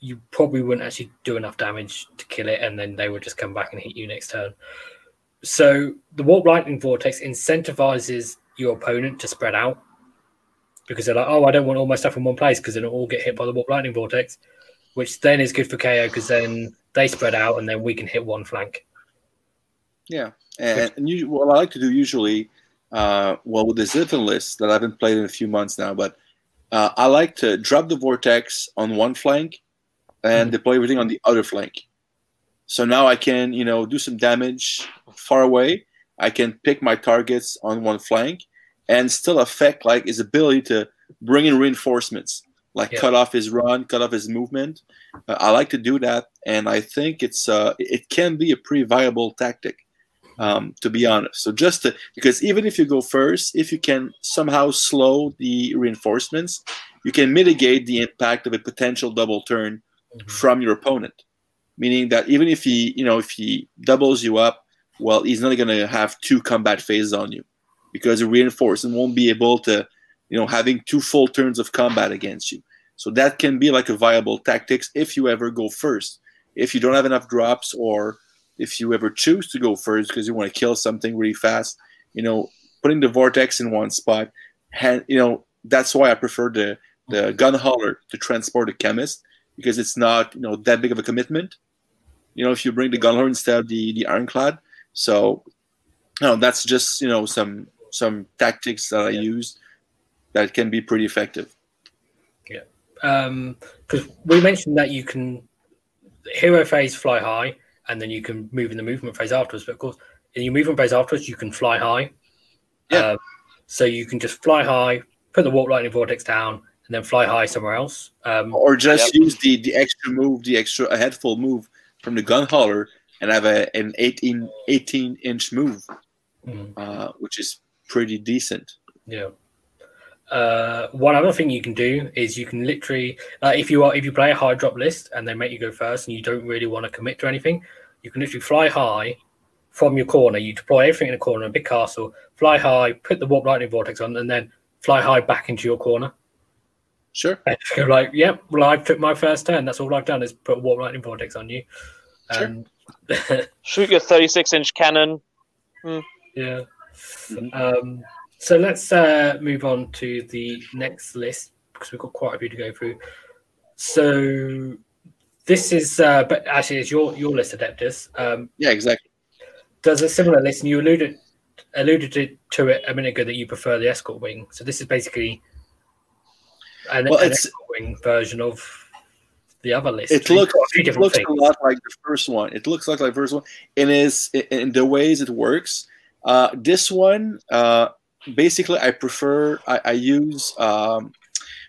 [0.00, 3.36] you probably wouldn't actually do enough damage to kill it and then they would just
[3.38, 4.52] come back and hit you next turn.
[5.44, 9.80] So the warp lightning vortex incentivizes your opponent to spread out
[10.88, 12.84] because they're like oh i don't want all my stuff in one place because then
[12.84, 14.38] it'll all get hit by the warp lightning vortex
[14.94, 18.06] which then is good for KO because then they spread out and then we can
[18.06, 18.86] hit one flank.
[20.08, 22.50] Yeah, and, and you, what I like to do usually,
[22.90, 25.94] uh, well, with the Zilfin list that I haven't played in a few months now,
[25.94, 26.16] but
[26.72, 29.60] uh, I like to drop the vortex on one flank
[30.24, 30.50] and mm-hmm.
[30.50, 31.74] deploy everything on the other flank.
[32.66, 35.84] So now I can, you know, do some damage far away.
[36.18, 38.44] I can pick my targets on one flank
[38.88, 40.88] and still affect like his ability to
[41.20, 42.42] bring in reinforcements
[42.74, 43.00] like yeah.
[43.00, 44.82] cut off his run, cut off his movement.
[45.28, 48.56] Uh, I like to do that, and I think it's uh, it can be a
[48.56, 49.78] pretty viable tactic,
[50.38, 51.42] um, to be honest.
[51.42, 55.74] So just to, because even if you go first, if you can somehow slow the
[55.76, 56.62] reinforcements,
[57.04, 59.82] you can mitigate the impact of a potential double turn
[60.16, 60.28] mm-hmm.
[60.28, 61.24] from your opponent.
[61.78, 64.64] Meaning that even if he, you know, if he doubles you up,
[65.00, 67.42] well, he's not going to have two combat phases on you
[67.92, 69.86] because the reinforcement won't be able to
[70.32, 72.62] you know, having two full turns of combat against you.
[72.96, 76.20] So that can be like a viable tactics if you ever go first.
[76.56, 78.16] If you don't have enough drops or
[78.56, 81.76] if you ever choose to go first because you want to kill something really fast,
[82.14, 82.48] you know,
[82.82, 84.30] putting the vortex in one spot,
[84.80, 86.78] and you know, that's why I prefer the
[87.08, 87.36] the mm-hmm.
[87.36, 89.22] gun hauler to transport a chemist
[89.56, 91.56] because it's not you know that big of a commitment.
[92.34, 94.58] You know, if you bring the gun hauler instead of the the ironclad,
[94.94, 95.42] so
[96.22, 99.20] you know, that's just you know some some tactics that I yeah.
[99.20, 99.58] use
[100.32, 101.54] that can be pretty effective.
[102.48, 102.60] Yeah,
[102.94, 105.46] because um, we mentioned that you can
[106.26, 107.56] hero phase fly high,
[107.88, 109.64] and then you can move in the movement phase afterwards.
[109.64, 109.96] But of course,
[110.34, 112.10] in your movement phase afterwards, you can fly high.
[112.90, 113.12] Yeah.
[113.12, 113.18] Um,
[113.66, 115.02] so you can just fly high,
[115.32, 118.10] put the warp lightning vortex down, and then fly high somewhere else.
[118.24, 119.22] Um, or just yep.
[119.22, 121.68] use the the extra move, the extra a head full move
[122.02, 122.88] from the gun hauler,
[123.20, 125.84] and have a an 18, 18 inch move,
[126.46, 126.72] mm-hmm.
[126.76, 128.72] uh, which is pretty decent.
[129.06, 129.28] Yeah
[130.32, 133.94] uh, one other thing you can do is you can literally, uh, if you are
[133.94, 136.22] if you play a high drop list and they make you go first and you
[136.22, 137.62] don't really want to commit to anything,
[138.02, 139.16] you can literally fly high
[139.70, 140.38] from your corner.
[140.38, 143.68] You deploy everything in a corner, a big castle, fly high, put the warp lightning
[143.68, 144.50] vortex on, and then
[144.80, 146.12] fly high back into your corner.
[147.12, 147.38] Sure.
[147.46, 149.66] And you're like, yep, yeah, well, I took my first turn.
[149.66, 151.62] That's all I've done is put warp lightning vortex on you.
[152.32, 152.64] Sure.
[153.62, 155.20] Shoot your 36 inch cannon.
[155.82, 156.00] Hmm.
[156.34, 156.62] Yeah.
[157.28, 157.52] Mm-hmm.
[157.52, 158.02] Um,
[158.42, 162.48] so let's uh, move on to the next list because we've got quite a few
[162.48, 162.98] to go through.
[163.76, 164.76] So
[165.46, 168.08] this is, uh, but actually, it's your your list, Adeptus.
[168.18, 169.10] Um, yeah, exactly.
[169.82, 171.18] Does a similar list, and you alluded
[171.76, 174.48] alluded to it a minute ago that you prefer the escort wing.
[174.50, 175.40] So this is basically
[176.90, 178.60] an, well, an escort wing version of
[179.62, 180.10] the other list.
[180.10, 182.52] It looks, it looks a lot like the first one.
[182.52, 183.44] It looks like the first one.
[183.76, 185.86] It is in the ways it works.
[186.24, 187.90] Uh, this one, uh,
[188.34, 191.12] basically I prefer I, I use um,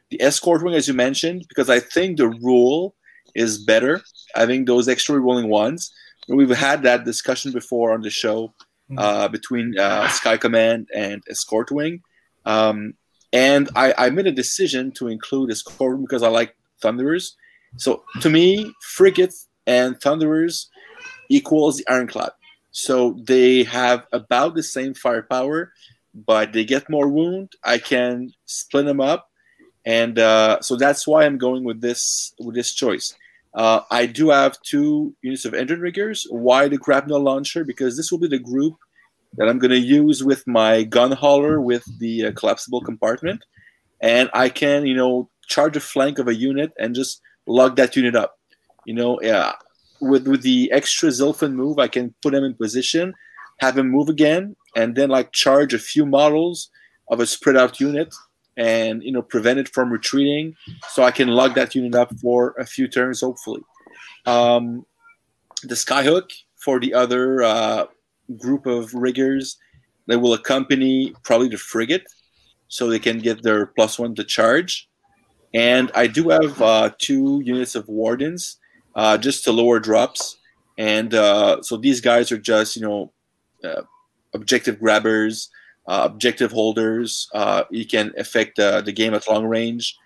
[0.09, 2.95] the escort wing as you mentioned because I think the rule
[3.35, 4.01] is better
[4.35, 5.91] having those extra rolling ones.
[6.27, 8.53] We've had that discussion before on the show
[8.87, 8.97] hmm.
[8.97, 12.01] uh, between uh, Sky Command and Escort Wing,
[12.45, 12.93] um,
[13.31, 17.35] and I, I, made a decision to include Escort Wing because I like Thunderers.
[17.77, 20.69] So to me, frigates and Thunderers
[21.29, 22.31] equals the Ironclad.
[22.71, 25.71] So they have about the same firepower,
[26.13, 27.53] but they get more wound.
[27.63, 29.29] I can split them up,
[29.85, 33.15] and uh, so that's why I'm going with this with this choice.
[33.53, 36.25] Uh, I do have two units of engine riggers.
[36.29, 37.63] Why the grapnel launcher?
[37.63, 38.75] Because this will be the group
[39.37, 43.43] that I'm going to use with my gun hauler with the uh, collapsible compartment,
[44.01, 47.95] and I can you know charge a flank of a unit and just lug that
[47.95, 48.37] unit up.
[48.85, 49.53] You know, yeah.
[50.01, 53.13] With with the extra Zilfin move, I can put them in position,
[53.59, 56.69] have him move again, and then like charge a few models
[57.09, 58.13] of a spread out unit
[58.57, 60.55] and you know prevent it from retreating
[60.89, 63.61] so i can lug that unit up for a few turns hopefully.
[64.25, 64.85] Um,
[65.63, 67.85] the skyhook for the other uh,
[68.37, 69.57] group of riggers
[70.07, 72.05] they will accompany probably the frigate
[72.67, 74.89] so they can get their plus one to charge.
[75.53, 78.57] And i do have uh, two units of wardens
[78.95, 80.37] uh, just to lower drops.
[80.77, 83.13] And uh, so these guys are just you know
[83.63, 83.83] uh,
[84.33, 85.49] objective grabbers
[85.85, 87.29] uh, objective holders.
[87.33, 89.97] Uh, you can affect the game at long range.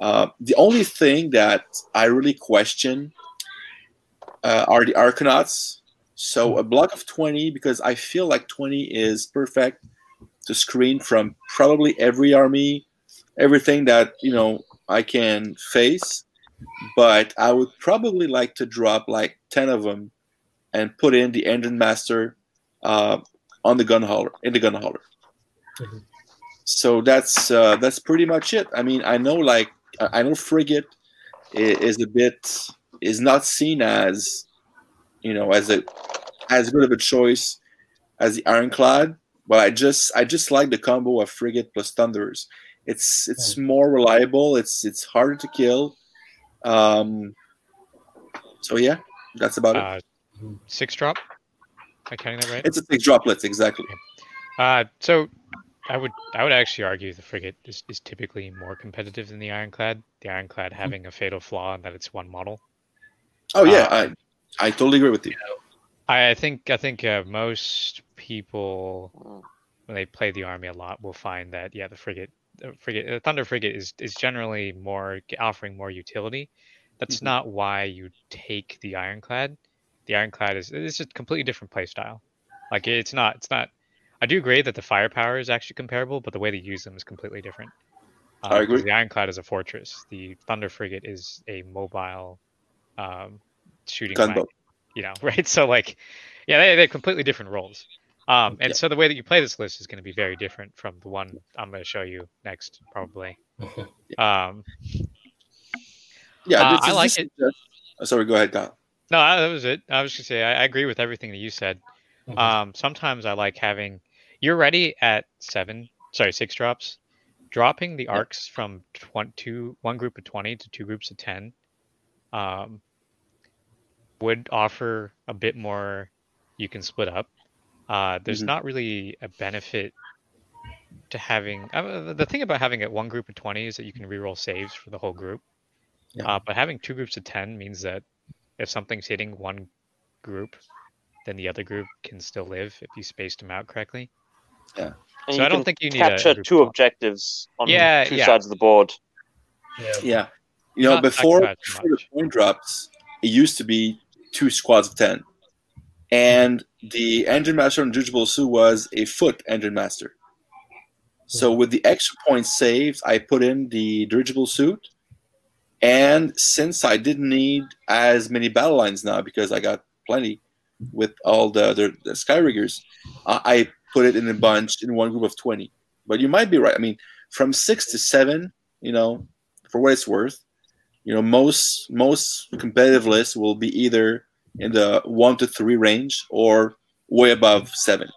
[0.00, 3.12] Uh, the only thing that I really question
[4.42, 5.80] are the Arkanauts.
[6.16, 9.84] So a block of 20, because I feel like 20 is perfect
[10.46, 12.86] to screen from probably every army,
[13.38, 16.24] everything that, you know, I can face.
[16.96, 20.12] But I would probably like to drop like 10 of them
[20.72, 22.36] and put in the engine master
[22.84, 23.18] uh,
[23.64, 25.00] on the gun hauler, in the gun hauler.
[25.80, 25.98] Mm-hmm.
[26.64, 28.66] So that's uh, that's pretty much it.
[28.74, 29.70] I mean, I know like
[30.00, 30.86] I know frigate
[31.52, 32.58] is a bit
[33.00, 34.46] is not seen as
[35.20, 35.84] you know as a
[36.50, 37.58] as good of a choice
[38.18, 39.16] as the ironclad,
[39.46, 42.48] but I just I just like the combo of frigate plus thunders.
[42.86, 43.64] It's it's mm.
[43.64, 44.56] more reliable.
[44.56, 45.96] It's it's harder to kill.
[46.64, 47.34] Um,
[48.62, 48.98] so yeah,
[49.36, 50.58] that's about uh, it.
[50.66, 51.18] Six drop.
[52.06, 52.62] Am I counting that right?
[52.64, 53.86] It's a six droplets exactly.
[54.58, 55.28] Uh, so
[55.88, 59.50] I would I would actually argue the frigate is, is typically more competitive than the
[59.50, 60.02] ironclad.
[60.20, 60.78] The ironclad hmm.
[60.78, 62.60] having a fatal flaw in that it's one model.
[63.54, 64.10] Oh yeah, uh,
[64.60, 65.34] I I totally agree with you.
[66.08, 69.42] I think I think uh, most people
[69.86, 73.06] when they play the army a lot will find that yeah the frigate the frigate
[73.06, 76.50] the thunder frigate is is generally more offering more utility.
[76.98, 77.24] That's mm-hmm.
[77.24, 79.56] not why you take the ironclad.
[80.06, 82.22] The ironclad is it's a completely different play style.
[82.70, 83.70] Like it's not it's not
[84.20, 86.96] I do agree that the firepower is actually comparable, but the way they use them
[86.96, 87.70] is completely different.
[88.42, 88.82] I um, agree.
[88.82, 90.04] The Ironclad is a fortress.
[90.10, 92.38] The Thunder Frigate is a mobile
[92.98, 93.40] um,
[93.86, 94.48] shooting gunboat.
[94.94, 95.46] You know, right?
[95.46, 95.96] So like,
[96.46, 97.86] yeah, they, they have completely different roles.
[98.26, 98.74] Um, and yeah.
[98.74, 100.94] so the way that you play this list is going to be very different from
[101.02, 103.36] the one I'm going to show you next, probably.
[103.60, 103.84] yeah.
[104.48, 104.64] Um,
[106.46, 107.32] yeah, uh, I like it.
[107.38, 107.56] Just...
[107.98, 108.76] Oh, sorry, go ahead, Kyle.
[109.10, 109.82] No, that was it.
[109.88, 111.80] I was going to say I, I, agree with everything that you said.
[112.36, 114.00] Um, sometimes I like having
[114.40, 116.98] you're ready at seven, sorry, six drops.
[117.50, 121.52] Dropping the arcs from tw- two, one group of 20 to two groups of 10
[122.32, 122.80] um,
[124.20, 126.10] would offer a bit more
[126.56, 127.28] you can split up.
[127.88, 128.46] Uh, there's mm-hmm.
[128.46, 129.92] not really a benefit
[131.10, 133.92] to having uh, the thing about having it one group of 20 is that you
[133.92, 135.40] can reroll saves for the whole group.
[136.12, 136.24] Yeah.
[136.24, 138.02] Uh, but having two groups of 10 means that
[138.58, 139.68] if something's hitting one
[140.22, 140.56] group,
[141.26, 144.10] then the other group can still live if you spaced them out correctly.
[144.76, 144.92] Yeah.
[145.26, 148.26] And so I don't think you need capture a, two objectives on yeah, two yeah.
[148.26, 148.92] sides of the board.
[149.78, 149.92] Yeah.
[150.02, 150.26] yeah.
[150.76, 152.88] You know, Not before, before the point drops,
[153.22, 154.00] it used to be
[154.32, 155.22] two squads of ten,
[156.10, 160.16] and the engine master on Dirigible Suit was a foot engine master.
[161.26, 164.88] So with the extra points saved, I put in the dirigible suit,
[165.84, 170.40] and since I didn't need as many battle lines now because I got plenty
[170.92, 172.82] with all the other the sky riggers,
[173.26, 175.70] uh, I put it in a bunch in one group of 20.
[176.06, 176.74] But you might be right.
[176.74, 176.96] I mean,
[177.30, 178.50] from six to seven,
[178.80, 179.26] you know,
[179.68, 180.38] for what it's worth,
[181.04, 184.24] you know, most most competitive lists will be either
[184.58, 186.76] in the one to three range or
[187.10, 188.08] way above seven.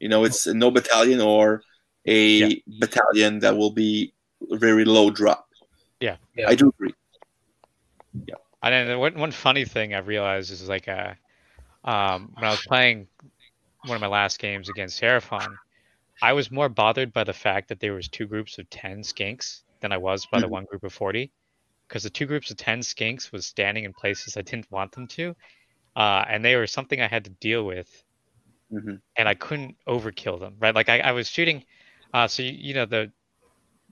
[0.00, 1.60] You know, it's no battalion or
[2.06, 2.54] a yeah.
[2.80, 4.14] battalion that will be
[4.50, 5.45] very low drop.
[6.00, 6.48] Yeah, yeah.
[6.48, 6.94] I do agree.
[8.26, 8.34] Yeah.
[8.62, 11.14] And then one, one funny thing I realized is like uh,
[11.84, 13.06] um, when I was playing
[13.84, 15.54] one of my last games against Seraphon,
[16.20, 19.62] I was more bothered by the fact that there was two groups of 10 skinks
[19.80, 20.46] than I was by mm-hmm.
[20.46, 21.30] the one group of 40
[21.86, 25.06] because the two groups of 10 skinks was standing in places I didn't want them
[25.08, 25.36] to.
[25.94, 28.04] Uh, and they were something I had to deal with
[28.72, 28.96] mm-hmm.
[29.16, 30.74] and I couldn't overkill them, right?
[30.74, 31.64] Like I, I was shooting.
[32.12, 33.12] Uh, so, you, you, know, the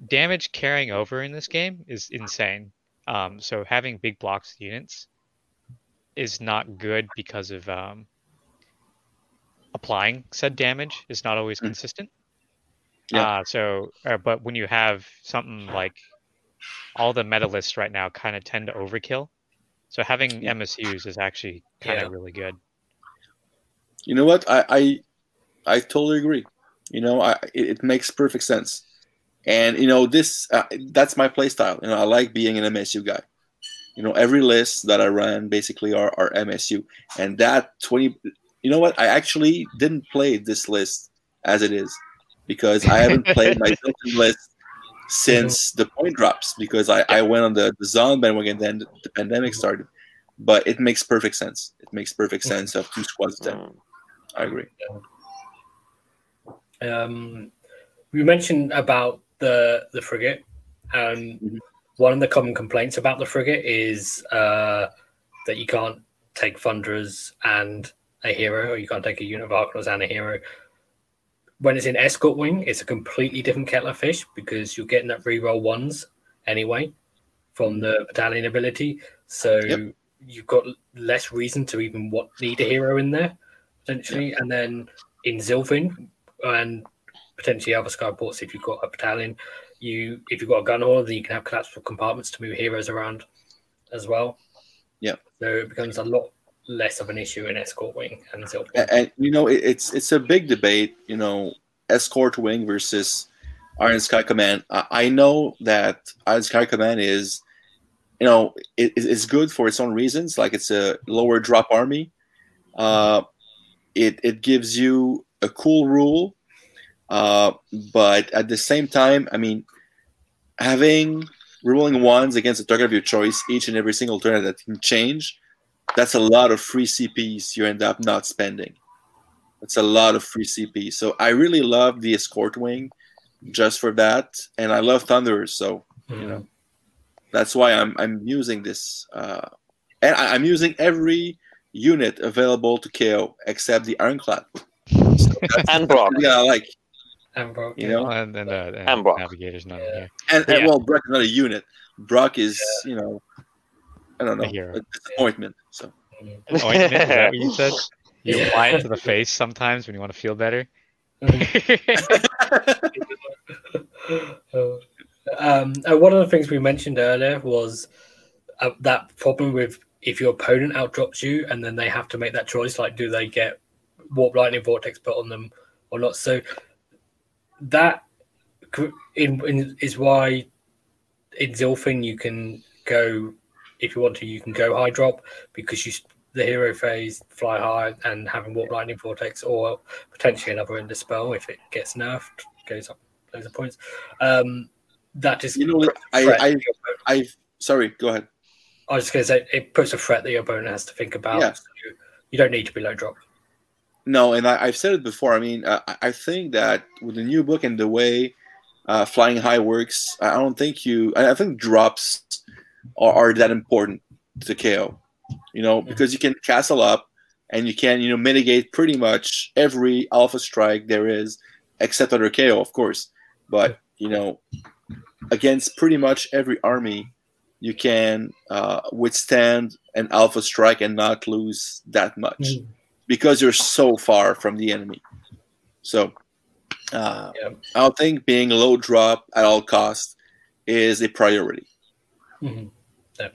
[0.07, 2.73] damage carrying over in this game is insane.
[3.07, 5.09] Um, so having big blocks of units
[6.17, 8.07] is not good because of um,
[9.75, 11.65] applying said damage is not always mm.
[11.65, 12.11] consistent.
[13.13, 13.41] Yeah.
[13.41, 15.95] Uh, so, uh, but when you have something like
[16.97, 19.29] all the meta lists right now kind of tend to overkill.
[19.89, 20.31] So having.
[20.31, 22.17] MSUs is actually kind of yeah.
[22.17, 22.55] really good.
[24.05, 24.49] You know what?
[24.49, 25.01] I, I,
[25.67, 26.45] I totally agree.
[26.91, 28.87] You know, I, it, it makes perfect sense.
[29.47, 31.81] And you know, this uh, that's my playstyle.
[31.83, 33.21] You know, I like being an MSU guy.
[33.97, 36.85] You know, every list that I run basically are, are MSU,
[37.19, 38.17] and that twenty
[38.63, 38.99] you know what?
[38.99, 41.11] I actually didn't play this list
[41.45, 41.95] as it is.
[42.47, 44.57] because I haven't played my Zilfin list
[45.09, 49.11] since the point drops because I, I went on the, the Zon bandwagon then the,
[49.11, 49.87] pandemic started.
[50.39, 51.75] But it makes perfect sense.
[51.81, 53.71] It makes perfect sense of two squads then.
[54.35, 54.67] I agree.
[56.83, 57.53] Um,
[58.13, 60.45] we mentioned about the the frigate,
[60.93, 61.59] and Mhm.
[61.97, 64.89] one of the common complaints about the frigate is uh,
[65.47, 66.01] that you can't
[66.35, 67.93] take Thunderers and
[68.25, 70.39] a hero, or you can't take a unit of Arkanauts and a hero.
[71.61, 75.09] When it's in escort wing, it's a completely different kettle of fish because you're getting
[75.09, 76.07] that reroll ones
[76.47, 76.93] anyway
[77.53, 79.01] from the battalion ability.
[79.29, 79.95] So Yep.
[80.27, 83.37] you've got less reason to even what need a hero in there
[83.85, 84.33] potentially.
[84.33, 84.89] And then
[85.25, 86.09] in Zilfin
[86.43, 86.85] and
[87.37, 89.37] potentially other skyports, if you've got a battalion,
[89.81, 92.57] you if you've got a gun hauler, then you can have collapsible compartments to move
[92.57, 93.25] heroes around
[93.93, 94.39] as well.
[95.01, 95.17] Yeah.
[95.41, 96.31] So it becomes a lot
[96.69, 98.71] less of an issue in escort wing and Zilfin.
[98.75, 100.97] And, and you know, it, it's it's a big debate.
[101.07, 101.53] You know,
[101.89, 103.29] escort wing versus
[103.81, 104.65] Iron Sky Command.
[104.71, 107.43] I, I know that Iron Sky Command is,
[108.21, 110.39] you know, it, it's good for its own reasons.
[110.39, 112.13] Like it's a lower drop army.
[112.77, 113.23] Uh,
[113.95, 116.35] it it gives you a cool rule,
[117.09, 117.53] uh,
[117.93, 119.65] but at the same time, I mean,
[120.59, 121.25] having
[121.63, 124.79] ruling ones against a target of your choice each and every single turn that can
[124.81, 125.39] change
[125.97, 128.75] that's a lot of free CPs you end up not spending.
[129.61, 130.93] That's a lot of free CP.
[130.93, 132.91] So I really love the escort wing
[133.51, 135.55] just for that, and I love Thunderers.
[135.55, 136.47] So you know,
[137.33, 139.49] that's why I'm I'm using this, uh,
[140.03, 141.39] and I, I'm using every
[141.73, 144.45] unit available to KO except the Ironclad.
[145.17, 145.33] So
[145.69, 146.13] And Brokk.
[146.19, 146.67] yeah, I like
[147.37, 149.93] and you know, and then uh, and, And navigator's not Yeah.
[149.93, 150.11] here.
[150.31, 150.67] and, and Yeah.
[150.67, 151.65] well, Brokk is not a unit.
[151.99, 153.23] Brokk is you know,
[154.21, 154.77] I don't know, A hero.
[154.77, 155.55] a disappointment.
[155.71, 157.73] So An ointment, is that what you said?
[158.27, 158.47] You Yeah.
[158.47, 160.67] apply it to the face sometimes when you want to feel better.
[165.39, 167.89] um, and one of the things we mentioned earlier was
[168.61, 172.33] uh, that problem with if your opponent outdrops you and then they have to make
[172.33, 173.61] that choice, like do they get
[174.15, 175.51] warp lightning vortex put on them
[175.91, 176.17] or not?
[176.17, 176.41] So
[177.71, 178.05] that
[179.17, 180.47] in, in, is why
[181.39, 183.33] in Zilfin you can go
[183.81, 185.23] if you want to, you can go high drop
[185.53, 185.93] because you
[186.33, 189.79] the hero phase fly high and having warp lightning vortex or
[190.11, 192.23] potentially another ender spell if it gets nerfed
[192.67, 192.99] goes up
[193.33, 193.79] loads of points.
[194.21, 194.69] Um,
[195.17, 197.01] that just You know, I- I- to your opponent.
[197.07, 197.27] I
[197.59, 198.29] sorry, go ahead.
[198.89, 200.95] I was just going to say it puts a threat that your opponent has to
[200.95, 201.41] think about.
[201.41, 201.53] Yeah.
[201.53, 201.63] So
[202.31, 203.15] you don't need to be low drop.
[204.07, 205.33] No, and I, I've said it before.
[205.35, 208.35] I mean, uh, I- I think that with the new book and the way
[208.87, 211.13] uh, flying high works, I don't think you.
[211.17, 212.23] I think drops
[212.99, 214.03] are, are that important
[214.41, 214.99] to KO.
[215.55, 217.09] You know, because you can castle up
[217.51, 221.39] and you can you know mitigate pretty much every alpha strike there is,
[221.81, 223.09] except under KO, of course.
[223.49, 224.41] But you know,
[225.31, 227.09] against pretty much every army,
[227.61, 232.37] you can uh, withstand an alpha strike and not lose that much
[233.07, 235.03] because you're so far from the enemy.
[235.83, 236.13] So
[236.93, 237.51] uh, Yeah.
[237.75, 240.17] I don't think being low drop at all costs
[240.67, 241.67] is a priority.
[242.43, 242.71] Mhm.
[243.21, 243.29] Yeah.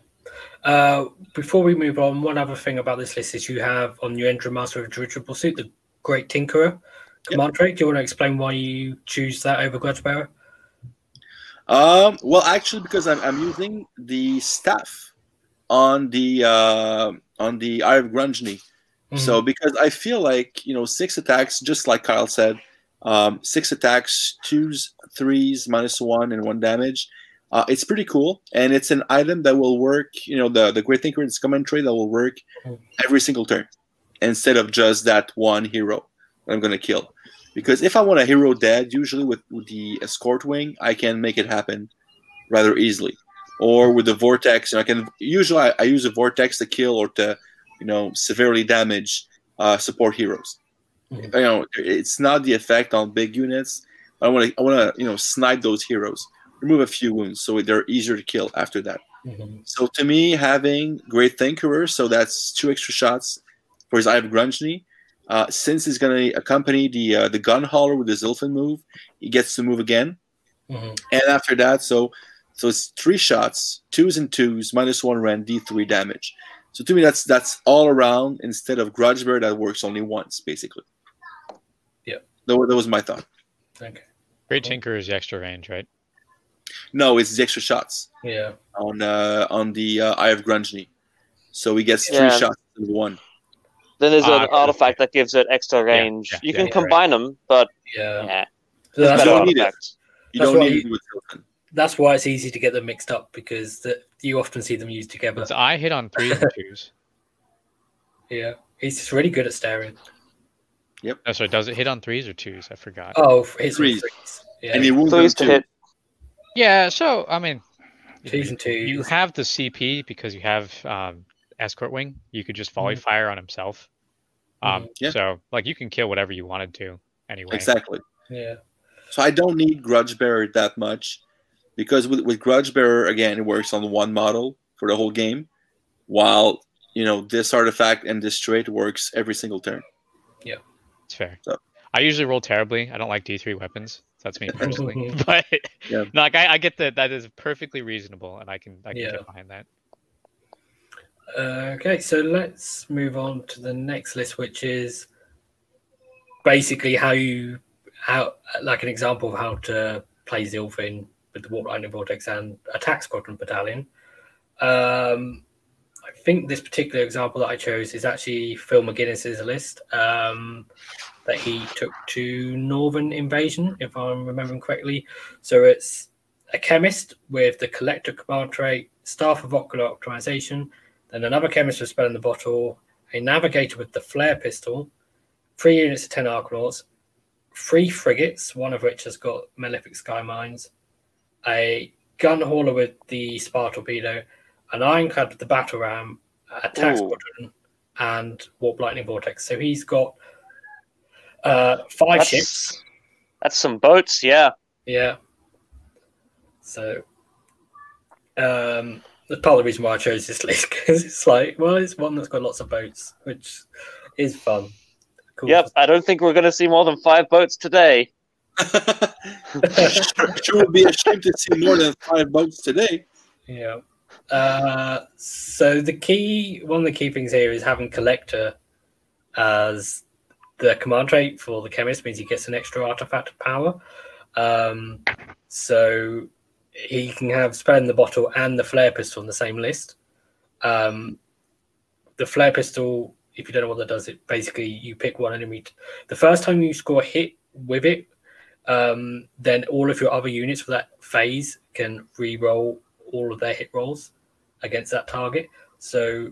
[0.63, 1.05] Uh,
[1.35, 4.31] before we move on, one other thing about this list is you have on your
[4.33, 5.69] Endrinmaster of Dirigible Pursuit the
[6.03, 6.79] Great Tinkerer
[7.25, 7.75] command trait.
[7.77, 10.29] Do you want to explain why you choose that over Grudge Bearer?
[11.67, 15.11] Um, well, actually, because I'm, I'm using the staff
[15.69, 18.59] on the uh, on the Eye of Grungni.
[19.17, 22.59] So because I feel like you know six attacks, just like Kyle said,
[23.01, 27.09] um, six attacks, twos, threes, minus one, and one damage.
[27.51, 30.13] Uh, it's pretty cool, and it's an item that will work.
[30.27, 32.77] You know, the the Great Tinkerer's command trait that will work Mhm.
[33.03, 33.67] every single turn,
[34.21, 36.05] instead of just that one hero
[36.45, 37.11] that I'm gonna kill.
[37.55, 41.19] Because if I want a hero dead, usually with, with the escort wing, I can
[41.19, 41.89] make it happen
[42.51, 43.17] rather easily.
[43.59, 46.95] Or with the vortex, and I can usually I, I use a vortex to kill
[46.95, 47.37] or to
[47.79, 49.25] you know severely damage
[49.59, 50.57] uh, support heroes.
[51.11, 51.33] Mhm.
[51.35, 53.85] You know, it's not the effect on big units.
[54.21, 56.25] I want to I want to you know snipe those heroes,
[56.61, 58.99] remove a few wounds, so they're easier to kill after that.
[59.25, 59.61] Mhm.
[59.65, 63.39] So to me, having Great Tinkerer, so that's two extra shots
[63.89, 64.83] for his Eye of Grungni.
[65.27, 68.79] Uh, since he's going to accompany the uh, the gun hauler with the Zilfin move,
[69.19, 70.17] he gets to move again.
[70.69, 70.99] Mhm.
[71.11, 72.11] And after that, so
[72.53, 76.33] so it's three shots, twos and twos, minus one rend, D three damage.
[76.79, 80.39] So to me, that's that's all around instead of Grudge Bear that works only once,
[80.39, 80.85] basically.
[82.05, 82.19] Yeah.
[82.45, 83.25] That, that was my thought.
[83.81, 83.99] Okay.
[84.47, 85.85] Great Tinker is the extra range, right?
[86.93, 88.53] No, it's the extra shots Yeah.
[88.77, 90.87] on uh, on the uh, Eye of Grungni.
[91.51, 92.29] So he gets three Yeah.
[92.29, 93.19] shots instead of one.
[93.99, 96.29] Then there's Ah, an okay, artifact that gives it extra range.
[96.31, 96.71] yeah, you yeah, can yeah.
[96.71, 98.23] combine them, but Yeah.
[98.23, 98.45] yeah.
[98.95, 99.75] That's, better don't need it.
[100.31, 101.43] You That's don't need you- it with Zilfin.
[101.73, 104.89] That's why it's easy to get them mixed up because the, you often see them
[104.89, 105.41] used together.
[105.41, 106.91] Does I hit on threes and twos?
[108.29, 109.97] Yeah, he's just really good at staring.
[111.25, 112.67] Oh, sorry, does it hit on threes or twos?
[112.71, 113.13] I forgot.
[113.15, 114.01] Oh, his Threes.
[114.01, 114.43] threes.
[114.61, 115.65] Yeah, And he wounds So to hit.
[116.55, 117.61] Yeah, so I mean,
[118.25, 118.89] twos and twos.
[118.89, 121.23] you have the CP because you have um,
[121.57, 122.15] escort wing.
[122.31, 122.99] You could just volley Mhm.
[122.99, 123.87] fire on himself.
[124.61, 124.85] Um, Mm-hmm.
[124.99, 125.11] Yeah.
[125.11, 127.55] So like you can kill whatever you wanted to anyway.
[127.55, 127.99] Exactly.
[128.29, 128.55] yeah,
[129.09, 131.21] So I don't need Grudge Bearer that much
[131.79, 135.47] because with, with Grudge Bearer again it works on one model for the whole game,
[136.07, 136.59] while
[136.93, 139.81] you know this artifact and this trait works every single turn.
[140.43, 140.59] Yeah
[141.05, 141.39] it's fair.
[141.41, 141.57] So-
[141.91, 142.91] I usually roll terribly.
[142.91, 144.03] I don't like D three weapons.
[144.23, 145.11] That's me personally.
[145.25, 145.43] but
[145.89, 146.03] Yeah.
[146.13, 149.01] no, like I, I get that that is perfectly reasonable, and I can I can
[149.01, 149.11] Yeah.
[149.11, 149.65] get behind that.
[151.37, 155.07] Uh, okay, so let's move on to the next list, which is
[156.43, 157.59] basically how you
[157.99, 162.57] how like an example of how to play Zilfin with the Warp Lightning Vortex and
[162.73, 163.87] Attack Squadron Battalion.
[164.61, 165.43] Um,
[166.05, 170.65] I think this particular example that I chose is actually Phil McGuinness's list um,
[171.25, 175.05] that he took to Northern Invasion, if I'm remembering correctly.
[175.41, 176.09] So it's
[176.53, 180.69] a chemist with the Collector Command trait, Staff of Ocular Optimization,
[181.11, 182.79] then another chemist with Spell in the Bottle,
[183.13, 184.89] a navigator with the flare pistol,
[185.57, 186.83] three units of 10 Arkanauts,
[187.55, 190.69] three frigates, one of which has got Malefic Sky Mines,
[191.47, 194.21] a gun hauler with the Spar Torpedo,
[194.71, 196.19] an Ironclad with the Battle Ram,
[196.63, 196.97] Attack Ooh.
[196.97, 197.53] Squadron,
[197.99, 199.45] and Warp Lightning Vortex.
[199.45, 200.15] So he's got
[201.43, 202.83] uh, five That's, ships.
[203.41, 204.51] that's some boats, yeah.
[204.85, 205.17] Yeah.
[206.61, 207.03] So,
[208.37, 211.75] um, that's part of the reason why I chose this list because it's like, well,
[211.75, 213.61] it's one that's got lots of boats, which
[214.17, 214.69] is fun.
[215.35, 215.49] Cool.
[215.49, 218.11] Yep, I don't think we're going to see more than five boats today.
[220.43, 223.05] Sure, would be ashamed to see more than five boats today.
[223.47, 223.77] Yeah.
[224.31, 228.55] Uh, so the key, one of the key things here is having collector
[229.37, 230.03] as
[230.57, 233.79] the command trait for the chemist means he gets an extra artifact of power.
[234.35, 234.99] Um,
[235.47, 236.27] so
[236.71, 239.95] he can have spell in the bottle and the flare pistol on the same list.
[240.61, 241.17] Um,
[242.17, 245.33] the flare pistol, if you don't know what that does, it basically you pick one
[245.33, 245.61] enemy.
[245.61, 245.73] t-
[246.07, 248.07] the first time you score a hit with it,
[248.69, 252.79] um, then all of your other units for that phase can re-roll
[253.11, 254.11] all of their hit rolls
[254.61, 255.47] against that target.
[255.79, 256.31] So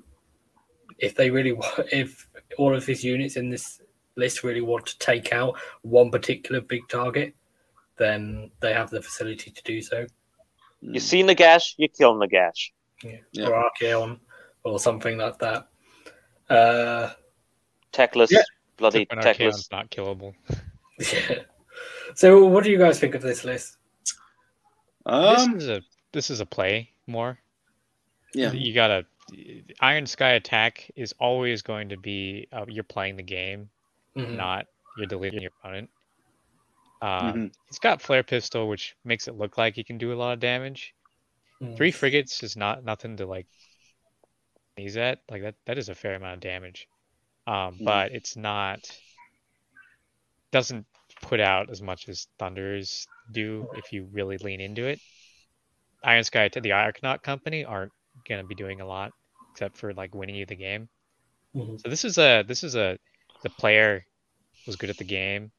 [0.99, 3.81] if they really want, if all of his units in this
[4.15, 7.33] list really want to take out one particular big target,
[7.97, 10.05] then they have the facility to do so.
[10.81, 12.69] You see Nagash, you kill Nagash.
[13.03, 13.17] Yeah.
[13.31, 13.47] Yeah.
[13.47, 14.19] Or Archaon
[14.63, 15.67] or something like that.
[16.49, 17.09] Uh,
[17.93, 18.41] Teclis, Yeah.
[18.77, 19.25] bloody Teclis.
[19.25, 20.35] Archaon's not killable.
[20.99, 21.39] yeah.
[22.15, 23.77] So what do you guys think of this list?
[25.05, 25.81] Um, this is a
[26.13, 27.39] this is a play more.
[28.33, 29.05] yeah, You gotta
[29.81, 33.69] Iron Sky attack is always going to be uh, you're playing the game,
[34.15, 34.35] Mhm.
[34.35, 34.67] not
[34.97, 35.89] you're deleting your opponent.
[37.01, 37.53] Uh, Mhm.
[37.67, 40.39] He's got flare pistol, which makes it look like he can do a lot of
[40.39, 40.93] damage.
[41.61, 41.75] Mm.
[41.77, 43.47] Three frigates is not nothing to like
[44.75, 45.21] sneeze at.
[45.29, 46.87] Like that that is a fair amount of damage.
[47.45, 47.85] Um, Mhm.
[47.85, 48.79] but it's not
[50.51, 50.85] doesn't
[51.21, 54.99] put out as much as Thunders do if you really lean into it.
[56.03, 57.91] Iron Sky to the Arkanaut company aren't
[58.27, 59.11] gonna be doing a lot
[59.51, 60.87] except for like winning you the game.
[61.55, 61.81] Mhm.
[61.81, 62.97] So this is a this is a
[63.43, 64.05] the player
[64.65, 65.51] was good at the game,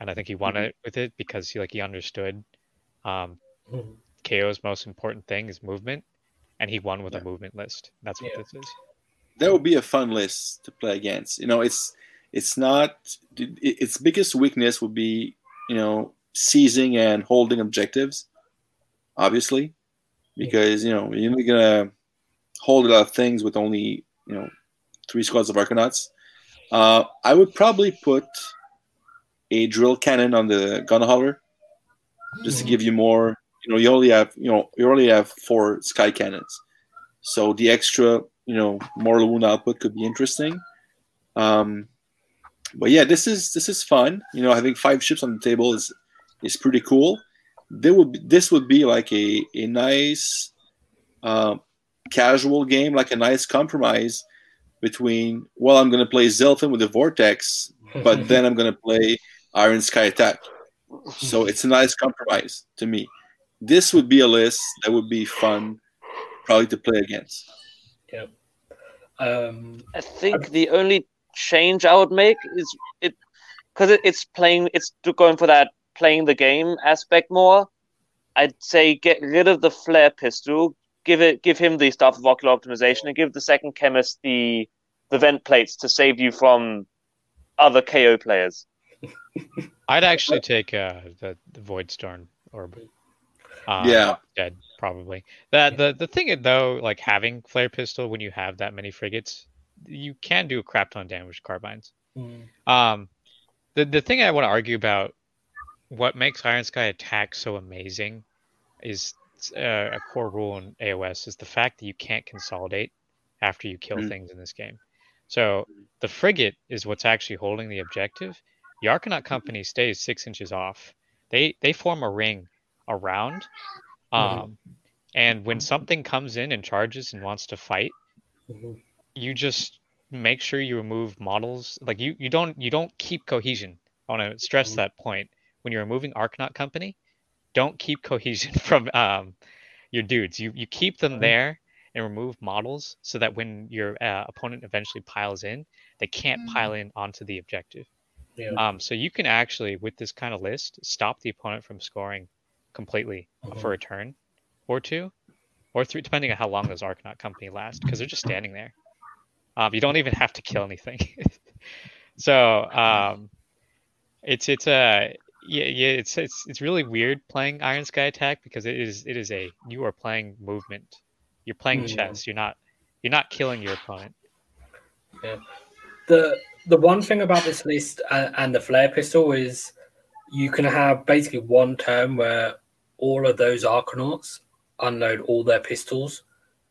[0.00, 0.64] and I think he won Mhm.
[0.66, 2.44] it with it because he like he understood
[3.04, 3.40] um,
[3.72, 3.96] Mhm.
[4.22, 6.04] KO's most important thing is movement,
[6.60, 7.20] and he won with Yeah.
[7.20, 7.90] a movement list.
[8.02, 8.38] That's what Yeah.
[8.42, 8.70] this is.
[9.38, 11.38] that would be a fun list to play against.
[11.40, 11.96] You know, it's
[12.32, 12.96] it's not
[13.36, 15.36] its biggest weakness would be
[15.68, 18.26] you know seizing and holding objectives,
[19.16, 19.74] obviously,
[20.36, 21.90] because you know you're only gonna
[22.60, 24.48] hold a lot of things with only you know
[25.10, 26.08] three squads of Arkanauts.
[26.70, 28.24] Uh, I would probably put
[29.50, 31.42] a drill cannon on the gun hauler
[32.44, 32.68] just to Mhm.
[32.68, 33.36] give you more.
[33.66, 36.52] You know, you only have you know you only have four sky cannons,
[37.20, 40.58] so the extra you know more wound output could be interesting.
[41.36, 41.88] Um,
[42.74, 44.22] but yeah, this is this is fun.
[44.34, 45.92] You know, having five ships on the table is
[46.42, 47.20] is pretty cool.
[47.70, 50.52] There would be, this would be like a a nice
[51.22, 51.56] uh,
[52.12, 54.24] casual game, like a nice compromise
[54.80, 57.72] between well, I'm going to play Zilfin with the Vortex,
[58.02, 59.18] but then I'm going to play
[59.54, 60.40] Iron Sky Attack.
[61.16, 63.06] So it's a nice compromise to me.
[63.60, 65.78] This would be a list that would be fun,
[66.44, 67.50] probably to play against.
[69.18, 73.14] um, I think the only change I would make is it
[73.74, 77.68] because it, it's playing, it's going for that playing the game aspect more,
[78.36, 82.26] I'd say get rid of the flare pistol, give it give him the stuff of
[82.26, 84.68] ocular optimization, and give the second chemist the
[85.10, 86.86] the vent plates to save you from
[87.58, 88.66] other KO players.
[89.88, 92.78] I'd actually take uh, the, the Void Storm Orb.
[93.68, 95.24] Uh, yeah, dead probably.
[95.50, 99.46] That the the thing though, like having flare pistol when you have that many frigates,
[99.86, 101.92] you can do a crap ton of damage with carbines.
[102.16, 102.48] Mm.
[102.66, 103.08] Um,
[103.74, 105.14] the the thing I want to argue about
[105.88, 108.24] what makes Iron Sky attack so amazing
[108.82, 109.14] is
[109.56, 109.60] uh,
[109.92, 112.92] a core rule in AOS is the fact that you can't consolidate
[113.40, 114.08] after you kill mm.
[114.08, 114.78] things in this game.
[115.28, 115.66] So
[116.00, 118.40] the frigate is what's actually holding the objective.
[118.82, 120.94] The Arkanaut Company stays six inches off.
[121.30, 122.48] They they form a ring
[122.88, 123.46] around,
[124.12, 124.16] mm-hmm.
[124.16, 124.70] um, mm-hmm.
[125.14, 127.92] and when something comes in and charges and wants to fight,
[128.50, 128.72] mm-hmm.
[129.14, 129.78] You just
[130.10, 131.78] make sure you remove models.
[131.80, 133.78] Like you you don't you don't keep cohesion.
[134.08, 134.76] I want to stress mm-hmm.
[134.76, 135.30] that point.
[135.62, 136.96] When you're removing Arkanaut Company,
[137.54, 139.34] don't keep cohesion from um,
[139.90, 140.38] your dudes.
[140.38, 141.20] You you keep them mm-hmm.
[141.20, 141.60] there
[141.94, 145.66] and remove models so that when your uh, opponent eventually piles in,
[145.98, 146.52] they can't mm.
[146.52, 147.86] pile in onto the objective.
[148.34, 148.52] Yeah.
[148.56, 152.28] Um, so you can actually, with this kind of list, stop the opponent from scoring
[152.72, 153.58] completely mm-hmm.
[153.60, 154.14] for a turn
[154.68, 155.12] or two
[155.74, 158.72] or three, depending on how long those Arkanaut company last, because they're just standing there.
[159.56, 160.98] Um, you don't even have to kill anything.
[162.16, 163.30] so um,
[164.22, 165.08] it's it's a uh,
[165.46, 169.16] yeah yeah it's it's it's really weird playing Iron Sky Attack because it is it
[169.16, 171.02] is a you are playing movement
[171.44, 171.94] you're playing mm.
[171.94, 172.26] chess.
[172.26, 172.56] You're not
[173.02, 174.14] you're not killing your opponent.
[175.22, 175.36] Yeah.
[176.08, 179.72] The the one thing about this list and, and the flare pistol is
[180.32, 182.54] you can have basically one turn where
[182.98, 184.40] all of those Arkanauts
[184.80, 186.22] unload all their pistols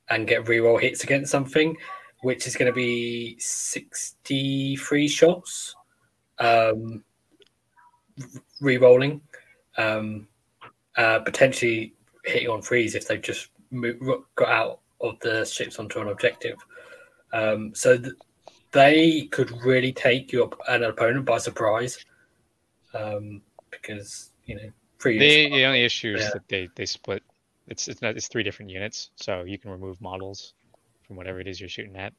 [0.09, 1.77] and get reroll hits against something,
[2.21, 5.75] which is going to be 63 shots
[6.39, 7.03] um,
[8.61, 9.21] re-rolling,
[9.77, 10.27] um,
[10.97, 11.93] uh, potentially
[12.25, 13.49] hitting on freeze if they've just
[14.35, 16.57] got out of the ships onto an objective.
[17.33, 18.13] Um, so th-
[18.71, 22.05] they could really take your an opponent by surprise
[22.93, 24.71] um, because you know.
[25.49, 26.29] The, the only issue is yeah.
[26.33, 27.23] that they, they split.
[27.67, 30.53] It's it's not, it's three different units, so you can remove models
[31.11, 32.13] from whatever it is you're shooting at.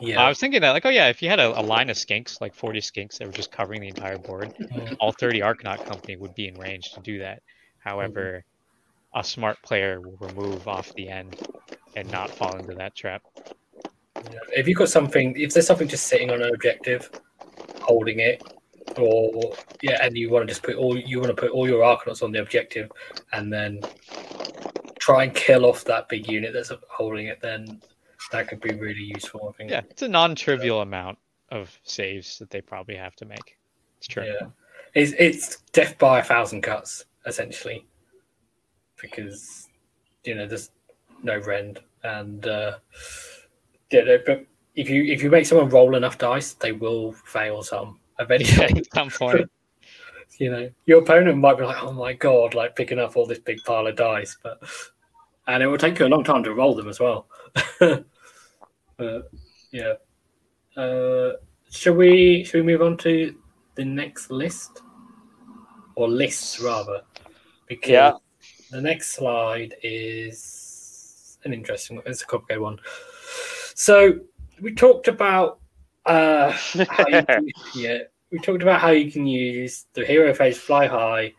[0.00, 1.90] Yeah, uh, I was thinking that like, oh yeah, if you had a, a, line
[1.90, 4.94] of skinks, like 40 skinks that were just covering the entire board, mm-hmm.
[5.00, 7.42] all 30 Arkanaut company would be in range to do that.
[7.78, 8.44] However,
[9.16, 11.44] a smart player will remove off the end
[11.96, 13.22] and not fall into that trap.
[13.36, 14.38] Yeah.
[14.52, 17.10] If you've got something, if there's something just sitting on an objective,
[17.82, 18.44] holding it,
[18.96, 21.82] or yeah, and you want to just put all you want to put all your
[21.82, 22.92] Arkanauts on the objective,
[23.32, 23.80] and then
[25.04, 27.80] try and kill off that big unit that's holding it, then
[28.30, 29.48] that could be really useful.
[29.48, 29.70] I think.
[29.70, 31.18] Yeah, it's a non-trivial amount
[31.50, 33.58] of saves that they probably have to make.
[33.98, 34.24] It's true.
[34.24, 34.48] Yeah,
[34.94, 37.86] it's it's death by a thousand cuts essentially
[39.00, 39.68] because
[40.24, 40.70] you know there's
[41.22, 42.78] no rend and uh,
[43.90, 47.98] yeah, but if you if you make someone roll enough dice, they will fail some
[48.18, 48.68] eventually.
[48.70, 49.50] Yeah, at some point.
[50.38, 53.38] you know, your opponent might be like, "Oh my god!" Like picking up all this
[53.38, 54.62] big pile of dice, but
[55.46, 57.26] and it will take you a long time to roll them as well.
[58.96, 59.30] but
[59.70, 59.94] yeah,
[60.76, 61.32] uh,
[61.70, 62.44] shall we?
[62.44, 63.34] Shall we move on to
[63.74, 64.82] the next list
[65.96, 67.02] or lists rather?
[67.68, 68.12] Because yeah.
[68.70, 72.04] The next slide is an interesting one.
[72.06, 72.78] It's a complicated one.
[73.74, 74.18] So
[74.60, 75.60] we talked about
[76.06, 77.98] uh, can, yeah,
[78.30, 81.32] we talked about how you can use the hero phase fly high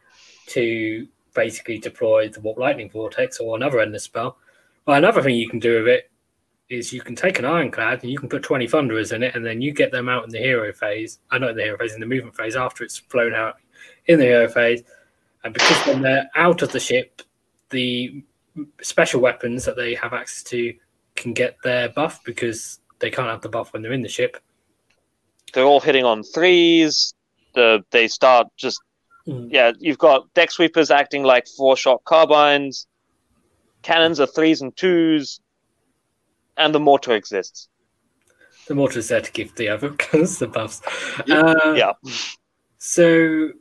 [0.47, 4.37] to basically deploy the warp lightning vortex or another endless spell.
[4.85, 6.11] Well, another thing you can do with it
[6.69, 9.45] is you can take an ironclad and you can put 20 thunderers in it and
[9.45, 11.19] then you get them out in the hero phase.
[11.31, 13.57] I uh, know the hero phase in the movement phase after it's flown out
[14.07, 14.81] in the hero phase
[15.45, 17.21] and because when they're out of the ship,
[17.69, 18.23] the
[18.81, 20.73] special weapons that they have access to
[21.15, 24.37] can get their buff because they can't have the buff when they're in the ship.
[25.53, 27.13] They're all hitting on threes.
[27.53, 28.81] The they start just
[29.27, 29.47] mm.
[29.51, 29.71] yeah.
[29.79, 32.87] You've got deck sweepers acting like four shot carbines.
[33.83, 35.39] Cannons are threes and twos,
[36.57, 37.69] and the mortar exists.
[38.67, 40.81] The mortar is there to give the other guns the buffs.
[41.27, 41.41] Yeah.
[41.41, 41.93] Uh, yeah.
[42.77, 43.51] So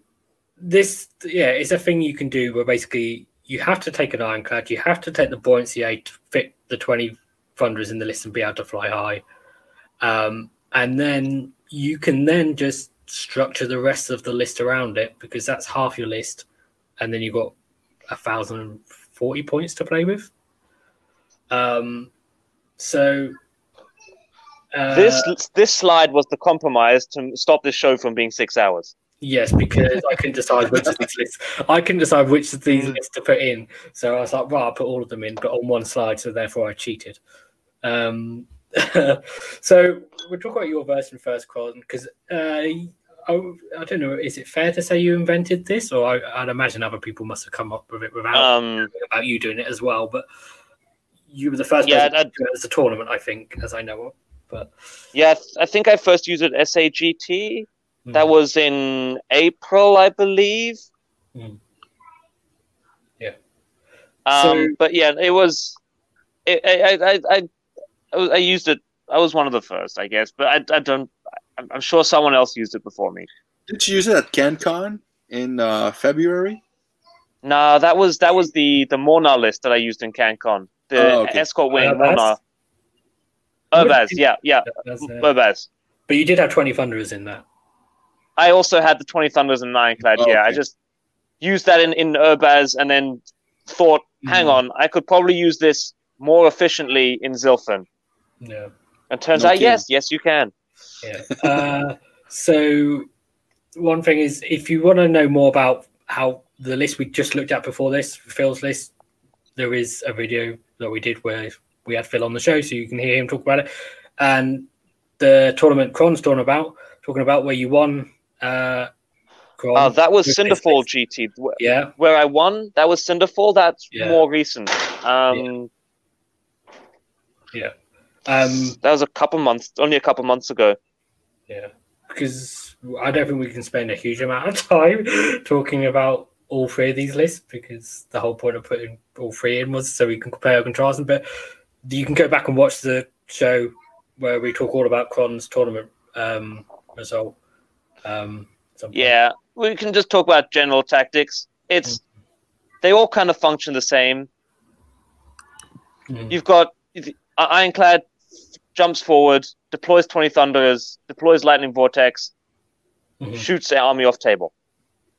[0.57, 4.23] this yeah it's a thing you can do where basically you have to take an
[4.23, 7.17] ironclad you have to take the buoyancy eight to fit the 20
[7.57, 9.23] thunderers in the list and be able to fly high
[10.01, 15.15] um, and then you can then just structure the rest of the list around it
[15.19, 16.47] because that's half your list
[17.01, 17.53] and then you've got
[18.11, 20.31] a thousand and forty points to play with
[21.51, 22.11] um,
[22.77, 23.31] so
[24.77, 28.97] uh, this this slide was the compromise to stop this show from being six hours
[29.25, 31.39] Yes, because I couldn't decide which of these lists.
[31.69, 33.67] I couldn't decide which of these lists to put in.
[33.95, 36.21] So I was like, well, I'll put all of them in, but on one slide.
[36.21, 37.19] So therefore, I cheated.
[37.83, 38.47] Um,
[39.63, 42.91] so we'll talk about your version first, Cron, because uh, I,
[43.79, 44.15] I, don't know.
[44.15, 47.45] Is it fair to say you invented this, or I, would imagine other people must
[47.45, 50.07] have come up with it without um, about you doing it as well?
[50.07, 50.27] But
[51.35, 53.75] you were the first yeah, person to do it as a tournament, I think, as
[53.75, 54.13] I know of.
[54.49, 54.73] But
[55.13, 57.67] yeah, I think I first used it SAGT.
[58.07, 58.13] Mm.
[58.13, 60.79] That was in April, I believe.
[61.35, 61.59] Mm.
[63.19, 63.33] Yeah.
[64.27, 65.77] Um, so, but yeah, it was.
[66.47, 67.43] It, I, I,
[68.17, 68.81] I, I used it.
[69.11, 71.11] I was one of the first, I guess, but I, I don't.
[71.71, 73.27] I'm sure someone else used it before me.
[73.67, 75.01] Did you use it at CanCon
[75.31, 76.63] in uh, February?
[77.43, 80.69] No, that was that was the the Mhornar list that I used in CanCon.
[80.89, 81.41] The oh, okay.
[81.41, 82.37] escort wing uh, Mhornar.
[83.73, 85.69] Urbaz, yeah, yeah, Urbaz.
[86.07, 87.45] But you did have twenty thunderers in that.
[88.37, 90.21] I also had the twenty thunders and ironclad.
[90.21, 90.51] Oh, yeah, okay.
[90.51, 90.77] I just
[91.41, 93.21] used that in in Urbaz and then
[93.67, 94.53] thought, hang mm.
[94.53, 97.87] on, I could probably use this more efficiently in Zilfin.
[98.39, 98.69] Yeah.
[99.11, 100.53] And turns Not out, yes, yes, you can.
[101.03, 101.23] Yeah.
[101.43, 101.97] Uh,
[102.29, 103.05] so
[103.77, 107.35] one thing is, if you want to know more about how the list we just
[107.35, 108.93] looked at before this, Phil's list,
[109.57, 111.51] there is a video that we did where
[111.87, 113.71] we had Phil on the show, so you can hear him talk about it.
[114.19, 114.67] And
[115.19, 118.11] the tournament Cron's talking about, talking about where you won.
[118.41, 118.89] Uh,
[119.57, 121.31] Cron, uh, that was Cinderfall GT.
[121.61, 122.73] Yeah, where I won.
[122.77, 123.55] That was Cinderfall.
[123.55, 124.09] That's yeah.
[124.09, 124.71] more recent.
[125.05, 125.71] Um,
[127.53, 127.61] yeah.
[127.63, 127.71] yeah.
[128.27, 130.77] Um, that was a couple months, only a couple months ago.
[131.49, 131.69] Yeah,
[132.09, 135.07] because I don't think we can spend a huge amount of time
[135.45, 139.61] talking about all three of these lists because the whole point of putting all three
[139.61, 141.07] in was so we can compare and contrast them.
[141.07, 141.25] But
[141.89, 143.71] you can go back and watch the show
[144.19, 146.65] where we talk all about Cron's tournament um,
[146.97, 147.37] result.
[148.05, 148.47] Um,
[148.91, 151.47] yeah, we can just talk about general tactics.
[151.69, 152.73] It's mm-hmm.
[152.83, 154.29] they all kind of function the same.
[156.09, 156.31] Mm-hmm.
[156.31, 156.75] You've got
[157.39, 158.03] Ironclad
[158.75, 162.33] jumps forward, deploys 20 Thunderers, deploys Lightning Vortex,
[163.21, 163.35] mm-hmm.
[163.35, 164.53] shoots the army off table.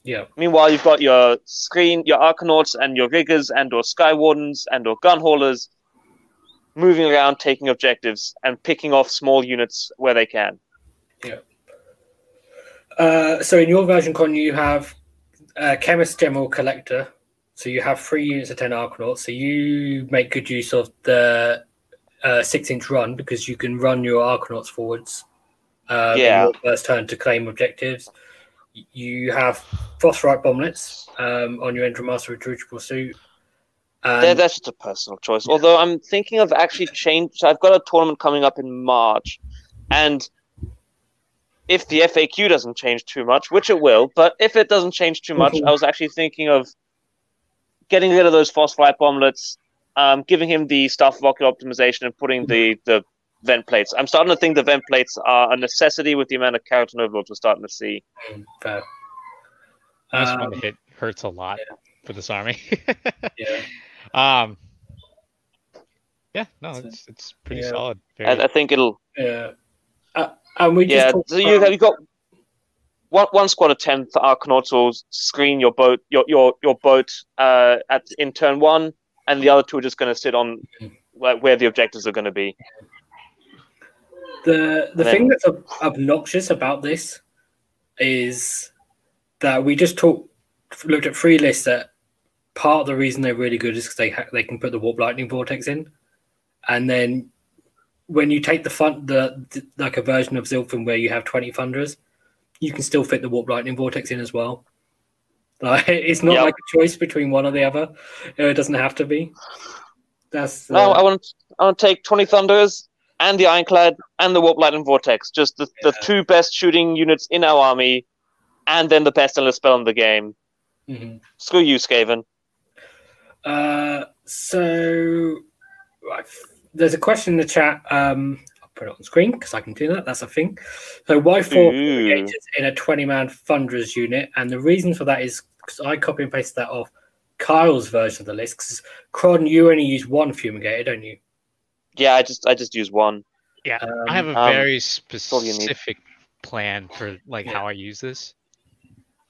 [0.05, 0.25] Yeah.
[0.37, 4.85] Meanwhile, you've got your screen, your Arkanauts and your Riggers and or Sky Wardens and
[4.85, 5.67] or Gun Haulers
[6.75, 10.59] moving around, taking objectives, and picking off small units where they can.
[11.23, 11.39] Yeah.
[12.99, 14.93] Uh, so in your version, Con, you have
[15.57, 17.07] uh, Chemist General Collector.
[17.55, 19.19] So you have three units of 10 Arkanauts.
[19.19, 21.63] So you make good use of the
[22.23, 25.25] uh, six inch run because you can run your Arkanauts forwards.
[25.89, 26.49] Uh, yeah.
[26.63, 28.09] first turn to claim objectives.
[28.91, 29.57] You have
[29.99, 33.15] Phosphorite bomblets um, on your Endrinmaster Dirigible suit.
[34.03, 34.37] And...
[34.37, 35.47] That's just a personal choice.
[35.47, 35.53] Yeah.
[35.53, 37.31] Although I'm thinking of actually change.
[37.35, 39.39] So I've got a tournament coming up in March,
[39.89, 40.29] and
[41.67, 45.21] if the FAQ doesn't change too much, which it will, but if it doesn't change
[45.21, 45.67] too much, mm-hmm.
[45.67, 46.67] I was actually thinking of
[47.89, 49.57] getting rid of those phosphorite bomblets,
[49.95, 53.03] um, giving him the staff of ocular optimization, and putting the the
[53.45, 53.93] vent plates.
[53.97, 57.01] I'm starting to think the vent plates are a necessity with the amount of Kharadron
[57.01, 58.03] Overlords we're starting to see.
[58.61, 58.83] Fair.
[60.11, 61.75] This um, one hit hurts a lot yeah.
[62.05, 62.57] for this army.
[63.37, 63.61] yeah.
[64.13, 64.57] Um.
[66.33, 67.69] Yeah, no, it's it's pretty yeah.
[67.69, 67.99] solid.
[68.17, 68.29] Very...
[68.29, 68.99] I, I, think it'll.
[69.17, 69.51] Yeah.
[70.15, 71.11] Uh, and we yeah.
[71.27, 71.95] so you have you got
[73.09, 77.77] one, one squad of ten Arkanauts will screen your boat your your your boat uh
[77.89, 78.93] at in turn one,
[79.27, 80.61] and the other two are just going to sit on
[81.11, 82.55] where, where the objectives are going to be.
[84.45, 85.45] The the thing that's
[85.81, 87.19] obnoxious about this
[87.97, 88.71] is
[89.39, 90.29] that we just talked
[90.85, 91.91] looked at three lists that
[92.53, 94.79] part of the reason they're really good is because they ha- they can put the
[94.79, 95.89] warp lightning vortex in,
[96.67, 97.29] and then
[98.07, 101.23] when you take the fun the, the like a version of Zilfin where you have
[101.23, 101.97] twenty thunderers,
[102.59, 104.63] you can still fit the warp lightning vortex in as well.
[105.59, 106.43] Like it's not yep.
[106.43, 107.89] like a choice between one or the other.
[108.37, 109.33] It doesn't have to be.
[110.31, 110.75] That's uh...
[110.75, 110.91] no.
[110.91, 111.25] I want
[111.57, 112.89] I want to take twenty thunderers
[113.19, 115.91] and the ironclad and the warp lightning vortex, just the, yeah.
[115.91, 118.05] the two best shooting units in our army,
[118.67, 120.35] and then the best endless spell in the game.
[120.89, 121.17] Mm-hmm.
[121.37, 122.23] Screw you, Skaven.
[123.43, 125.39] Uh, so
[126.73, 127.81] there's a question in the chat.
[127.89, 130.05] Um, I'll put it on screen because I can do that.
[130.05, 130.57] That's a thing.
[131.07, 134.29] So why four fumigators in a 20 man Thunderers unit?
[134.35, 136.89] And the reason for that is because I copy and pasted that off
[137.37, 138.57] Kyle's version of the list.
[138.57, 138.81] Because
[139.11, 141.17] Cron, you only use one fumigator, don't you?
[141.97, 143.23] Yeah, I just I just use one.
[143.63, 145.97] Yeah, um, I have a um, very specific
[146.43, 147.53] plan for like yeah.
[147.53, 148.33] how I use this.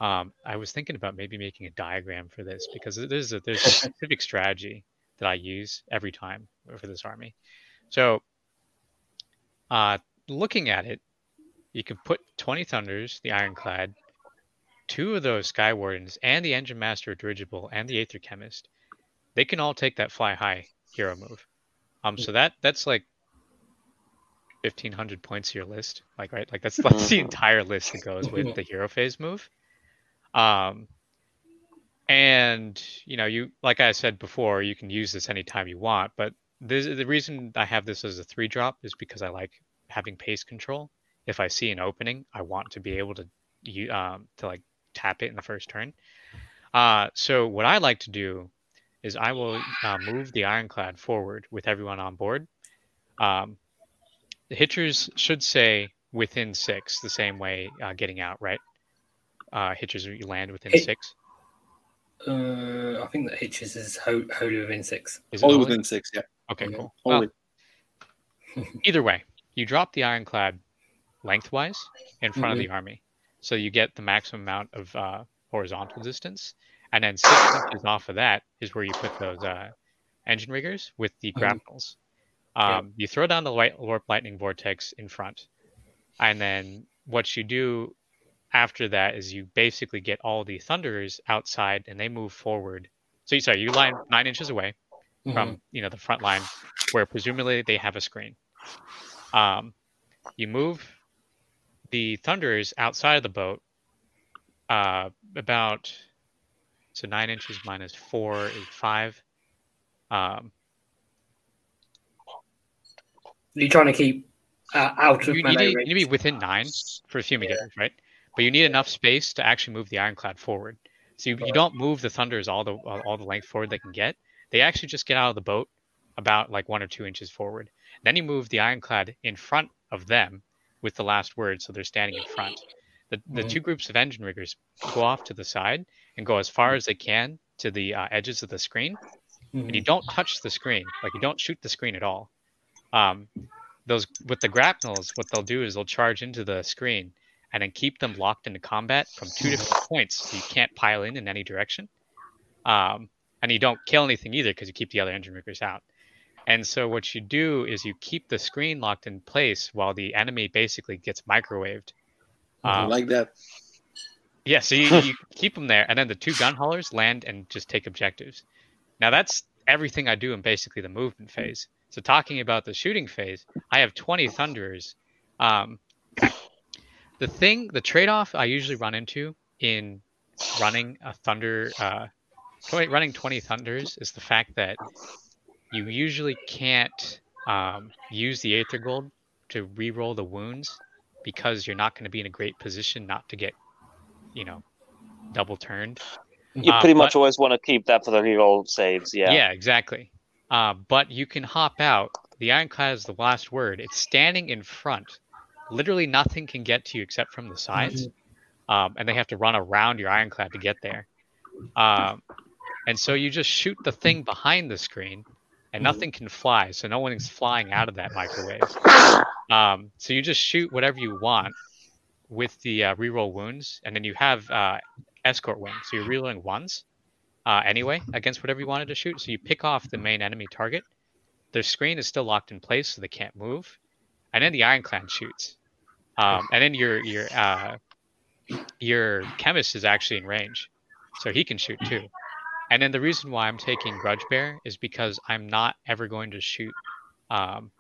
[0.01, 3.65] Um, I was thinking about maybe making a diagram for this because there's a there's
[3.65, 4.83] a specific strategy
[5.19, 6.47] that I use every time
[6.77, 7.33] for this army.
[7.89, 8.21] So,
[9.71, 10.99] uh, looking at it,
[11.71, 13.93] you can put 20 Thunders, the Ironclad,
[14.87, 18.67] two of those Sky Wardens and the Endrinmaster Dirigible and the Aether Chemist,
[19.33, 21.45] they can all take that fly high hero move.
[22.05, 23.03] Um, so that that's like
[24.61, 28.03] fifteen hundred points to your list, like right, like that's that's the entire list that
[28.03, 29.49] goes with the hero phase move.
[30.35, 30.87] Um,
[32.07, 36.11] and you know, you like I said before, you can use this anytime you want,
[36.15, 39.51] but this, the reason I have this as a three drop is because I like
[39.87, 40.91] having pace control.
[41.25, 43.27] If I see an opening, I want to be able to
[43.63, 44.61] you um, to like
[44.93, 45.93] tap it in the first turn.
[46.71, 48.51] Uh, so what I like to do
[49.05, 52.47] is I will uh, move the ironclad forward with everyone on board.
[53.19, 53.57] Um,
[54.49, 58.59] the hitchers should say within six, the same way uh, getting out, right?
[59.53, 61.13] Uh, hitchers you land within Hit, six.
[62.27, 65.21] Uh, I think that hitches is wholly within six.
[65.31, 66.09] Is it within six?
[66.11, 66.21] Yeah.
[66.51, 66.77] Okay, yeah.
[66.77, 66.93] cool.
[67.05, 67.27] Well,
[68.83, 69.23] either way,
[69.53, 70.57] you drop the ironclad
[71.23, 71.77] lengthwise
[72.21, 72.51] in front mm-hmm.
[72.53, 73.03] of the army,
[73.41, 76.55] so you get the maximum amount of uh, horizontal distance,
[76.91, 79.69] and then six inches off of that is where you put those uh,
[80.27, 81.39] Endrinriggers with the mm-hmm.
[81.39, 81.97] grapnels.
[82.55, 82.93] Um.
[82.95, 85.47] You throw down the light, warp lightning vortex in front,
[86.19, 87.93] and then what you do
[88.53, 92.87] after that is you basically get all the thunderers outside, and they move forward.
[93.25, 94.73] So you sorry, you line nine inches away
[95.25, 95.33] mm-hmm.
[95.33, 96.41] from you know the front line,
[96.93, 98.35] where presumably they have a screen.
[99.33, 99.73] Um,
[100.37, 100.87] you move
[101.91, 103.61] the thunderers outside of the boat
[104.69, 105.93] uh, about
[106.95, 109.21] so nine inches minus four is five.
[110.09, 110.51] Um,
[113.53, 114.29] you're trying to keep
[114.73, 116.67] uh, out of you need, to, you need to be within nine
[117.07, 117.67] for fumigate, yeah.
[117.77, 117.91] right?
[118.35, 120.77] But you need enough space to actually move the ironclad forward.
[121.17, 123.91] So you, you don't move the thunders all the all the length forward they can
[123.91, 124.15] get.
[124.51, 125.67] They actually just get out of the boat
[126.17, 127.69] about like one or two inches forward.
[128.03, 130.43] Then you move the ironclad in front of them
[130.81, 132.57] with the last word, so they're standing in front.
[133.09, 133.49] The, the mm-hmm.
[133.49, 134.55] two groups of Endrinriggers
[134.93, 135.85] go off to the side
[136.17, 138.95] and go as far as they can to the uh, edges of the screen.
[138.95, 139.59] Mm-hmm.
[139.59, 139.85] And you mm-hmm.
[139.85, 142.31] don't touch the screen, like you don't shoot the screen at all.
[142.91, 143.27] Um,
[143.85, 147.13] those with the grapnels, what they'll do is they'll charge into the screen
[147.53, 151.03] and then keep them locked into combat from two different points, so you can't pile
[151.03, 151.87] in in any direction.
[152.65, 153.09] Um,
[153.41, 155.83] and you don't kill anything either because you keep the other Endrinriggers out.
[156.47, 160.13] And so what you do is you keep the screen locked in place while the
[160.15, 161.93] enemy basically gets microwaved.
[162.65, 163.31] Um, like that.
[164.45, 167.49] Yeah, so you, you keep them there, and then the two gun haulers land and
[167.49, 168.43] just take objectives.
[168.99, 171.67] Now that's everything I do in basically the movement phase.
[171.89, 174.95] So talking about the shooting phase, I have 20 thunderers.
[175.39, 175.79] Um,
[177.19, 180.01] the thing, the trade-off I usually run into in
[180.59, 182.07] running a thunder, uh,
[182.71, 184.77] running 20 thunders is the fact that
[185.71, 189.11] you usually can't um, use the Aethergold
[189.49, 190.77] to re-roll the wounds
[191.25, 193.53] because you're not going to be in a great position not to get,
[194.33, 194.63] you know,
[195.33, 195.99] double turned.
[196.53, 199.33] You uh, pretty much but, always want to keep that for the reroll saves, yeah.
[199.33, 200.11] Yeah, exactly.
[200.49, 202.11] Uh, but you can hop out.
[202.37, 203.79] The Ironclad is the last word.
[203.79, 205.19] It's standing in front.
[205.71, 208.07] Literally nothing can get to you except from the sides.
[208.07, 208.73] Mm-hmm.
[208.73, 211.07] Um, and they have to run around your Ironclad to get there.
[211.75, 212.21] Um,
[212.87, 215.25] and so you just shoot the thing behind the screen
[215.73, 215.83] and mm-hmm.
[215.83, 218.61] nothing can fly, so no one's flying out of that microwave.
[219.49, 221.53] Um, so you just shoot whatever you want
[222.29, 224.79] with the uh, reroll wounds, and then you have uh,
[225.23, 226.83] escort wounds, so you're rerolling ones
[227.45, 229.21] uh, anyway against whatever you wanted to shoot.
[229.21, 230.83] So you pick off the main enemy target.
[231.51, 233.77] Their screen is still locked in place, so they can't move,
[234.33, 235.55] and then the Ironclad shoots,
[236.17, 237.77] um, and then your your uh,
[238.79, 240.69] your chemist is actually in range,
[241.19, 242.07] so he can shoot too.
[242.71, 246.31] And then the reason why I'm taking Grudge Bear is because I'm not ever going
[246.31, 246.73] to shoot.
[247.29, 247.71] Um,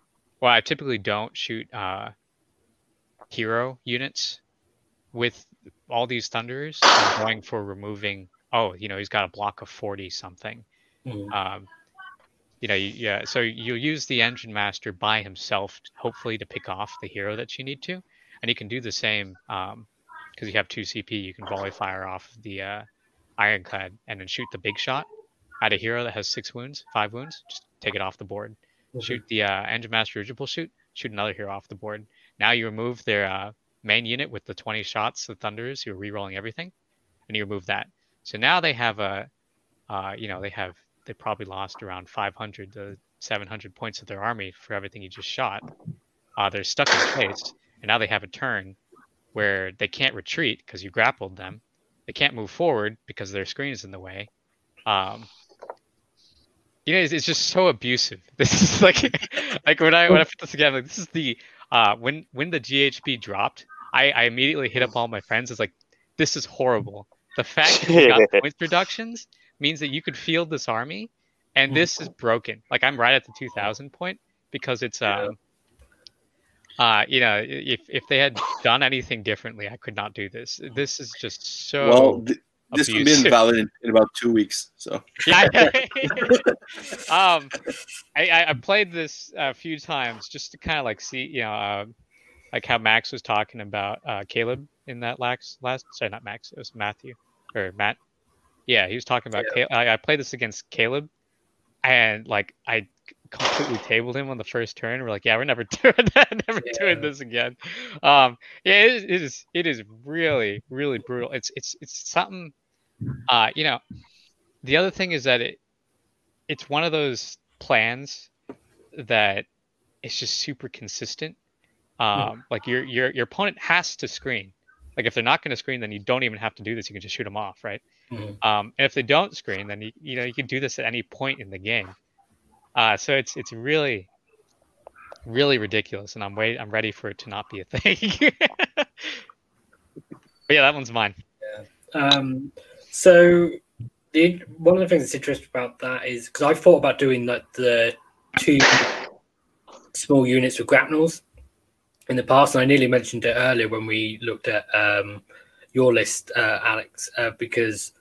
[0.41, 2.09] well, I typically don't shoot uh,
[3.29, 4.41] hero units
[5.13, 5.45] with
[5.89, 6.79] all these thunders.
[6.83, 8.27] I'm going for removing.
[8.51, 10.63] Oh, you know, he's got a block of forty something.
[11.05, 11.33] Mm.
[11.33, 11.67] Um,
[12.61, 13.23] you know, yeah.
[13.25, 17.65] So you'll use the Endrinmaster by himself, hopefully to pick off the hero that you
[17.65, 18.01] need to,
[18.41, 19.87] and you can do the same because um,
[20.39, 21.11] you have two CP.
[21.11, 22.81] You can volley fire off the uh,
[23.37, 25.05] ironclad and then shoot the big shot
[25.61, 28.55] at a hero that has six wounds, five wounds, just take it off the board.
[28.95, 29.01] Mm-hmm.
[29.01, 32.05] Shoot the uh, Endrinmaster dirigible shoot, shoot another hero off the board.
[32.39, 33.51] Now you remove their uh,
[33.83, 36.71] main unit with the 20 shots, the thunders, you're rerolling everything,
[37.27, 37.87] and you remove that.
[38.23, 39.29] So now they have a,
[39.89, 44.23] uh, you know, they have they probably lost around 500 to 700 points of their
[44.23, 45.61] army for everything you just shot.
[46.37, 48.75] Uh, they're stuck in place, and now they have a turn
[49.33, 51.61] where they can't retreat because you grappled them,
[52.07, 54.27] they can't move forward because their screen is in the way.
[54.85, 55.27] Um,
[56.85, 58.21] you know, it's, it's, just so abusive.
[58.37, 59.01] This is like,
[59.65, 61.37] like when I when I put this together, like, this is the
[61.71, 65.51] uh, when when the GHB dropped, I, I immediately hit up all my friends.
[65.51, 65.73] It's like,
[66.17, 67.07] this is horrible.
[67.37, 69.27] The fact that you got points reductions
[69.59, 71.09] means that you could field this army,
[71.55, 72.61] and this is broken.
[72.69, 74.19] Like I'm right at the 2,000 point
[74.51, 75.37] because it's um,
[76.77, 80.59] uh, you know, if if they had done anything differently, I could not do this.
[80.75, 81.89] This is just so.
[81.89, 82.39] Well, th-
[82.71, 84.71] this will be invalid in, in, about two weeks.
[84.75, 85.03] So.
[85.27, 85.43] Yeah.
[87.09, 87.49] um,
[88.15, 91.53] I, I played this a few times just to kind of like see, you know,
[91.53, 91.85] uh,
[92.53, 95.85] like how Max was talking about uh, Caleb in that last last.
[95.93, 96.51] Sorry, not Max.
[96.51, 97.13] It was Matthew
[97.55, 97.97] or Matt.
[98.65, 99.45] Yeah, he was talking about.
[99.55, 99.65] Yeah.
[99.71, 101.09] I, I played this against Caleb,
[101.83, 102.87] and like I
[103.37, 105.01] completely tabled him on the first turn.
[105.01, 106.71] We're like, yeah, we're never doing that, never yeah.
[106.79, 107.55] doing this again.
[108.03, 111.31] Um, yeah, it is, it is, it is really, really brutal.
[111.31, 112.53] It's, it's, it's something.
[113.27, 113.79] Uh, you know,
[114.63, 115.59] the other thing is that it,
[116.47, 118.29] it's one of those plans
[118.97, 119.45] that
[120.03, 121.35] it's just super consistent.
[121.99, 122.43] Um, mm.
[122.51, 124.51] like your your your opponent has to screen.
[124.97, 126.89] Like if they're not going to screen, then you don't even have to do this.
[126.89, 127.81] You can just shoot them off, right?
[128.11, 128.43] Mm.
[128.45, 130.85] Um, and if they don't screen, then you you know you can do this at
[130.85, 131.95] any point in the game.
[132.75, 134.07] Uh, so it's it's really
[135.25, 137.97] really ridiculous, and I'm wait I'm ready for it to not be a thing.
[138.75, 138.87] but
[140.49, 141.15] yeah, that one's mine.
[141.93, 142.07] Yeah.
[142.07, 142.51] Um,
[142.91, 143.49] so
[144.11, 147.25] the one of the things that's interesting about that is because I've thought about doing
[147.25, 147.95] like the
[148.39, 148.59] two
[149.93, 151.21] small units with grapnels
[152.09, 155.23] in the past, and I nearly mentioned it earlier when we looked at um,
[155.73, 157.93] your list, uh, Alex, uh, because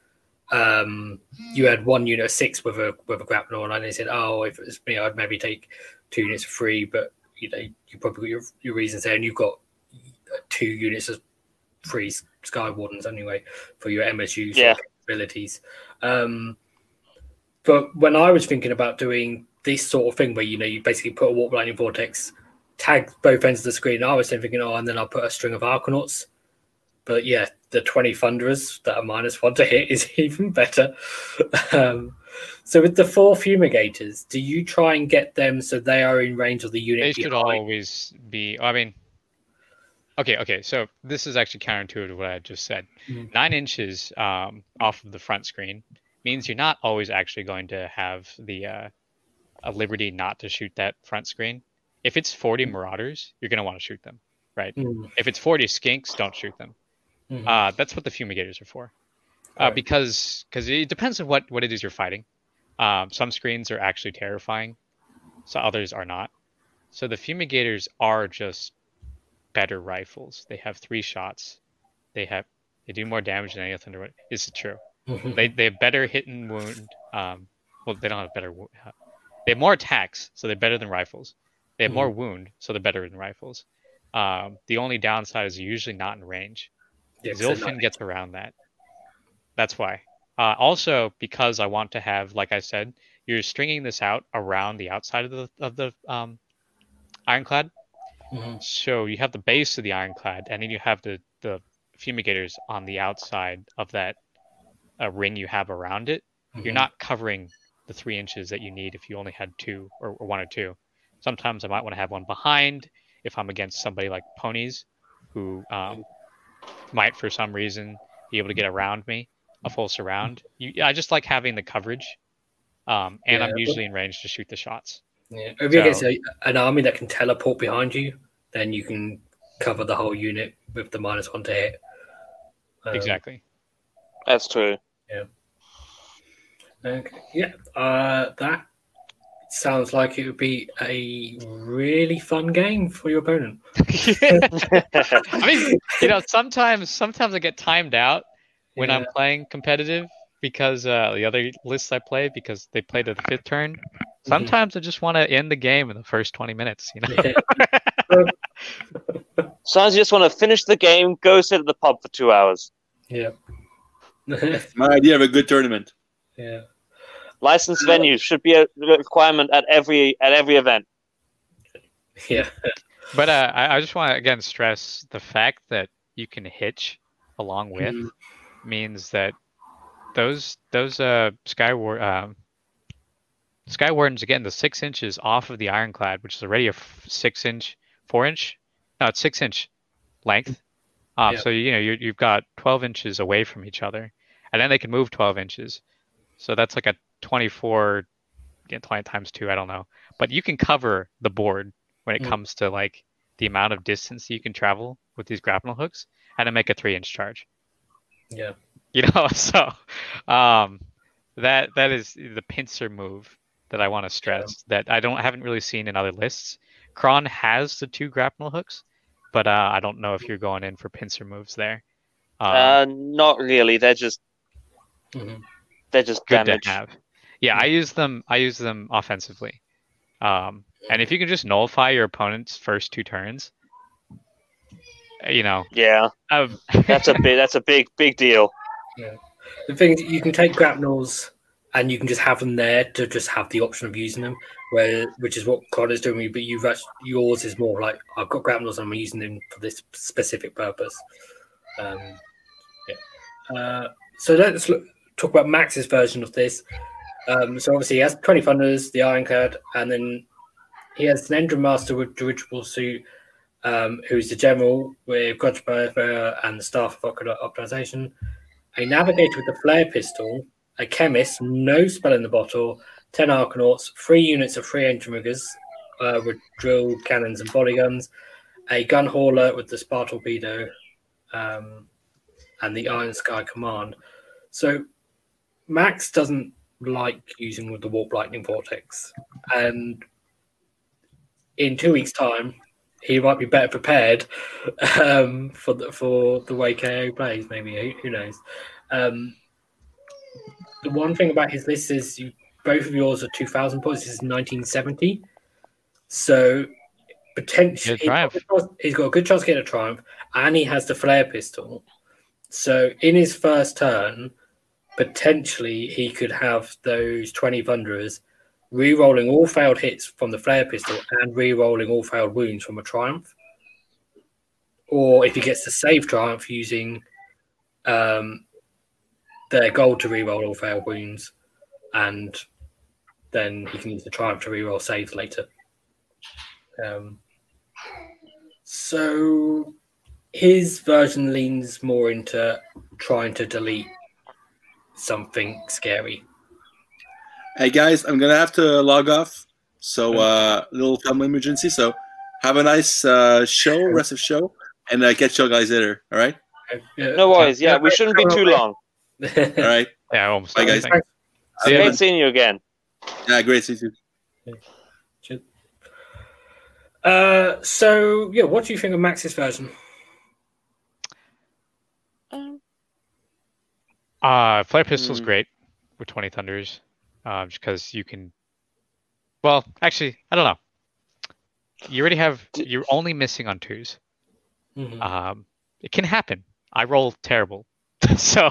[0.53, 1.21] um,
[1.53, 4.43] you had one unit of six with a with a grapnel, and they said, "Oh,
[4.43, 5.69] if it's me, I'd maybe take
[6.11, 9.35] two units free." But you know, you probably got your, your reasons there, and you've
[9.35, 9.59] got
[10.49, 11.21] two units of
[11.83, 12.13] free
[12.43, 13.43] Sky Wardens anyway
[13.79, 14.75] for your MSU yeah.
[15.09, 15.61] abilities.
[16.03, 16.57] Um,
[17.65, 20.83] but when I was thinking about doing this sort of thing, where you know you
[20.83, 22.33] basically put a warp lightning vortex,
[22.77, 25.31] tag both ends of the screen, I was thinking, oh, and then I'll put a
[25.31, 26.27] string of Arkanauts.
[27.05, 30.95] But yeah, the 20 Thunderers that are minus one to hit is even better.
[31.73, 32.17] um,
[32.65, 36.37] so with the four fumigators, do you try and get them so they are in
[36.37, 37.03] range of the unit?
[37.05, 37.61] They should behind?
[37.61, 38.59] always be.
[38.59, 38.95] I mean,
[40.19, 40.63] okay, okay.
[40.63, 42.87] So this is actually counterintuitive to what I just said.
[43.09, 43.33] Mm-hmm.
[43.35, 45.83] Nine inches um, off of the front screen
[46.25, 48.89] means you're not always actually going to have the uh,
[49.63, 51.63] a liberty not to shoot that front screen.
[52.03, 52.73] If it's 40 mm.
[52.73, 54.21] Marauders, you're going to want to shoot them,
[54.57, 54.75] right?
[54.77, 55.07] Mm-hmm.
[55.17, 56.75] If it's 40 Skinks, don't shoot them.
[57.35, 57.49] Mm-hmm.
[57.49, 58.93] Uh, that's what the fumigators are for,
[59.59, 59.75] uh, right.
[59.75, 62.25] because because it depends on what what it is you're fighting.
[62.79, 64.77] Um, some screens are actually terrifying,
[65.45, 66.31] so others are not.
[66.91, 68.73] So the fumigators are just
[69.53, 70.47] better rifles.
[70.49, 71.59] They have three shots.
[72.15, 72.45] They have
[72.87, 73.77] they do more damage than any.
[74.31, 74.77] This is true.
[75.09, 75.33] Mm-hmm.
[75.37, 76.89] They they have better hit and wound.
[77.13, 77.49] Um,
[77.87, 78.53] well, they don't have better.
[79.47, 81.35] They have more attacks, so they're better than rifles.
[81.77, 81.97] They have mm-hmm.
[81.97, 83.65] more wound, so they're better than rifles.
[84.15, 86.71] Um, the only downside is usually not in range.
[87.25, 88.55] Zilfin gets around that.
[89.57, 90.03] That's why.
[90.37, 92.93] Uh, also, because I want to have, like I said,
[93.27, 96.39] you're stringing this out around the outside of the of the um,
[97.27, 97.71] ironclad.
[98.33, 98.57] Mm-hmm.
[98.61, 101.61] So you have the base of the ironclad, and then you have the the
[101.99, 104.17] fumigators on the outside of that
[105.01, 106.23] uh, ring you have around it.
[106.55, 106.65] Mm-hmm.
[106.65, 107.49] You're not covering
[107.87, 110.47] the three inches that you need if you only had two or, or one or
[110.47, 110.75] two.
[111.21, 112.89] Sometimes I might want to have one behind
[113.25, 114.85] if I'm against somebody like ponies
[115.33, 116.05] who um,
[116.93, 117.97] might for some reason
[118.31, 119.29] be able to get around me
[119.65, 120.43] a full surround.
[120.59, 122.07] You, I just like having the coverage,
[122.87, 125.03] um, and yeah, I'm usually in range to shoot the shots.
[125.31, 128.19] Yeah, if you get an army that can teleport behind you,
[128.53, 129.21] then you can
[129.61, 131.81] cover the whole unit with the minus one to hit.
[132.85, 133.43] Um, exactly.
[134.27, 134.77] That's true.
[135.11, 135.25] Yeah.
[136.85, 137.17] Okay.
[137.33, 137.53] Yeah.
[137.75, 138.67] Uh, that
[139.55, 143.61] sounds like it would be a really fun game for your opponent.
[143.79, 148.25] I mean, you know, sometimes sometimes I get timed out
[148.75, 148.99] when yeah.
[148.99, 150.07] I'm playing competitive
[150.41, 153.73] because uh, the other lists I play because they play to the fifth turn.
[153.73, 154.29] Mm-hmm.
[154.29, 154.79] Sometimes mm-hmm.
[154.79, 156.91] I just want to end the game in the first twenty minutes.
[156.95, 157.09] You know.
[157.25, 158.25] Yeah.
[159.67, 162.31] Sometimes you just want to finish the game, go sit at the pub for two
[162.31, 162.71] hours.
[163.09, 163.31] Yeah.
[164.27, 165.93] My idea of a good tournament.
[166.37, 166.63] Yeah.
[167.45, 170.87] Licensed venues should be a requirement at every at every event.
[172.29, 172.49] Yeah.
[173.15, 176.99] But uh, I, I, just want to again stress the fact that you can hitch
[177.39, 178.09] along with mm.
[178.65, 179.35] means that
[180.15, 182.37] those those uh Skyward um,
[183.67, 187.05] Sky Wardens again the six inches off of the ironclad, which is already a f-
[187.07, 187.77] six inch,
[188.07, 188.59] four inch,
[189.01, 189.69] no, it's six inch
[190.25, 190.63] length.
[191.19, 191.41] Um, yeah.
[191.41, 194.13] So you know you you've got twelve inches away from each other,
[194.53, 195.83] and then they can move twelve inches.
[196.39, 196.95] So that's like a
[197.25, 198.07] 24
[198.67, 199.87] again 20 times 2 i don't know
[200.19, 201.73] but you can cover the board
[202.05, 202.29] when it mm.
[202.29, 203.03] comes to like
[203.39, 206.07] the amount of distance you can travel with these grapnel hooks
[206.39, 207.47] and then make a three inch charge
[208.31, 208.53] Yeah.
[208.93, 209.71] You know, so
[210.29, 210.81] um,
[211.37, 213.37] that that is the pincer move
[213.71, 216.59] that I want to stress that I don't haven't really seen in other lists.
[216.95, 218.85] Kron has the two grapnel hooks,
[219.33, 221.83] but uh, I don't know if you're going in for pincer moves there.
[222.39, 223.79] Um, Uh, not really.
[223.79, 224.21] They're just
[225.13, 225.43] Mhm.
[225.91, 226.63] they're just good damage.
[226.63, 226.91] to have.
[227.45, 228.25] Yeah, I use them.
[228.27, 229.61] I use them offensively.
[230.23, 233.53] Um, and if you can just nullify your opponent's first two turns,
[235.29, 238.51] you know, Yeah, um, that's a big that's a big big deal.
[239.69, 241.33] The thing is, you can take grapnels
[241.75, 244.37] and you can just have them there to just have the option of using them,
[244.73, 246.33] where which is what Con is doing.
[246.33, 249.61] But you've actually, yours is more like I've got grapnels and I'm using them for
[249.61, 250.97] this specific purpose.
[251.79, 251.99] Um,
[252.89, 253.59] yeah.
[253.59, 253.89] Uh,
[254.19, 254.85] so let's look,
[255.19, 256.63] talk about Max's version of this.
[257.29, 260.27] Um, so obviously he has 20 funders, the Ironclad, and then
[260.97, 263.03] he has an Endrinmaster with dirigible suit,
[263.63, 268.13] um, who's the general with Grudge and the Staff of Optimization
[268.77, 270.47] a navigator with a flare pistol,
[270.79, 272.81] a chemist, no spell in the bottle,
[273.13, 275.43] 10 Arkanauts, three units of three Endrinriggers
[276.01, 278.09] uh, with drill cannons and body guns,
[278.71, 280.67] a gun hauler with the spar torpedo,
[281.33, 281.87] um,
[282.63, 283.95] and the Iron Sky Command.
[284.51, 284.85] So
[285.69, 286.53] Max doesn't
[286.87, 289.13] like using with the Warp Lightning Vortex.
[289.55, 290.03] And
[291.57, 292.55] in two weeks' time,
[293.03, 294.27] he might be better prepared
[295.03, 297.49] um, for the for the way KO plays.
[297.51, 298.39] Maybe who, knows?
[298.91, 299.37] Um,
[300.83, 302.33] the one thing about his list is you,
[302.65, 304.05] both of yours are two thousand points.
[304.05, 305.23] This is nineteen seventy,
[306.09, 306.65] so
[307.37, 310.01] potentially he's got, he's got a good chance to get a triumph,
[310.35, 311.85] and he has the flare pistol.
[312.49, 314.31] So in his first turn,
[314.97, 318.21] potentially he could have those twenty thunderers
[318.71, 322.83] re-rolling all failed hits from the flare pistol and re-rolling all failed wounds from a
[322.83, 323.35] triumph.
[324.89, 327.03] Or if he gets to save triumph using
[327.85, 328.47] um,
[329.51, 331.33] their gold to re-roll all failed wounds,
[331.93, 332.37] and
[333.31, 335.47] then he can use the triumph to re-roll saves later.
[336.85, 337.19] Um,
[338.65, 339.75] so
[340.33, 342.61] his version leans more into
[342.99, 343.87] trying to delete
[345.05, 346.25] something scary.
[347.57, 349.47] Hey guys, I'm gonna have to log off.
[349.79, 351.69] So uh little family emergency.
[351.69, 351.93] So
[352.43, 354.53] have a nice uh show, rest of show,
[354.91, 356.03] and uh, catch you guys later.
[356.11, 356.37] All right.
[356.99, 357.61] No worries.
[357.61, 358.75] Yeah, we shouldn't be too long.
[359.37, 359.87] All right.
[360.13, 360.57] yeah, almost.
[360.57, 360.85] Bye, guys.
[360.85, 361.03] everything.
[361.61, 361.95] See you, Great man.
[361.95, 362.59] seeing you again.
[363.29, 363.63] Yeah, great.
[363.63, 365.41] See you.
[367.05, 369.71] Uh, so yeah, what do you think of Max's version?
[374.25, 375.25] Uh, flare pistol's Hmm.
[375.25, 375.47] great
[375.99, 376.81] with 20 thunders,
[377.27, 378.33] um, just because you can.
[379.45, 380.59] Well, actually, I don't know.
[381.89, 382.49] You already have.
[382.57, 383.99] You're only missing on twos.
[384.77, 385.01] Mhm.
[385.01, 385.47] Um,
[385.81, 386.45] it can happen.
[386.73, 387.67] I roll terrible,
[388.17, 388.51] so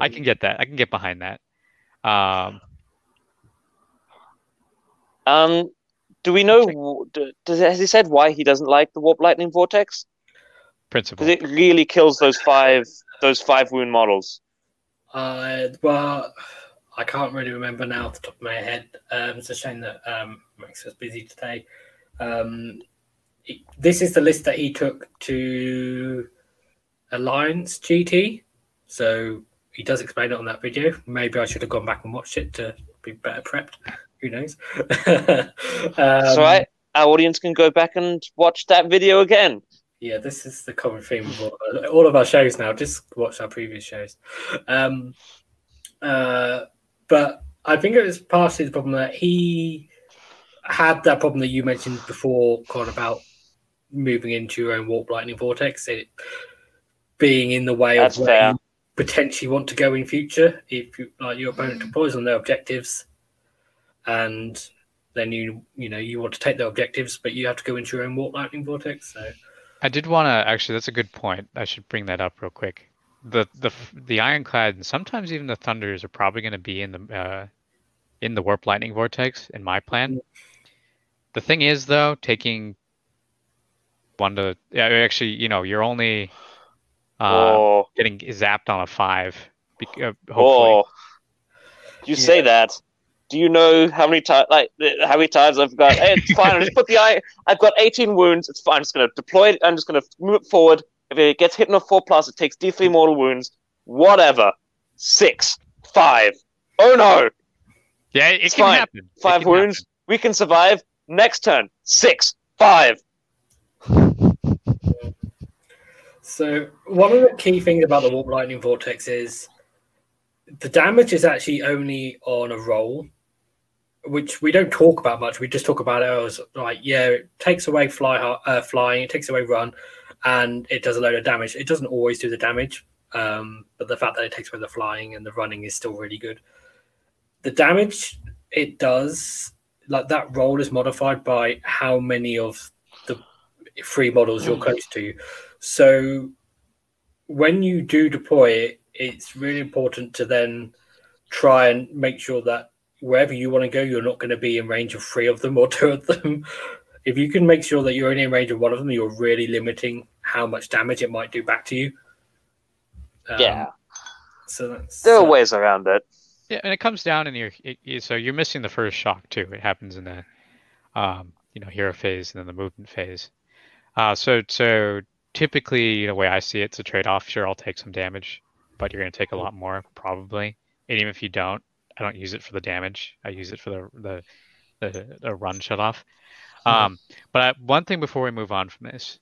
[0.00, 0.10] I Mhm.
[0.10, 0.60] can get that.
[0.60, 1.40] I can get behind that.
[2.08, 2.62] Um,
[5.26, 5.70] Um,
[6.22, 6.66] do we know?
[6.66, 10.06] w- d- Does has he said why he doesn't like the warp lightning vortex?
[10.90, 11.26] principle.
[11.26, 12.84] Because it really kills those five
[13.20, 14.40] those five wound models.
[15.12, 16.32] Uh, well,
[16.96, 18.88] I can't really remember now off the top of my head.
[19.10, 21.66] Um, it's a shame that um, Max was busy today.
[22.18, 22.80] Um,
[23.78, 26.28] this is the list that he took to
[27.12, 28.42] Alliance GT,
[28.86, 29.42] so
[29.72, 30.94] he does explain it on that video.
[31.06, 33.74] Maybe I should have gone back and watched it to be better prepped.
[34.20, 34.56] Who knows?
[35.06, 35.50] um,
[35.96, 36.66] That's all right.
[36.94, 39.62] Our audience can go back and watch that video again.
[40.00, 41.58] Yeah, this is the common theme of all,
[41.92, 42.72] all of our shows now.
[42.72, 44.16] Just watch our previous shows.
[44.66, 45.14] Um,
[46.00, 46.62] uh,
[47.06, 49.90] but I think it was partially the problem that he
[50.64, 53.20] had that problem that you mentioned before, Con, about
[53.92, 56.08] moving into your own warp lightning vortex, it
[57.18, 58.50] being in the way That's of where fair.
[58.52, 58.58] you
[58.96, 63.04] potentially want to go in future if you, like your opponent deploys on their objectives,
[64.06, 64.66] and
[65.12, 67.76] then you you know you want to take their objectives, but you have to go
[67.76, 69.12] into your own warp lightning vortex.
[69.12, 69.30] So.
[69.82, 70.76] I did want to actually.
[70.76, 71.48] That's a good point.
[71.56, 72.90] I should bring that up real quick.
[73.24, 76.92] The the the ironclad and sometimes even the thunders are probably going to be in
[76.92, 77.46] the uh,
[78.20, 80.20] in the warp lightning vortex in my plan.
[81.34, 82.76] The thing is though, taking
[84.16, 86.30] one to yeah, actually, you know, you're only
[87.18, 89.36] uh, getting zapped on a five.
[89.78, 90.84] bec- Uh, hopefully, oh.
[92.06, 92.80] You say that.
[93.30, 94.70] Do you know how many times, like,
[95.02, 95.92] how many times I've got?
[95.92, 96.56] Hey, it's fine.
[96.56, 97.20] I just put the eye.
[97.46, 98.48] I've got 18 wounds.
[98.48, 98.76] It's fine.
[98.76, 99.58] I'm just gonna deploy it.
[99.62, 100.82] I'm just gonna move it forward.
[101.10, 103.52] If it gets hit in a four plus, it takes D3 mortal wounds.
[103.84, 104.52] Whatever.
[104.96, 105.56] Six,
[105.94, 106.32] five.
[106.78, 107.30] Oh no,
[108.12, 108.78] yeah, it It's can fine.
[108.80, 109.08] happen.
[109.22, 109.78] Five can wounds.
[109.78, 109.86] happen.
[110.08, 110.82] We can survive.
[111.08, 113.00] Next turn, six, five.
[116.22, 119.48] So one of the key things about the warp lightning vortex is
[120.60, 123.06] the damage is actually only on a roll,
[124.04, 125.40] which we don't talk about much.
[125.40, 129.10] We just talk about it as like, yeah, it takes away fly uh, flying, it
[129.10, 129.72] takes away run,
[130.24, 131.56] and it does a load of damage.
[131.56, 134.68] It doesn't always do the damage, um, but the fact that it takes away the
[134.68, 136.40] flying and the running is still really good.
[137.42, 138.20] The damage
[138.50, 139.52] it does,
[139.88, 142.70] like that role is modified by how many of
[143.06, 143.20] the
[143.84, 145.14] free models you're close to.
[145.60, 146.30] So
[147.26, 150.74] when you do deploy it, it's really important to then
[151.30, 152.69] try and make sure that
[153.00, 155.40] wherever you want to go, you're not going to be in range of three of
[155.40, 156.44] them or two of them.
[157.04, 159.14] if you can make sure that you're only in range of one of them, you're
[159.16, 161.92] really limiting how much damage it might do back to you.
[163.28, 163.66] Um, yeah.
[164.46, 166.04] So that's, there are uh, ways around it.
[166.48, 169.46] Yeah, and it comes down in your it, so you're missing the first shock too.
[169.52, 170.24] It happens in the
[170.96, 173.30] um, you know hero phase and then the movement phase.
[173.96, 175.00] Uh, so so
[175.32, 177.28] typically the way I see it, it's a trade off.
[177.28, 178.42] Sure, I'll take some damage,
[178.78, 180.56] but you're going to take a lot more probably.
[180.88, 181.62] And even if you don't,
[182.00, 183.14] I don't use it for the damage.
[183.24, 184.22] I use it for the the
[184.80, 186.04] the, the run shut off.
[186.66, 186.84] Mm-hmm.
[186.84, 186.98] Um,
[187.32, 189.18] but I, one thing before we move on from this,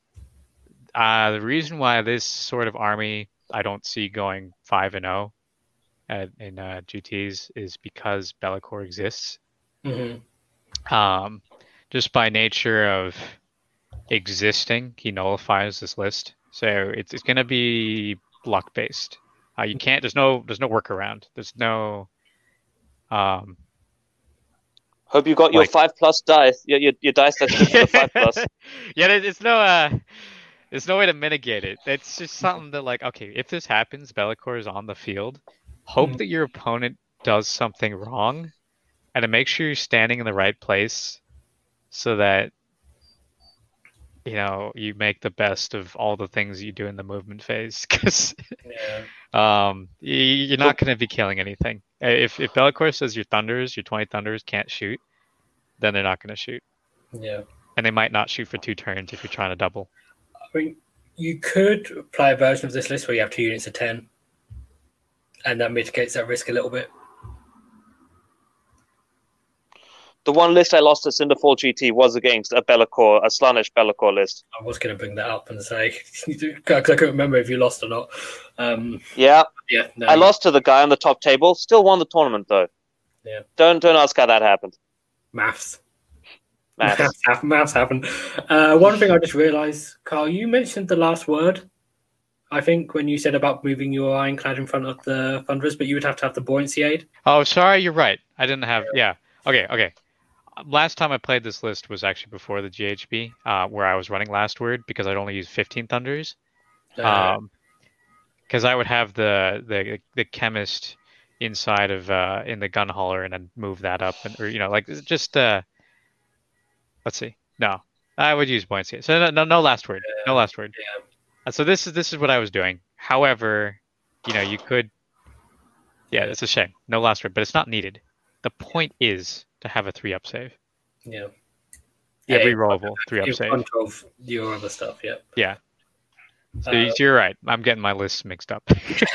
[0.94, 5.32] uh, the reason why this sort of army I don't see going five and zero
[6.10, 9.38] oh in uh, GTS is because Be'lakor exists.
[9.84, 10.94] Mm-hmm.
[10.94, 11.42] Um,
[11.90, 13.16] just by nature of
[14.10, 16.34] existing, he nullifies this list.
[16.50, 19.18] So it's it's going to be luck based.
[19.58, 20.02] Uh, you can't.
[20.02, 20.44] There's no.
[20.46, 21.24] There's no workaround.
[21.34, 22.08] There's no.
[23.10, 23.56] Um.
[25.04, 26.62] Hope you got your five plus dice.
[26.66, 28.38] Your your, your dice that's good for five plus.
[28.96, 29.58] yeah, there's no.
[29.58, 29.90] Uh,
[30.70, 31.78] there's no way to mitigate it.
[31.86, 35.40] It's just something that like okay, if this happens, Be'lakor is on the field.
[35.84, 36.18] Hope mm.
[36.18, 38.52] that your opponent does something wrong,
[39.14, 41.20] and to make sure you're standing in the right place,
[41.88, 42.52] so that
[44.28, 47.42] you know you make the best of all the things you do in the movement
[47.42, 48.34] phase because
[48.64, 49.68] yeah.
[49.68, 51.82] um, you're not going to be killing anything.
[52.00, 55.00] If if Be'lakor says your thunders your 20 thunders can't shoot
[55.80, 56.62] then they're not going to shoot.
[57.12, 57.42] Yeah.
[57.76, 59.88] And they might not shoot for two turns if you're trying to double.
[60.34, 60.76] I mean
[61.16, 64.08] you could play a version of this list where you have two units of 10
[65.44, 66.90] and that mitigates that risk a little bit
[70.28, 74.14] the one list I lost at Cinderfall GT was against a Be'lakor, a Slaanesh Be'lakor
[74.14, 74.44] list.
[74.60, 77.56] I was going to bring that up and say because I couldn't remember if you
[77.56, 78.10] lost or not.
[78.58, 79.86] Um, yeah, yeah.
[79.96, 80.06] No.
[80.06, 81.54] I lost to the guy on the top table.
[81.54, 82.66] Still won the tournament though.
[83.24, 83.40] Yeah.
[83.56, 84.76] Don't don't ask how that happened.
[85.32, 85.80] Maths.
[86.76, 87.10] Maths.
[87.42, 88.04] Maths happen.
[88.50, 91.70] Uh, one thing I just realised, Carl, you mentioned the last word.
[92.50, 95.86] I think when you said about moving your ironclad in front of the Thunderers, but
[95.86, 97.08] you would have to have the buoyancy aid.
[97.24, 98.18] Oh, sorry, you're right.
[98.36, 98.84] I didn't have.
[98.92, 99.14] Yeah.
[99.46, 99.66] Okay.
[99.70, 99.94] Okay
[100.66, 104.10] last time I played this list was actually before the GHB, uh, where I was
[104.10, 106.36] running last word because I'd only used 15 thunders.
[106.98, 107.50] Um,
[108.48, 110.96] because I would have the the the chemist
[111.40, 114.58] inside of uh in the gun hauler and then move that up and or you
[114.58, 115.62] know like just uh
[117.04, 117.36] let's see.
[117.58, 117.82] No
[118.16, 119.02] I would use buoyancy.
[119.02, 121.04] So no no, no last word no last word yeah.
[121.46, 122.80] Uh, so this is this is what I was doing.
[122.96, 123.78] However
[124.26, 124.90] you know you could
[126.10, 126.72] yeah it's a shame.
[126.88, 128.00] No last word but it's not needed.
[128.42, 130.52] The point is to have a three up save.
[131.04, 131.26] Yeah.
[132.28, 133.52] Every yeah, rollable three up save.
[133.80, 135.14] of your other stuff, yeah.
[135.36, 135.56] Yeah.
[136.60, 137.36] So uh, you're right.
[137.46, 138.62] I'm getting my lists mixed up.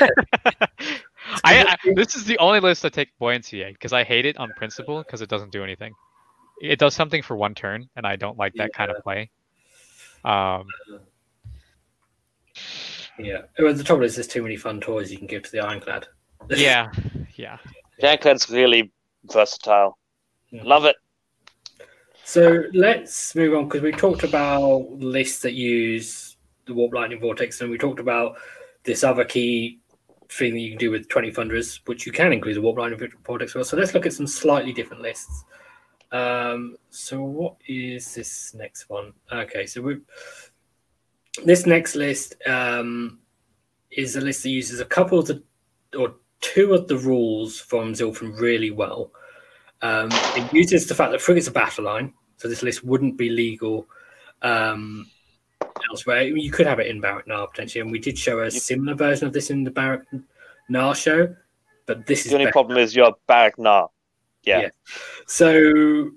[1.42, 4.52] I, I, this is the only list I take buoyancy because I hate it on
[4.56, 5.94] principle because it doesn't do anything.
[6.60, 8.76] It does something for one turn, and I don't like that yeah.
[8.76, 9.30] kind of play.
[10.24, 10.66] Um,
[13.18, 13.42] yeah.
[13.58, 16.06] Well, the trouble is, there's too many fun toys you can give to the Ironclad.
[16.50, 16.90] yeah,
[17.34, 17.58] yeah.
[17.98, 18.92] The Ironclad's really
[19.24, 19.98] versatile.
[20.54, 20.62] Yeah.
[20.62, 20.94] Love it.
[22.22, 26.36] So let's move on because we talked about lists that use
[26.66, 28.36] the Warp Lightning Vortex, and we talked about
[28.84, 29.80] this other key
[30.30, 33.10] thing that you can do with 20 funders, which you can include the Warp Lightning
[33.26, 33.64] Vortex as well.
[33.64, 35.44] So let's look at some slightly different lists.
[36.12, 39.12] Um, so what is this next one?
[39.32, 39.96] Okay, so we
[41.44, 43.18] this next list um,
[43.90, 45.42] is a list that uses a couple of the
[45.98, 49.10] or two of the rules from Zilfin really well.
[49.84, 53.28] Um, it uses the fact that frigates are battle line, so this list wouldn't be
[53.28, 53.86] legal
[54.40, 55.06] um,
[55.90, 56.22] elsewhere.
[56.22, 59.26] You could have it in Barak Nar potentially, and we did show a similar version
[59.26, 60.06] of this in the Barak
[60.70, 61.36] Nar show,
[61.84, 62.52] but this the is the only better.
[62.52, 63.90] problem is your Barak Nar.
[64.44, 64.62] Yeah.
[64.62, 64.68] yeah.
[65.26, 66.12] So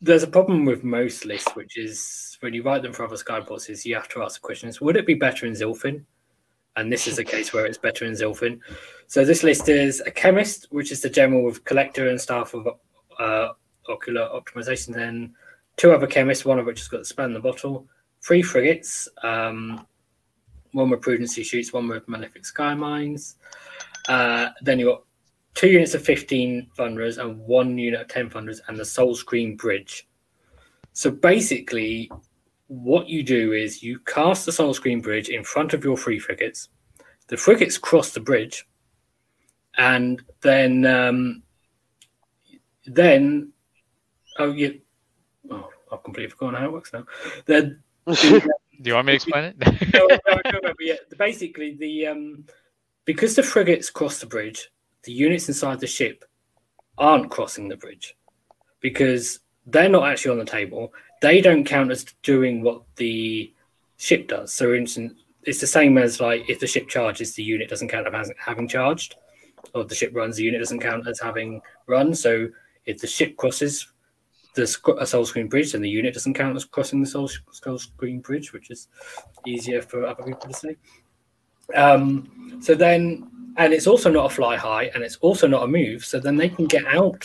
[0.00, 3.70] there's a problem with most lists, which is when you write them for other skyports,
[3.70, 6.06] is you have to ask the questions: Would it be better in Zilfin?
[6.76, 8.60] And this is a case where it's better in Zilfin.
[9.06, 12.68] So this list is a chemist, which is the general with collector and staff of
[13.18, 13.48] uh,
[13.88, 14.94] ocular optimization.
[14.94, 15.34] Then
[15.76, 17.86] two other chemists, one of which has got the in the bottle.
[18.22, 19.86] Three frigates, um,
[20.72, 23.36] one with prudency chutes, one with malefic sky mines.
[24.08, 25.02] Uh, then you got
[25.54, 30.06] two units of 15 thunderers and one unit of 10 thunderers and the soulscree bridge.
[30.92, 32.10] So basically,
[32.70, 36.68] what you do is you cast the soulscree bridge in front of your three frigates.
[37.26, 38.64] The frigates cross the bridge,
[39.76, 41.42] and then um,
[42.86, 43.52] then
[44.38, 44.70] oh yeah,
[45.50, 47.04] oh I've completely forgotten how it works now.
[47.46, 48.40] Then do
[48.84, 49.56] you want me to explain it?
[49.92, 51.18] no, no, I don't.
[51.18, 52.44] Basically, the um,
[53.04, 54.70] because the frigates cross the bridge,
[55.02, 56.24] the units inside the ship
[56.98, 58.16] aren't crossing the bridge
[58.78, 60.92] because they're not actually on the table.
[61.20, 63.52] They don't count as doing what the
[63.96, 64.52] ship does.
[64.52, 67.88] So, for instance, it's the same as like if the ship charges, the unit doesn't
[67.88, 69.16] count as having charged,
[69.74, 72.14] or the ship runs, the unit doesn't count as having run.
[72.14, 72.48] So,
[72.86, 73.86] if the ship crosses
[74.54, 78.20] the soul scream bridge, then the unit doesn't count as crossing the soul, soul scream
[78.20, 78.88] bridge, which is
[79.46, 80.76] easier for other people to say.
[81.74, 85.68] Um, so then, and it's also not a fly high, and it's also not a
[85.68, 86.04] move.
[86.04, 87.24] So then they can get out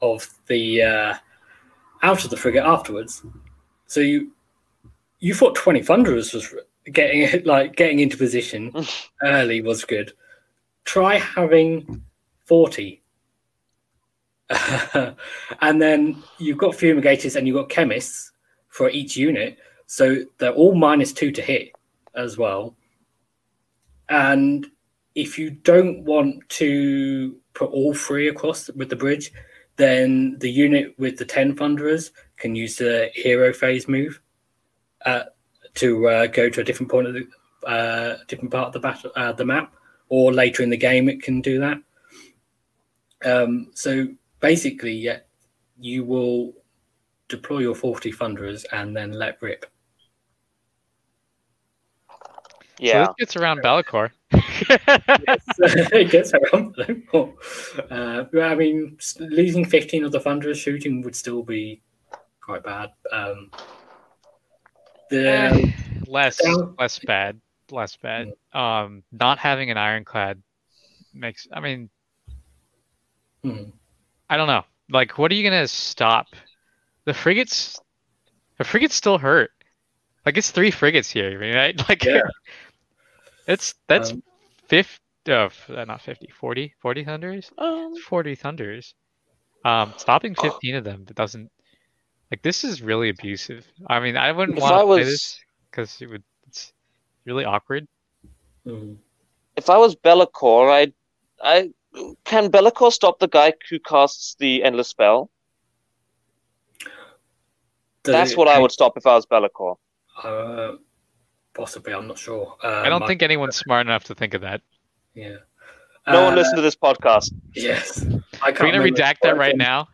[0.00, 1.14] of the uh,
[2.02, 3.24] out of the frigate afterwards.
[3.86, 4.32] So you
[5.20, 6.54] you thought twenty thunderers was
[6.92, 8.72] getting like getting into position
[9.22, 10.12] early was good.
[10.84, 12.04] Try having
[12.44, 13.02] forty.
[15.60, 18.30] and then you've got fumigators and you've got chemists
[18.68, 19.58] for each unit.
[19.86, 21.72] So they're all minus two to hit
[22.14, 22.76] as well.
[24.08, 24.66] And
[25.14, 29.32] if you don't want to put all three across with the bridge,
[29.76, 34.20] then the unit with the 10 thunderers can use the hero phase move
[35.04, 35.24] uh,
[35.74, 37.26] to uh, go to a different point of the
[37.68, 39.74] uh, different part of the battle, uh, the map,
[40.08, 41.78] or later in the game it can do that.
[43.24, 44.08] Um, so
[44.40, 45.18] basically, yeah,
[45.78, 46.52] you will
[47.28, 49.66] deploy your 40 thunderers and then let rip.
[52.78, 52.92] Yeah.
[52.92, 54.10] So this gets around Be'lakor.
[54.32, 57.32] yes, it gets around Be'lakor.
[57.90, 61.80] Uh, I mean, losing 15 of the Thunderers shooting would still be
[62.40, 62.90] quite bad.
[63.12, 63.50] Um,
[65.10, 65.72] the eh,
[66.06, 66.74] less down...
[66.78, 67.40] less bad,
[67.70, 68.32] less bad.
[68.52, 70.42] Um, not having an ironclad
[71.14, 71.46] makes.
[71.52, 71.88] I mean,
[73.44, 73.72] mm.
[74.28, 74.64] I don't know.
[74.90, 76.28] Like, what are you gonna stop?
[77.04, 77.80] The frigates,
[78.58, 79.50] the frigates still hurt.
[80.24, 81.80] Like it's three frigates here, right?
[81.88, 82.22] Like, yeah.
[83.46, 84.22] It's that's um,
[84.68, 87.50] 50 uh, not 50, 40, 40 thunders?
[87.58, 88.94] Um, 40 thunders.
[89.64, 91.50] Um, stopping 15 uh, of them that doesn't
[92.30, 93.66] like this is really abusive.
[93.88, 95.40] I mean, I wouldn't want to was, play this
[95.70, 96.72] because it would it's
[97.24, 97.86] really awkward.
[98.66, 98.94] Mm-hmm.
[99.56, 100.92] If I was Be'lakor, I
[101.42, 101.70] I
[102.24, 105.30] can Be'lakor stop the guy who casts the endless spell?
[108.04, 109.76] That's what I would stop if I was Be'lakor.
[110.22, 110.76] Uh,
[111.56, 112.54] Possibly, I'm not sure.
[112.62, 114.60] Um, I don't think anyone's smart enough to think of that.
[115.14, 115.36] Yeah.
[116.06, 117.32] No uh, one listened to this podcast.
[117.54, 118.04] Yes.
[118.42, 119.88] I can't We're gonna redact that right now.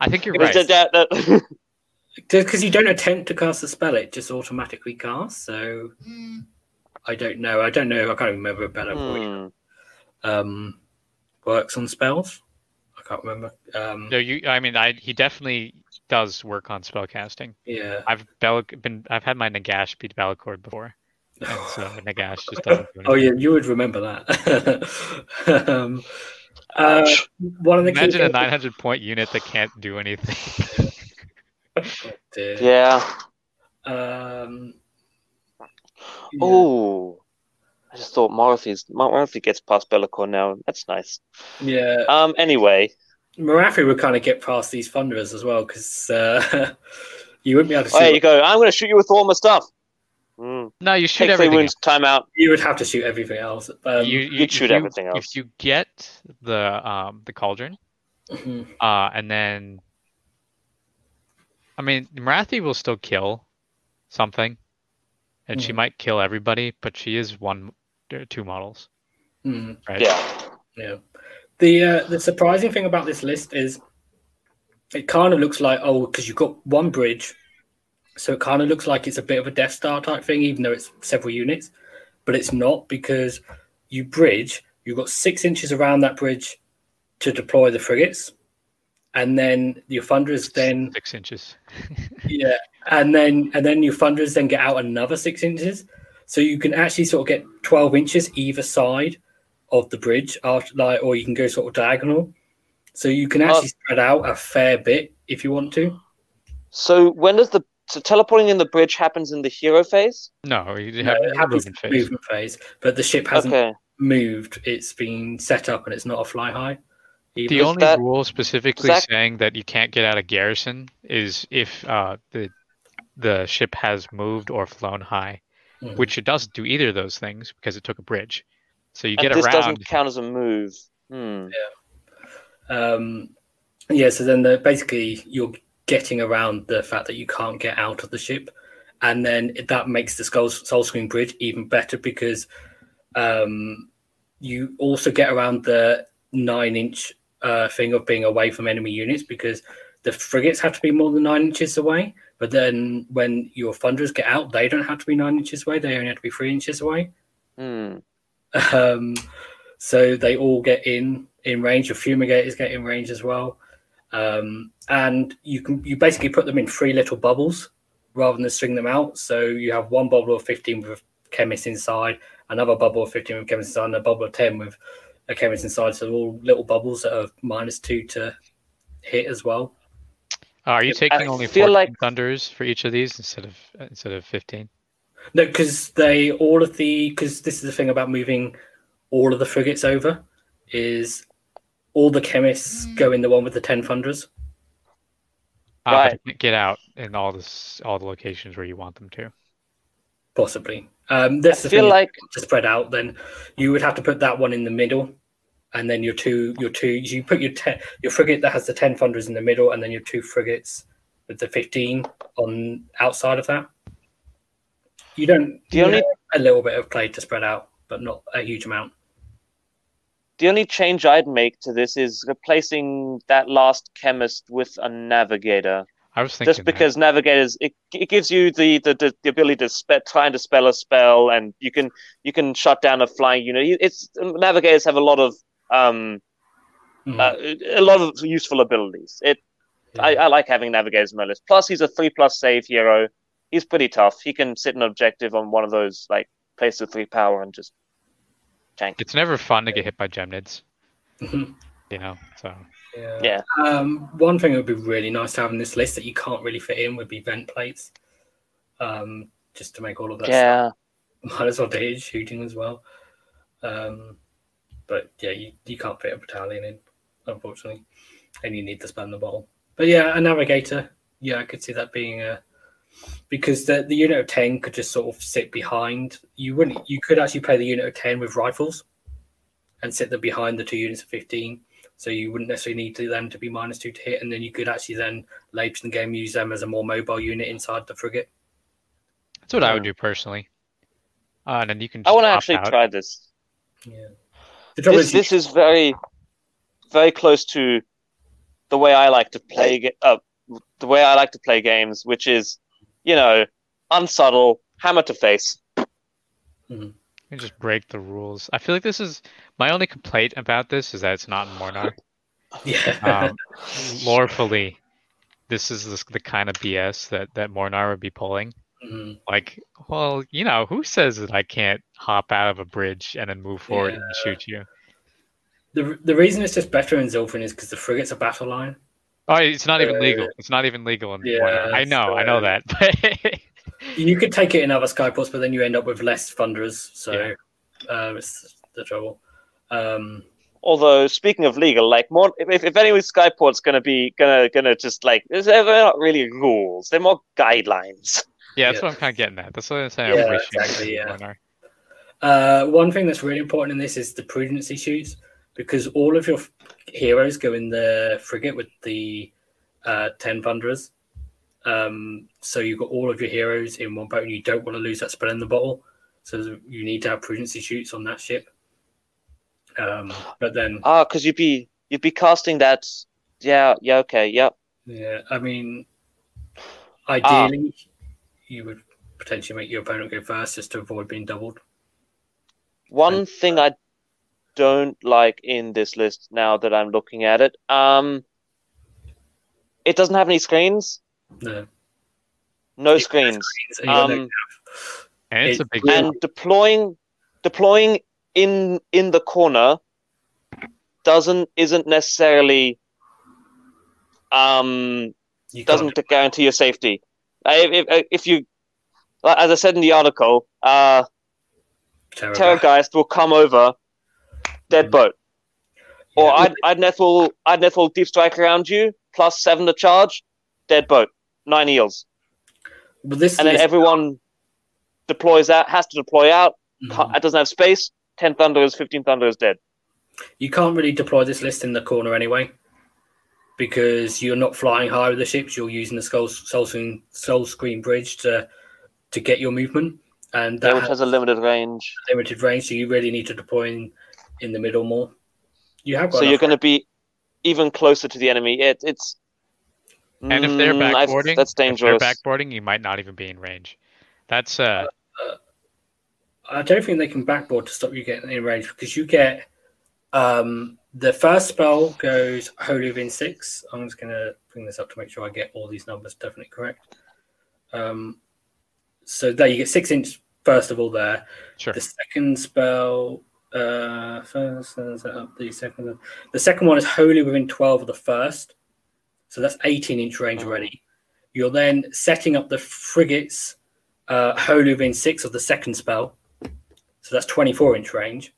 [0.00, 0.54] I think you're right.
[2.28, 5.46] Because you don't attempt to cast a spell, it just automatically casts.
[5.46, 6.44] So mm.
[7.06, 7.62] I don't know.
[7.62, 8.12] I don't know.
[8.12, 9.50] I can't remember a better mm.
[10.24, 10.78] um,
[11.46, 12.42] works on spells.
[12.98, 13.50] I can't remember.
[13.74, 14.46] Um, no, you.
[14.46, 15.74] I mean, I he definitely
[16.10, 17.54] does work on spell casting.
[17.64, 20.94] Yeah, I've Bel- been I've had my Nagash beat Be'lakor before.
[21.40, 25.68] And so Nagash just doesn't do Oh yeah, you would remember that.
[25.68, 26.02] um,
[26.76, 27.08] uh,
[27.38, 30.90] one of the Imagine a 900 point unit that can't do anything.
[32.36, 33.02] yeah.
[33.84, 34.74] Um,
[36.32, 36.38] yeah.
[36.40, 37.20] Oh,
[37.92, 40.56] I just thought Morathi Morathi gets past Be'lakor now.
[40.66, 41.20] That's nice.
[41.60, 42.04] Yeah.
[42.08, 42.34] Um.
[42.36, 42.90] Anyway.
[43.38, 46.74] Morathi would kind of get past these Thunderers as well because uh,
[47.44, 47.96] you wouldn't be able to.
[47.96, 48.42] Oh, there you go.
[48.42, 49.64] I'm going to shoot you with all my stuff.
[50.38, 50.70] Mm.
[50.80, 51.54] No, you shoot Take everything.
[51.54, 52.24] Wounds, timeout.
[52.36, 53.70] You would have to shoot everything else.
[53.84, 55.18] Um, you, you would shoot you, everything else.
[55.18, 57.76] If you get the um the cauldron,
[58.30, 58.62] mm-hmm.
[58.80, 59.80] uh, and then,
[61.76, 63.46] I mean, Morathi will still kill
[64.10, 64.56] something,
[65.48, 65.66] and mm-hmm.
[65.66, 67.72] she might kill everybody, but she is one,
[68.28, 68.88] two models.
[69.44, 69.72] Mm-hmm.
[69.88, 70.00] Right?
[70.02, 70.42] Yeah.
[70.76, 70.96] Yeah.
[71.58, 73.80] The uh, the surprising thing about this list is
[74.94, 77.34] it kind of looks like oh because you've got one bridge
[78.18, 80.42] so it kind of looks like it's a bit of a Death Star type thing,
[80.42, 81.70] even though it's several units.
[82.24, 83.40] But it's not because
[83.88, 86.60] you bridge, you've got six inches around that bridge
[87.20, 88.32] to deploy the frigates.
[89.14, 91.56] And then your thunderers then six inches.
[92.26, 92.56] yeah.
[92.90, 95.86] And then and then your thunderers then get out another six inches.
[96.26, 99.16] So you can actually sort of get twelve inches either side
[99.72, 102.32] of the bridge after like or you can go sort of diagonal.
[102.92, 105.98] So you can actually uh, spread out a fair bit if you want to.
[106.70, 110.30] So when does the so teleporting in the bridge happens in the hero phase.
[110.44, 112.02] No, you No, have it a happens movement in phase.
[112.02, 113.72] movement phase, but the ship hasn't Okay.
[113.98, 114.60] moved.
[114.64, 116.78] It's been set up and it's not a fly high.
[117.36, 117.48] either.
[117.50, 120.88] The Is only that- rule specifically Zach- saying that you can't get out of garrison
[121.04, 122.48] is if uh, the
[123.16, 125.40] the ship has moved or flown high,
[125.82, 125.96] Mhm.
[125.96, 128.44] which it doesn't do either of those things because it took a bridge.
[128.92, 129.54] So you And get this around.
[129.54, 130.72] doesn't count as a move.
[131.10, 131.46] Hmm.
[132.68, 133.30] Um,
[133.90, 135.52] yeah, so then the, basically you're
[135.88, 138.50] getting around the fact that you can't get out of the ship,
[139.02, 142.46] and then that makes the Skull, Soul Scream Bridge even better because
[143.16, 143.88] um,
[144.38, 147.12] you also get around the nine inch
[147.42, 149.62] uh, thing of being away from enemy units because
[150.02, 152.14] the frigates have to be more than nine inches away.
[152.38, 155.80] But then when your thunderers get out, they don't have to be nine inches away;
[155.80, 157.10] they only have to be three inches away.
[157.56, 157.96] Hmm.
[158.72, 159.14] Um,
[159.78, 161.88] so they all get in in range.
[161.88, 163.58] Your fumigators get in range as well,
[164.12, 167.70] um, and you can you basically put them in three little bubbles
[168.14, 169.18] rather than string them out.
[169.18, 172.18] So you have one bubble of fifteen with chemists inside,
[172.50, 174.76] another bubble of fifteen with chemists inside, and a bubble of ten with
[175.28, 175.94] a chemist inside.
[175.94, 178.34] So they're all little bubbles that are minus two to
[179.02, 179.74] hit as well.
[180.66, 183.44] Uh, are you taking I only feel 14 like- thunders for each of these instead
[183.44, 184.68] of instead of 15?
[185.34, 188.56] No, because they all of the because this is the thing about moving
[189.10, 190.22] all of the frigates over
[190.70, 191.24] is
[191.98, 194.28] all the chemists go in the one with the ten funders.
[195.84, 196.20] Uh, Right.
[196.24, 199.32] you get out in all this all the locations where you want them to.
[200.36, 200.88] Possibly.
[201.10, 202.92] Um, that's I the feel thing like to spread out.
[202.92, 203.16] Then
[203.56, 205.10] you would have to put that one in the middle,
[205.74, 206.86] and then your two, your two.
[207.12, 209.82] You put your ten, your frigate that has the ten funders in the middle, and
[209.82, 210.84] then your two frigates
[211.26, 212.04] with the fifteen
[212.36, 213.66] on outside of that.
[215.16, 215.60] You don't.
[215.70, 216.02] The you only-
[216.34, 218.92] a little bit of play to spread out, but not a huge amount.
[220.38, 225.84] The only change I'd make to this is replacing that last chemist with a navigator.
[226.14, 229.56] I was thinking Just because navigators, it, it gives you the, the, the, the ability
[229.56, 231.90] to spe- try and dispel a spell, and you can
[232.24, 233.78] you can shut down a flying unit.
[233.80, 235.34] It's navigators have a lot of
[235.72, 236.20] um
[237.06, 237.20] Mhm.
[237.20, 239.18] uh, a lot of useful abilities.
[239.22, 239.38] It
[239.98, 241.42] I, I like having navigators in my list.
[241.48, 243.08] Plus, he's a three plus save hero.
[243.50, 244.20] He's pretty tough.
[244.22, 246.28] He can sit an objective on one of those like
[246.58, 247.72] place with three power and just
[248.78, 248.96] tank.
[249.00, 250.62] it's never fun to get hit by gemnids,
[251.20, 251.54] Mhm.
[251.90, 252.16] you know.
[252.40, 252.54] So
[252.96, 253.20] Yeah.
[253.22, 253.42] Yeah.
[253.64, 256.14] Um, one thing that would be really nice to have in this list that you
[256.14, 257.92] can't really fit in would be vent plates.
[258.80, 260.70] Um, just to make all of that Yeah.
[260.70, 260.78] stuff.
[261.40, 262.82] Might as well do it shooting as well.
[263.62, 264.16] Um,
[264.86, 266.78] but yeah, you, you can't fit a battalion in,
[267.26, 267.84] unfortunately.
[268.44, 269.48] And you need to spend the bottle.
[269.76, 270.90] But yeah, a navigator,
[271.20, 272.40] yeah, I could see that being a
[273.28, 276.18] because the, the unit of ten could just sort of sit behind.
[276.36, 278.84] You wouldn't you could actually play the unit of ten with rifles
[279.82, 281.60] and sit them behind the two units of fifteen.
[281.96, 284.40] So you wouldn't necessarily need to, them to be minus two to hit, and then
[284.40, 287.48] you could actually then later in the game use them as a more mobile unit
[287.48, 288.28] inside the frigate.
[289.40, 290.48] that's what I would do personally.
[291.44, 292.02] Uh, and then you can.
[292.06, 292.66] I want to actually out.
[292.66, 293.28] try this.
[293.84, 294.08] Yeah.
[294.76, 295.92] This is, this is very
[296.92, 297.80] very close to
[298.68, 300.18] the way I like to play uh,
[300.78, 302.58] the way I like to play games, which is
[303.08, 303.46] you know
[303.90, 305.58] unsubtle, hammer to face.
[306.68, 306.92] You
[307.36, 308.50] just break the rules.
[308.52, 309.22] I feel like this is
[309.58, 311.92] my only complaint about this is that it's not in Mhornar.
[312.64, 312.98] yeah.
[313.02, 313.36] Um,
[314.04, 314.76] lorefully,
[315.48, 318.52] this is the, the kind of BS that that Mhornar would be pulling.
[318.84, 319.18] Mhm.
[319.28, 319.58] Like,
[319.88, 323.42] well, you know, who says that I can't hop out of a bridge and then
[323.42, 324.64] move forward and shoot you?
[325.74, 328.76] The, the reason it's just better in Zilfin is because the frigate's a battle line.
[329.28, 330.28] Oh, it's not even Uh, legal.
[330.38, 332.62] It's not even legal in yeah, I know, I know that.
[333.96, 336.90] You could take it in other skyports, but then you end up with less funders.
[336.94, 337.34] So Yeah.
[337.88, 339.20] uh, it's the trouble.
[339.70, 340.24] Um,
[340.64, 345.04] Although speaking of legal, like more if, if any Skyport's gonna be gonna gonna just
[345.04, 348.24] like they're they're not really rules, they're more guidelines.
[348.56, 348.88] yeah, that's Yeah.
[348.88, 349.54] what I'm kind of getting at.
[349.54, 350.16] That's what I'm saying.
[350.16, 351.34] Yeah, I'm wishing exactly, yeah.
[352.20, 355.16] Uh, one thing that's really important in this is the prudency chutes
[355.54, 356.50] because all of your f-
[356.92, 359.32] heroes go in the frigate with the
[359.84, 360.90] uh, 10 thunderers.
[361.64, 364.76] Um, so you've got all of your heroes in one boat and you don't want
[364.76, 365.82] to lose that spell in the bottle.
[366.22, 368.48] So you need to have prudency chutes on that ship.
[369.78, 372.86] Um, but then, Ah, because you'd be you'd be casting that.
[373.40, 374.56] Yeah, yeah, okay, yep.
[374.86, 375.86] yeah, I mean,
[377.08, 377.74] ideally,
[378.48, 378.82] you would
[379.18, 381.60] potentially make your opponent go first just to avoid being doubled.
[382.88, 383.72] One thing I
[384.58, 388.24] don't like in this list now that I'm looking at it, um,
[389.84, 391.00] it doesn't have any screens.
[391.42, 391.66] No,
[392.76, 393.46] No Yeah, screens.
[393.72, 394.28] So Um,
[395.30, 396.96] And it's a It's big really- and deploying
[397.42, 398.00] deploying
[398.34, 399.76] in in the corner
[401.04, 402.78] doesn't isn't necessarily
[404.32, 404.68] um
[405.52, 406.94] you can't doesn't guarantee your safety.
[407.46, 408.36] if, if, if you,
[409.24, 411.04] as I said in the article, uh,
[412.38, 413.72] Terrorgeist will come over,
[414.70, 414.92] dead mm-hmm.
[414.92, 415.14] boat.
[416.16, 416.32] Or.
[416.36, 420.24] I'd, I'd Nethal, I'd Nethal deep strike around you, plus seven to charge,
[420.66, 421.10] dead boat,
[421.46, 422.06] nine eels.
[423.04, 424.18] But this and then everyone
[425.06, 426.54] deploys out, has to deploy out.
[426.82, 427.14] Mm-hmm.
[427.14, 427.92] It doesn't have space.
[428.16, 429.58] Ten thunders, fifteen thunders, dead.
[430.38, 432.50] You can't really deploy this list in the corner anyway,
[433.56, 435.56] because you're not flying high with the ships.
[435.56, 438.48] You're using the Soul, Soul, Screen, Soul Scream Bridge to
[439.12, 440.00] to get your movement,
[440.34, 441.94] and that has, has, a limited range.
[442.10, 443.92] Limited range, so you really need to deploy in,
[444.40, 445.10] in the middle more.
[445.84, 446.86] You have so you're going to be
[447.44, 448.60] even closer to the enemy.
[448.60, 449.16] It, it's
[450.22, 451.94] and if they're mm, backboarding, that's dangerous.
[451.94, 453.78] If they're backboarding, you might not even be in range.
[454.28, 454.86] That's uh,
[455.24, 455.34] uh,
[456.50, 459.46] I don't think they can backboard to stop you getting in range because you get
[460.12, 463.64] um the first spell goes Holy Within six.
[463.72, 466.50] I'm just gonna bring this up to make sure I get all these numbers definitely
[466.50, 466.96] correct.
[467.72, 468.18] Um,
[469.04, 471.26] so there you get six inch first of all there.
[471.58, 471.72] Sure.
[471.72, 473.22] The second spell,
[473.52, 474.96] uh, first uh,
[475.38, 475.98] the second,
[476.32, 478.54] the second one is Holy Within twelve of the first.
[479.28, 480.46] So that's 18 inch range oh.
[480.46, 480.82] already.
[481.34, 483.56] You're then setting up the frigates
[484.08, 486.16] uh, Holy Within six of the second spell.
[487.02, 488.34] So that's 24 inch range.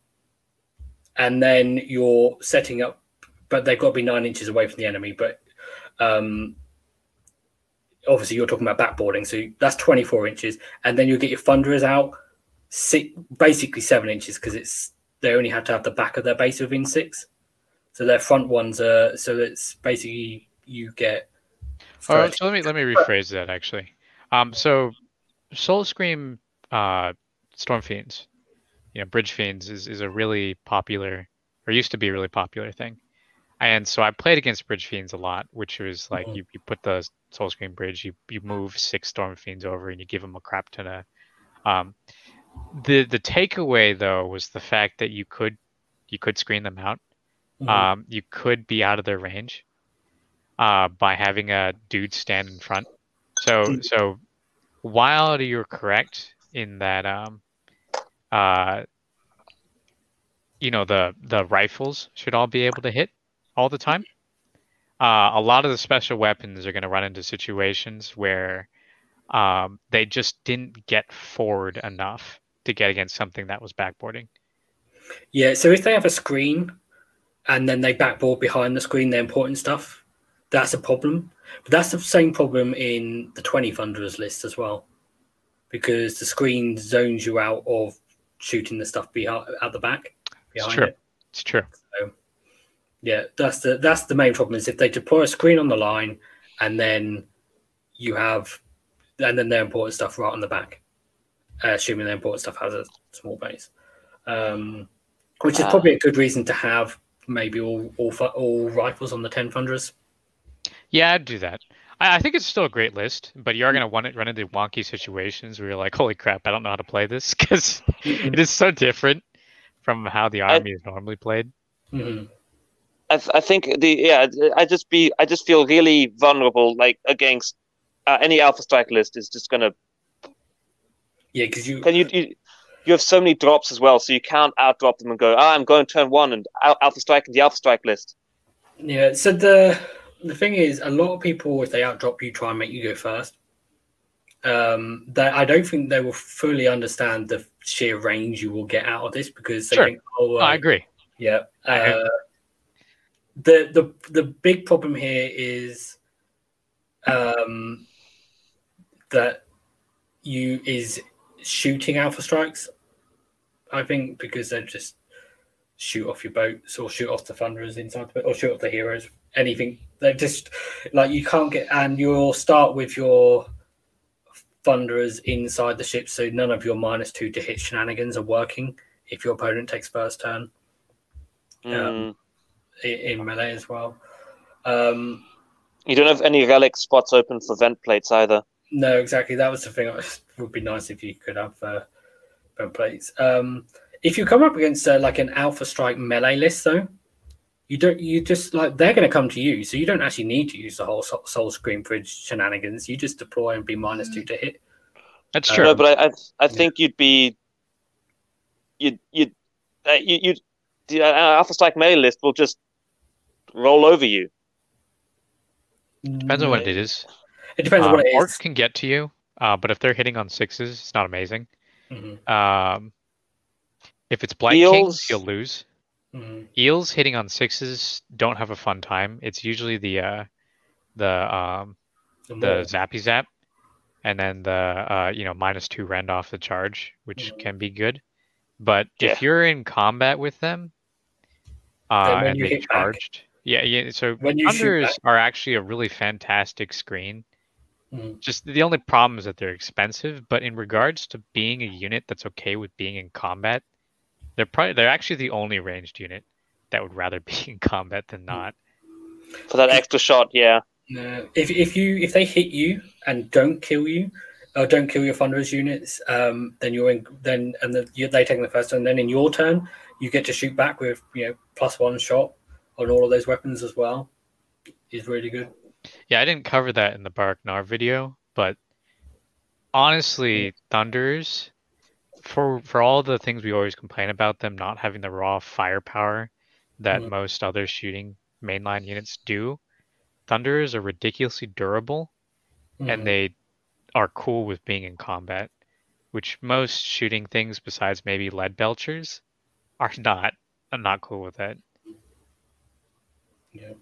[1.16, 3.02] And then you're setting up,
[3.48, 5.12] but they've got to be nine inches away from the enemy.
[5.12, 5.40] But
[5.98, 6.56] um,
[8.08, 9.26] obviously, you're talking about backboarding.
[9.26, 10.58] So that's 24 inches.
[10.84, 12.12] And then you'll get your thunderers out
[12.68, 16.34] six, basically seven inches because it's they only have to have the back of their
[16.34, 17.26] base within six.
[17.92, 21.28] So their front ones are so it's basically you get.
[22.08, 23.94] All right, so let me let me rephrase that actually.
[24.32, 24.92] Um, so
[25.52, 26.38] Soul Scream
[26.70, 27.12] uh,
[27.56, 28.28] Storm Fiends,
[28.94, 31.28] you know, Bridge Fiends is, is a really popular,
[31.66, 32.96] or used to be a really popular thing.
[33.60, 36.36] And so I played against Bridge Fiends a lot, which was like mm-hmm.
[36.36, 40.00] you, you put the Soul Scream Bridge, you, you move six Storm Fiends over, and
[40.00, 41.04] you give them a crap ton of.
[41.66, 41.94] Um,
[42.84, 45.56] the the takeaway though was the fact that you could
[46.08, 46.98] you could screen them out.
[47.60, 47.68] Mm-hmm.
[47.68, 49.64] Um, you could be out of their range
[50.58, 52.86] uh, by having a dude stand in front.
[53.40, 53.84] So mm.
[53.84, 54.18] so
[54.82, 57.40] while you're correct in that um
[58.32, 58.82] uh
[60.58, 63.10] you know the the rifles should all be able to hit
[63.56, 64.04] all the time.
[65.00, 68.68] Uh, a lot of the special weapons are going to run into situations where
[69.30, 74.28] um, they just didn't get forward enough to get against something that was backboarding.
[75.32, 76.72] Yeah, so if they have a screen
[77.48, 80.04] and then they backboard behind the screen, the important stuff,
[80.50, 81.30] that's a problem.
[81.62, 84.86] But that's the same problem in the 20 Thunderers list as well,
[85.68, 87.98] because the screen zones you out of
[88.38, 90.14] shooting the stuff behind, at the back.
[90.52, 90.86] Behind it's true.
[90.86, 90.98] It.
[91.30, 91.62] It's true.
[91.98, 92.12] So,
[93.02, 95.76] yeah, that's the that's the main problem is if they deploy a screen on the
[95.76, 96.18] line
[96.60, 97.24] and then
[97.94, 98.60] you have
[99.20, 100.80] and then their important stuff right on the back,
[101.64, 103.70] uh, assuming their important stuff has a small base,
[104.26, 104.88] um,
[105.42, 106.98] which is uh, probably a good reason to have
[107.28, 109.92] maybe all all, all rifles on the ten thunderers
[110.90, 111.60] yeah, I'd do that.
[112.00, 114.12] I, I think it's still a great list, but you are going to want to
[114.12, 117.06] run into wonky situations where you're like, "Holy crap, I don't know how to play
[117.06, 119.22] this," because it is so different
[119.82, 121.50] from how the army I, is normally played.
[121.92, 122.26] Mm-hmm.
[123.08, 124.26] I, th- I think the yeah,
[124.56, 127.56] I just be I just feel really vulnerable like against
[128.06, 129.70] uh, any Alpha Strike list is just gonna.
[131.32, 132.34] Yeah, because you can you, you
[132.84, 135.48] you have so many drops as well, so you can't outdrop them and go, "Oh,
[135.48, 136.46] I'm going turn one and
[136.82, 138.16] Alpha Strike in the Alpha Strike list."
[138.78, 139.78] Yeah, so the
[140.24, 142.82] the thing is, a lot of people, if they outdrop you, try and make you
[142.82, 143.36] go first.
[144.42, 148.86] Um, that I don't think they will fully understand the sheer range you will get
[148.86, 149.84] out of this because they sure.
[149.84, 150.84] think, "Oh, uh, I agree."
[151.18, 151.40] Yeah.
[151.66, 152.08] Uh,
[153.36, 155.98] the the the big problem here is
[157.06, 157.86] um,
[159.10, 159.44] that
[160.22, 161.00] you is
[161.42, 162.68] shooting alpha strikes.
[163.72, 164.96] I think because they just
[165.76, 168.60] shoot off your boats or shoot off the thunderers inside the boat or shoot off
[168.60, 169.08] the heroes.
[169.36, 170.50] Anything they're just
[170.92, 173.46] like you can't get, and you'll start with your
[174.64, 178.78] thunderers inside the ship, so none of your minus two to hit shenanigans are working
[179.08, 180.50] if your opponent takes first turn.
[181.64, 181.74] Mm.
[181.74, 182.16] Um,
[182.82, 183.96] in, in, melee as well.
[184.64, 185.24] Um,
[185.86, 188.42] you don't have any relic spots open for vent plates either.
[188.70, 189.36] No, exactly.
[189.36, 189.88] That was the thing.
[189.88, 191.80] It would be nice if you could have uh,
[192.56, 193.12] vent plates.
[193.18, 193.66] Um,
[194.02, 196.86] if you come up against uh, like an Alpha Strike melee list, though,
[197.70, 200.24] you don't you just like they're going to come to you so you don't actually
[200.24, 204.12] need to use the whole soul scream bridge shenanigans you just deploy and be minus
[204.12, 204.60] two to hit
[205.32, 206.10] that's true no, but i i,
[206.40, 206.82] I think yeah.
[206.82, 207.36] you'd be
[208.80, 209.32] you'd you'd
[209.88, 210.40] uh, you, you'd
[210.88, 212.58] the uh, alpha strike melee list will just
[213.54, 214.28] roll over you
[216.02, 217.06] depends on what it is
[217.56, 219.10] It depends on Uh, what it orcs can get to you,
[219.40, 221.46] uh, but if they're hitting on sixes, it's not amazing.
[221.90, 222.92] Mhm, Um,
[224.10, 225.64] if it's black Eels- kings, you'll lose.
[226.14, 226.46] mhm.
[226.56, 229.18] Eels hitting on sixes don't have a fun time.
[229.22, 230.24] It's usually the uh,
[230.96, 231.76] the um,
[232.28, 233.26] The the zappy zap,
[234.04, 237.38] and then the uh, you know minus two rend off the charge, which Mhm.
[237.38, 238.00] can be good.
[238.58, 239.12] But Yeah.
[239.12, 240.72] if you're in combat with them,
[241.90, 243.90] uh, when and they hit back- charged, yeah, yeah.
[243.90, 247.24] So When you shoot thunders back- are actually a really fantastic screen.
[247.92, 248.20] Mhm.
[248.20, 250.28] Just the only problem is that they're expensive.
[250.28, 253.62] But in regards to being a unit that's okay with being in combat,
[254.36, 256.24] they're probably they're actually the only ranged unit
[256.70, 258.54] that would rather be in combat than not.
[259.48, 260.60] For that extra shot, yeah.
[260.88, 261.28] No.
[261.34, 264.10] If if you if they hit you and don't kill you,
[264.56, 267.06] or don't kill your thunderous units, um, then you're in.
[267.22, 268.84] Then and the, you, they take the first turn.
[268.84, 269.68] Then in your turn,
[270.00, 272.32] you get to shoot back with you know plus one shot
[272.78, 274.10] on all of those weapons as well.
[274.90, 275.48] Is really good.
[276.08, 278.56] Yeah, I didn't cover that in the Barak-Nar video, but
[279.74, 281.50] honestly, Thunders,
[282.22, 286.30] for for all the things we always complain about them not having the raw firepower
[286.78, 287.10] that Mhm.
[287.10, 289.58] most other shooting mainline units do,
[290.26, 292.12] Thunders are ridiculously durable
[292.80, 292.88] Mhm.
[292.88, 293.34] and they
[293.94, 295.50] are cool with being in combat,
[296.12, 299.20] which most shooting things besides maybe lead belchers
[299.80, 300.34] are not.
[300.72, 301.58] I'm not cool with that.
[303.52, 303.72] Yeah.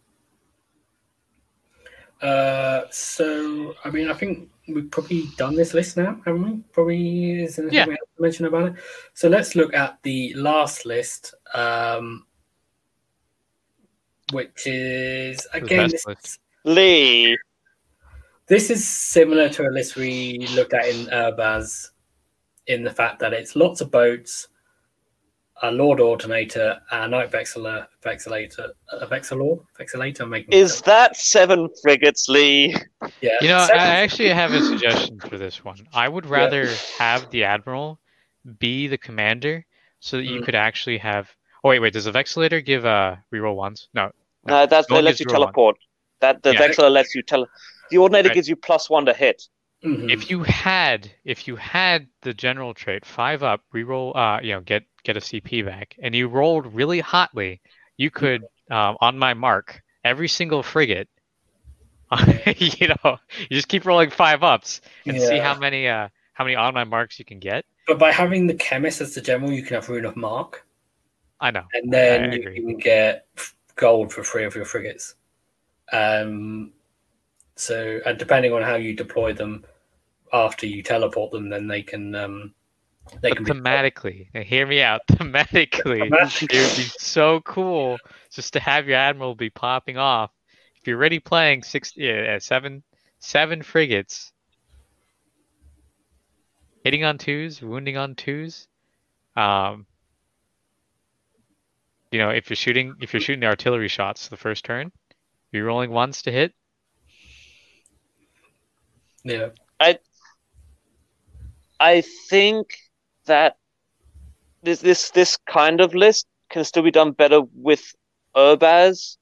[2.20, 6.62] Uh, so I mean, I think we've probably done this list now, haven't we?
[6.72, 7.86] Probably is anything Yeah.
[7.86, 8.74] we have to mention about it.
[9.14, 12.26] So let's look at the last list, um,
[14.32, 16.40] which is again this, list?
[16.64, 17.38] Lee.
[18.46, 21.90] this is similar to a list we looked at in Urbaz,
[22.66, 24.48] in the fact that it's lots of boats,
[25.62, 30.28] a Lord Ordinator, a Knight Vexilla, Vexillator, a Vexilor, Vexillator.
[30.28, 32.74] Making Is that seven frigates, Lee?
[33.20, 33.30] yeah.
[33.40, 35.78] You know, seven- I actually have a suggestion for this one.
[35.92, 37.98] I would rather have the admiral
[38.58, 39.64] be the commander,
[40.00, 40.44] so that you Mm.
[40.44, 41.28] could actually have.
[41.64, 41.92] Oh wait, wait.
[41.92, 43.88] Does the Vexillator give uh reroll ones?
[43.94, 44.10] No.
[44.46, 45.46] No, that's No that one lets you real one.
[45.48, 45.76] teleport.
[46.20, 46.60] That the Yeah.
[46.68, 47.46] Vexilla lets you tele.
[47.90, 48.34] The Ordinator Right.
[48.34, 49.42] gives you plus one to hit.
[49.84, 50.10] Mhm.
[50.10, 54.60] If you had, if you had the general trait five up, reroll, uh, you know,
[54.60, 57.62] get get a CP back, and you rolled really hotly,
[57.96, 61.08] you could, um, on my mark, every single frigate.
[62.56, 66.56] you know, you just keep rolling five ups and see how many uh how many
[66.56, 67.64] on my marks you can get.
[67.86, 70.66] But by having the chemist as the general, you can have rune of mark,
[71.40, 71.64] I know.
[71.72, 73.26] and then you can get
[73.76, 75.14] gold for three of your frigates.
[75.92, 76.72] Um,
[77.56, 79.64] so, and depending on how you deploy them
[80.32, 82.54] after you teleport them, then they can um,
[83.20, 85.02] they But can be thematically, now hear me out.
[85.10, 87.98] Thematically, it would be so cool
[88.30, 90.30] just to have your admiral be popping off.
[90.80, 92.82] If you're already playing six, yeah, seven,
[93.18, 94.32] seven frigates,
[96.84, 98.66] hitting on twos, wounding on twos.
[99.36, 99.86] Um,
[102.10, 104.92] you know, if you're shooting, if you're shooting the artillery shots the first turn,
[105.52, 106.54] you're rolling ones to hit.
[109.24, 109.48] yeah.
[109.80, 109.98] I,
[111.78, 112.76] I think
[113.28, 113.56] that
[114.62, 117.94] this this this kind of list can still be done better with
[118.36, 119.16] Urbaz.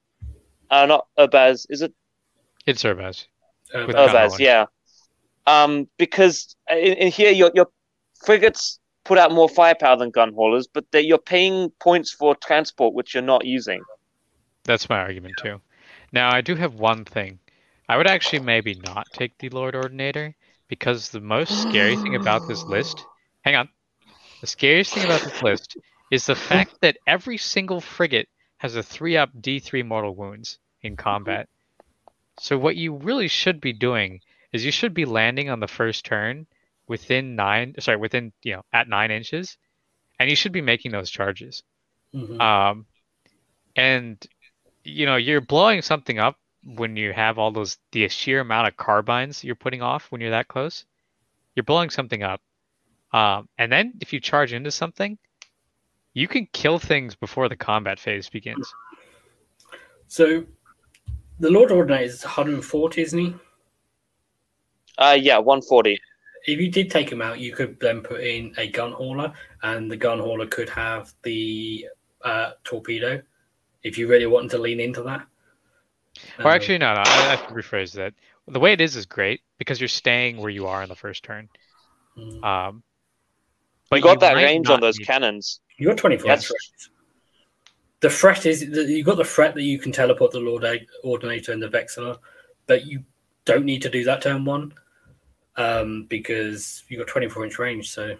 [0.69, 1.65] Uh, not Urbaz.
[1.69, 1.93] Is it
[2.65, 3.27] It's Urbaz.
[3.73, 4.39] With Urbaz?
[4.39, 4.65] Yeah.
[5.45, 7.67] Um, because in, in here your your
[8.25, 12.93] frigates put out more firepower than gun haulers, but they, you're paying points for transport
[12.93, 13.81] which you're not using.
[14.65, 15.61] That's my argument too.
[16.11, 17.39] Now I do have one thing.
[17.87, 20.35] I would actually maybe not take the Lord Ordinator
[20.67, 23.05] because the most scary thing about this list,
[23.41, 23.69] hang on,
[24.41, 25.77] the scariest thing about this list
[26.09, 30.95] is the fact that every single frigate has a three up D3 mortal wounds in
[30.97, 31.49] combat.
[32.39, 34.21] So what you really should be doing
[34.53, 36.47] is you should be landing on the first turn
[36.87, 39.57] within nine, sorry, within you know at nine inches,
[40.19, 41.63] and you should be making those charges.
[42.13, 42.39] Mhm.
[42.41, 42.87] Um,
[43.75, 44.25] and
[44.83, 48.77] you know you're blowing something up when you have all those the sheer amount of
[48.77, 50.85] carbines you're putting off when you're that close.
[51.55, 52.41] You're blowing something up,
[53.13, 55.17] um, and then if you charge into something,
[56.13, 58.73] you can kill things before the combat phase begins.
[60.07, 60.45] So,
[61.39, 63.35] the Lord Ordinator is 140, isn't he?
[64.97, 65.99] Uh, yeah, 140.
[66.47, 69.31] If you did take him out, you could then put in a gun hauler,
[69.63, 71.87] and the gun hauler could have the
[72.23, 73.21] uh, torpedo.
[73.83, 75.27] If you really wanted to lean into that.
[76.39, 78.13] Or Um, actually, no, no, I, I have to rephrase that.
[78.47, 81.23] The way it is is great because you're staying where you are in the first
[81.23, 81.49] turn.
[82.17, 82.81] mm.
[83.91, 85.61] You got that range on those need- cannons.
[85.77, 86.47] You got 24 Yes.
[86.47, 86.89] threats.
[87.99, 90.65] The threat is that you got the threat that you can teleport the Lord
[91.03, 92.19] Ordinator and the Vexilla,
[92.67, 93.03] but you
[93.45, 94.73] don't need to do that turn one
[95.55, 97.89] um, because you got 24 inch range.
[97.89, 98.17] So,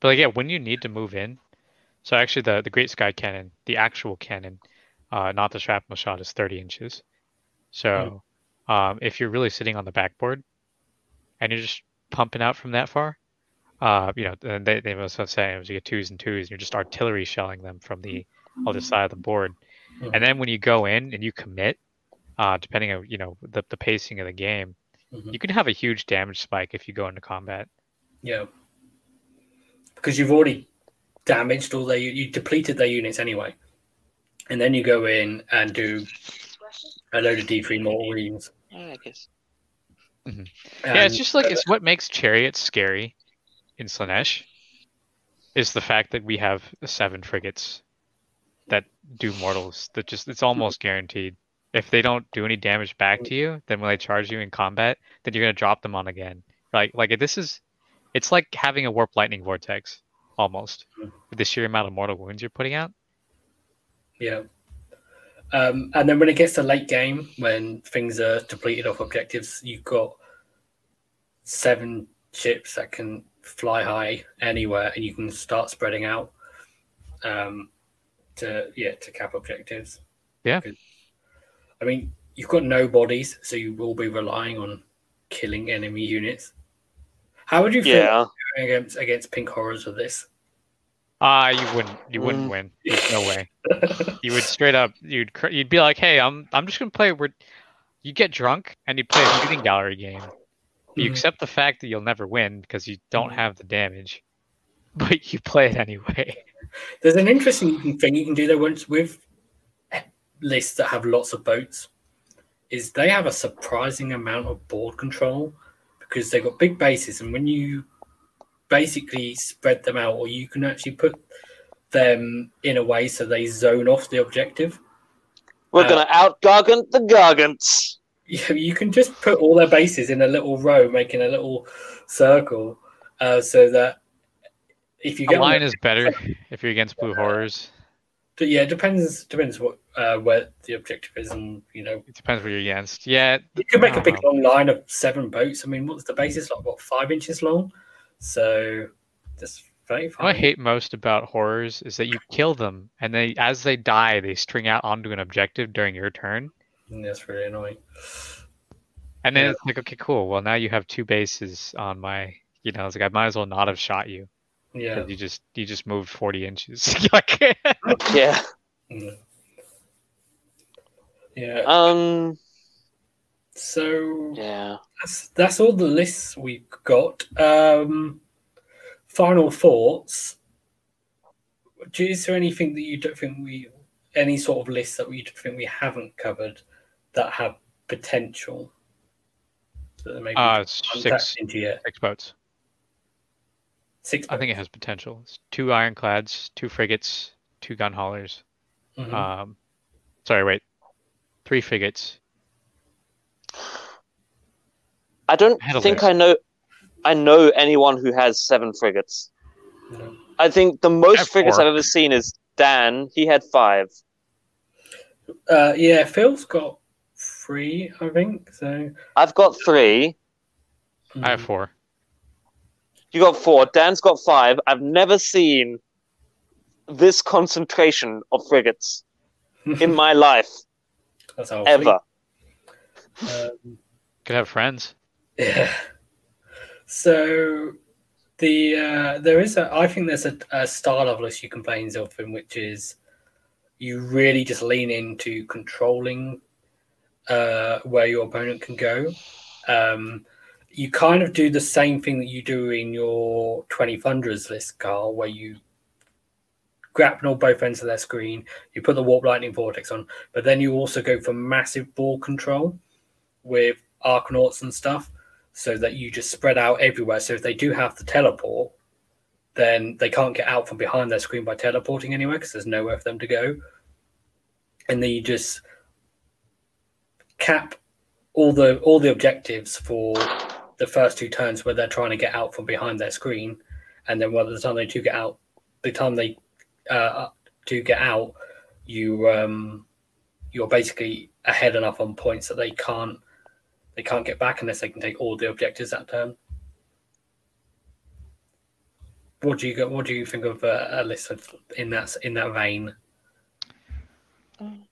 [0.00, 1.38] but like, yeah, when you need to move in,
[2.02, 4.58] so actually the the Great Sky Cannon, the actual cannon,
[5.10, 7.02] uh, not the shrapnel shot, is 30 inches.
[7.70, 8.22] So,
[8.68, 8.74] mm.
[8.74, 10.42] um, if you're really sitting on the backboard
[11.40, 13.16] and you're just pumping out from that far,
[13.80, 16.50] uh, you know, they they must have saying as you get twos and twos, and
[16.50, 18.26] you're just artillery shelling them from the
[18.66, 19.54] other side of the board.
[20.12, 21.78] And then when you go in and you commit,
[22.38, 24.74] uh, depending on you know the the pacing of the game,
[25.12, 25.30] mm-hmm.
[25.30, 27.68] you can have a huge damage spike if you go into combat.
[28.22, 28.46] Yeah,
[29.94, 30.68] because you've already
[31.24, 33.54] damaged all their you depleted their units anyway,
[34.48, 36.06] and then you go in and do
[37.12, 38.50] a load of D three mortal wounds.
[38.74, 39.28] I guess.
[40.26, 40.42] Mm-hmm.
[40.84, 43.16] Yeah, it's just like it's what makes chariots scary
[43.80, 44.44] in Slaanesh
[45.54, 47.82] is the fact that we have seven frigates
[48.68, 48.84] that
[49.16, 49.88] do mortals.
[49.94, 51.36] That just it's almost guaranteed.
[51.72, 54.50] If they don't do any damage back to you, then when they charge you in
[54.50, 56.42] combat, then you're gonna drop them on again.
[56.72, 57.60] Like like this is,
[58.14, 60.02] it's like having a warp lightning vortex
[60.38, 60.86] almost
[61.30, 62.92] with the sheer amount of mortal wounds you're putting out.
[64.20, 64.42] Yeah.
[65.52, 69.60] Um, and then when it gets to late game, when things are depleted off objectives,
[69.64, 70.14] you've got
[71.42, 76.32] seven ships that can fly high anywhere, and you can start spreading out
[77.24, 77.70] um,
[78.36, 80.00] to yeah to cap objectives.
[80.44, 80.60] Yeah.
[81.82, 84.82] I mean, you've got no bodies, so you will be relying on
[85.30, 86.52] killing enemy units.
[87.46, 88.26] How would you feel yeah.
[88.58, 90.26] against against pink horrors of this?
[91.20, 91.98] Ah, uh, you wouldn't.
[92.08, 92.50] You wouldn't mm.
[92.50, 92.70] win.
[92.84, 93.50] There's no way.
[94.22, 94.92] you would straight up.
[95.02, 97.34] You'd you'd be like, "Hey, I'm I'm just gonna play." Where
[98.02, 100.22] you get drunk and you play a shooting gallery game.
[100.96, 101.12] You mm-hmm.
[101.12, 103.38] accept the fact that you'll never win because you don't mm-hmm.
[103.38, 104.22] have the damage,
[104.96, 106.36] but you play it anyway.
[107.02, 109.26] There's an interesting thing you can do there once with
[110.42, 111.88] lists that have lots of boats.
[112.70, 115.52] Is they have a surprising amount of board control
[115.98, 117.84] because they've got big bases, and when you
[118.68, 121.14] basically spread them out, or you can actually put
[121.90, 124.78] them in a way so they zone off the objective.
[125.72, 127.96] We're uh, going to out gargant the gargants.
[128.30, 131.66] You, you can just put all their bases in a little row, making a little
[132.06, 132.78] circle,
[133.20, 134.02] uh, so that
[135.00, 136.12] if you get a line is better
[136.50, 137.72] if you're against blue horrors.
[138.38, 142.42] Yeah, it depends depends what uh, where the objective is, and you know it depends
[142.42, 143.06] where you're against.
[143.06, 144.30] Yeah, you could make a big know.
[144.30, 145.64] long line of seven boats.
[145.64, 146.64] I mean, what's the basis like?
[146.64, 147.70] What five inches long?
[148.20, 148.86] So
[149.38, 150.24] just very fine.
[150.24, 153.76] What I hate most about horrors is that you kill them, and they as they
[153.76, 156.50] die, they string out onto an objective during your turn.
[156.90, 157.76] And that's really annoying.
[159.24, 159.50] And then yeah.
[159.50, 160.28] it's like, okay, cool.
[160.28, 162.34] Well, now you have two bases on my.
[162.62, 164.28] You know, it's like I might as well not have shot you.
[164.74, 165.06] Yeah.
[165.06, 166.94] You just you just moved forty inches.
[167.12, 167.40] like,
[168.12, 168.42] yeah.
[171.36, 171.62] Yeah.
[171.66, 172.38] Um.
[173.54, 177.24] So yeah, that's that's all the lists we've got.
[177.38, 178.20] Um,
[179.08, 180.36] final thoughts.
[181.98, 183.68] Is there anything that you don't think we,
[184.14, 186.60] any sort of list that we think we haven't covered
[187.14, 187.56] that have
[187.88, 188.72] potential?
[190.04, 191.82] That maybe uh, six, into yet?
[191.84, 192.34] six boats.
[194.02, 194.26] Six.
[194.30, 195.20] I think it has potential.
[195.22, 198.42] It's two ironclads, two frigates, two gun haulers.
[198.96, 199.14] Mm-hmm.
[199.14, 199.56] Um,
[200.26, 200.62] sorry, wait,
[201.44, 202.18] three frigates.
[205.28, 206.36] I don't think I know.
[207.04, 209.30] I know anyone who has seven frigates.
[209.92, 210.16] No.
[210.38, 213.08] I think the most frigates i I've ever seen is Dan.
[213.14, 213.88] He had five.
[215.48, 216.79] Uh, yeah, Phil's got
[217.46, 218.52] three, I think.
[218.52, 220.16] So I've got three.
[221.22, 221.70] I have four.
[223.12, 223.66] You got four.
[223.66, 224.60] Dan's got five.
[224.66, 225.78] I've never seen
[226.88, 229.04] this concentration of frigates
[229.80, 230.48] in my life.
[231.36, 231.98] That's how ever.
[233.22, 233.78] Um,
[234.24, 234.94] Could have friends.
[235.38, 235.72] Yeah.
[236.86, 237.72] So
[238.38, 241.82] the uh, there is a I think there's a, a star level you can play
[241.82, 242.96] in Zilfin, which is
[243.78, 246.40] you really just lean into controlling
[247.28, 249.12] uh, where your opponent can go.
[249.68, 250.24] Um,
[250.70, 254.78] you kind of do the same thing that you do in your 20 Thunderers list,
[254.78, 255.56] Carl, where you
[256.92, 260.60] grapple both ends of their screen, you put the Warp Lightning Vortex on, but then
[260.60, 262.78] you also go for massive ball control
[263.42, 265.10] with Arkanauts and stuff,
[265.52, 267.20] so that you just spread out everywhere.
[267.20, 268.72] So if they do have the teleport,
[269.54, 272.98] then they can't get out from behind their screen by teleporting anywhere because there's nowhere
[272.98, 273.56] for them to go.
[274.88, 275.60] And then you just
[277.40, 277.74] cap
[278.34, 280.14] all the all the objectives for
[280.78, 283.56] the first two turns where they're trying to get out from behind their screen,
[284.08, 285.38] and then by the time they do get out,
[285.82, 286.38] the time they
[286.88, 287.28] uh,
[287.66, 288.32] do get out,
[288.86, 289.84] you um,
[290.52, 293.18] you're basically ahead enough on points that they can't
[293.96, 296.36] they can't get back unless they can take all the objectives that turn.
[299.42, 302.16] What do you go, What do you think of uh, a list of, in that
[302.22, 302.94] in that vein?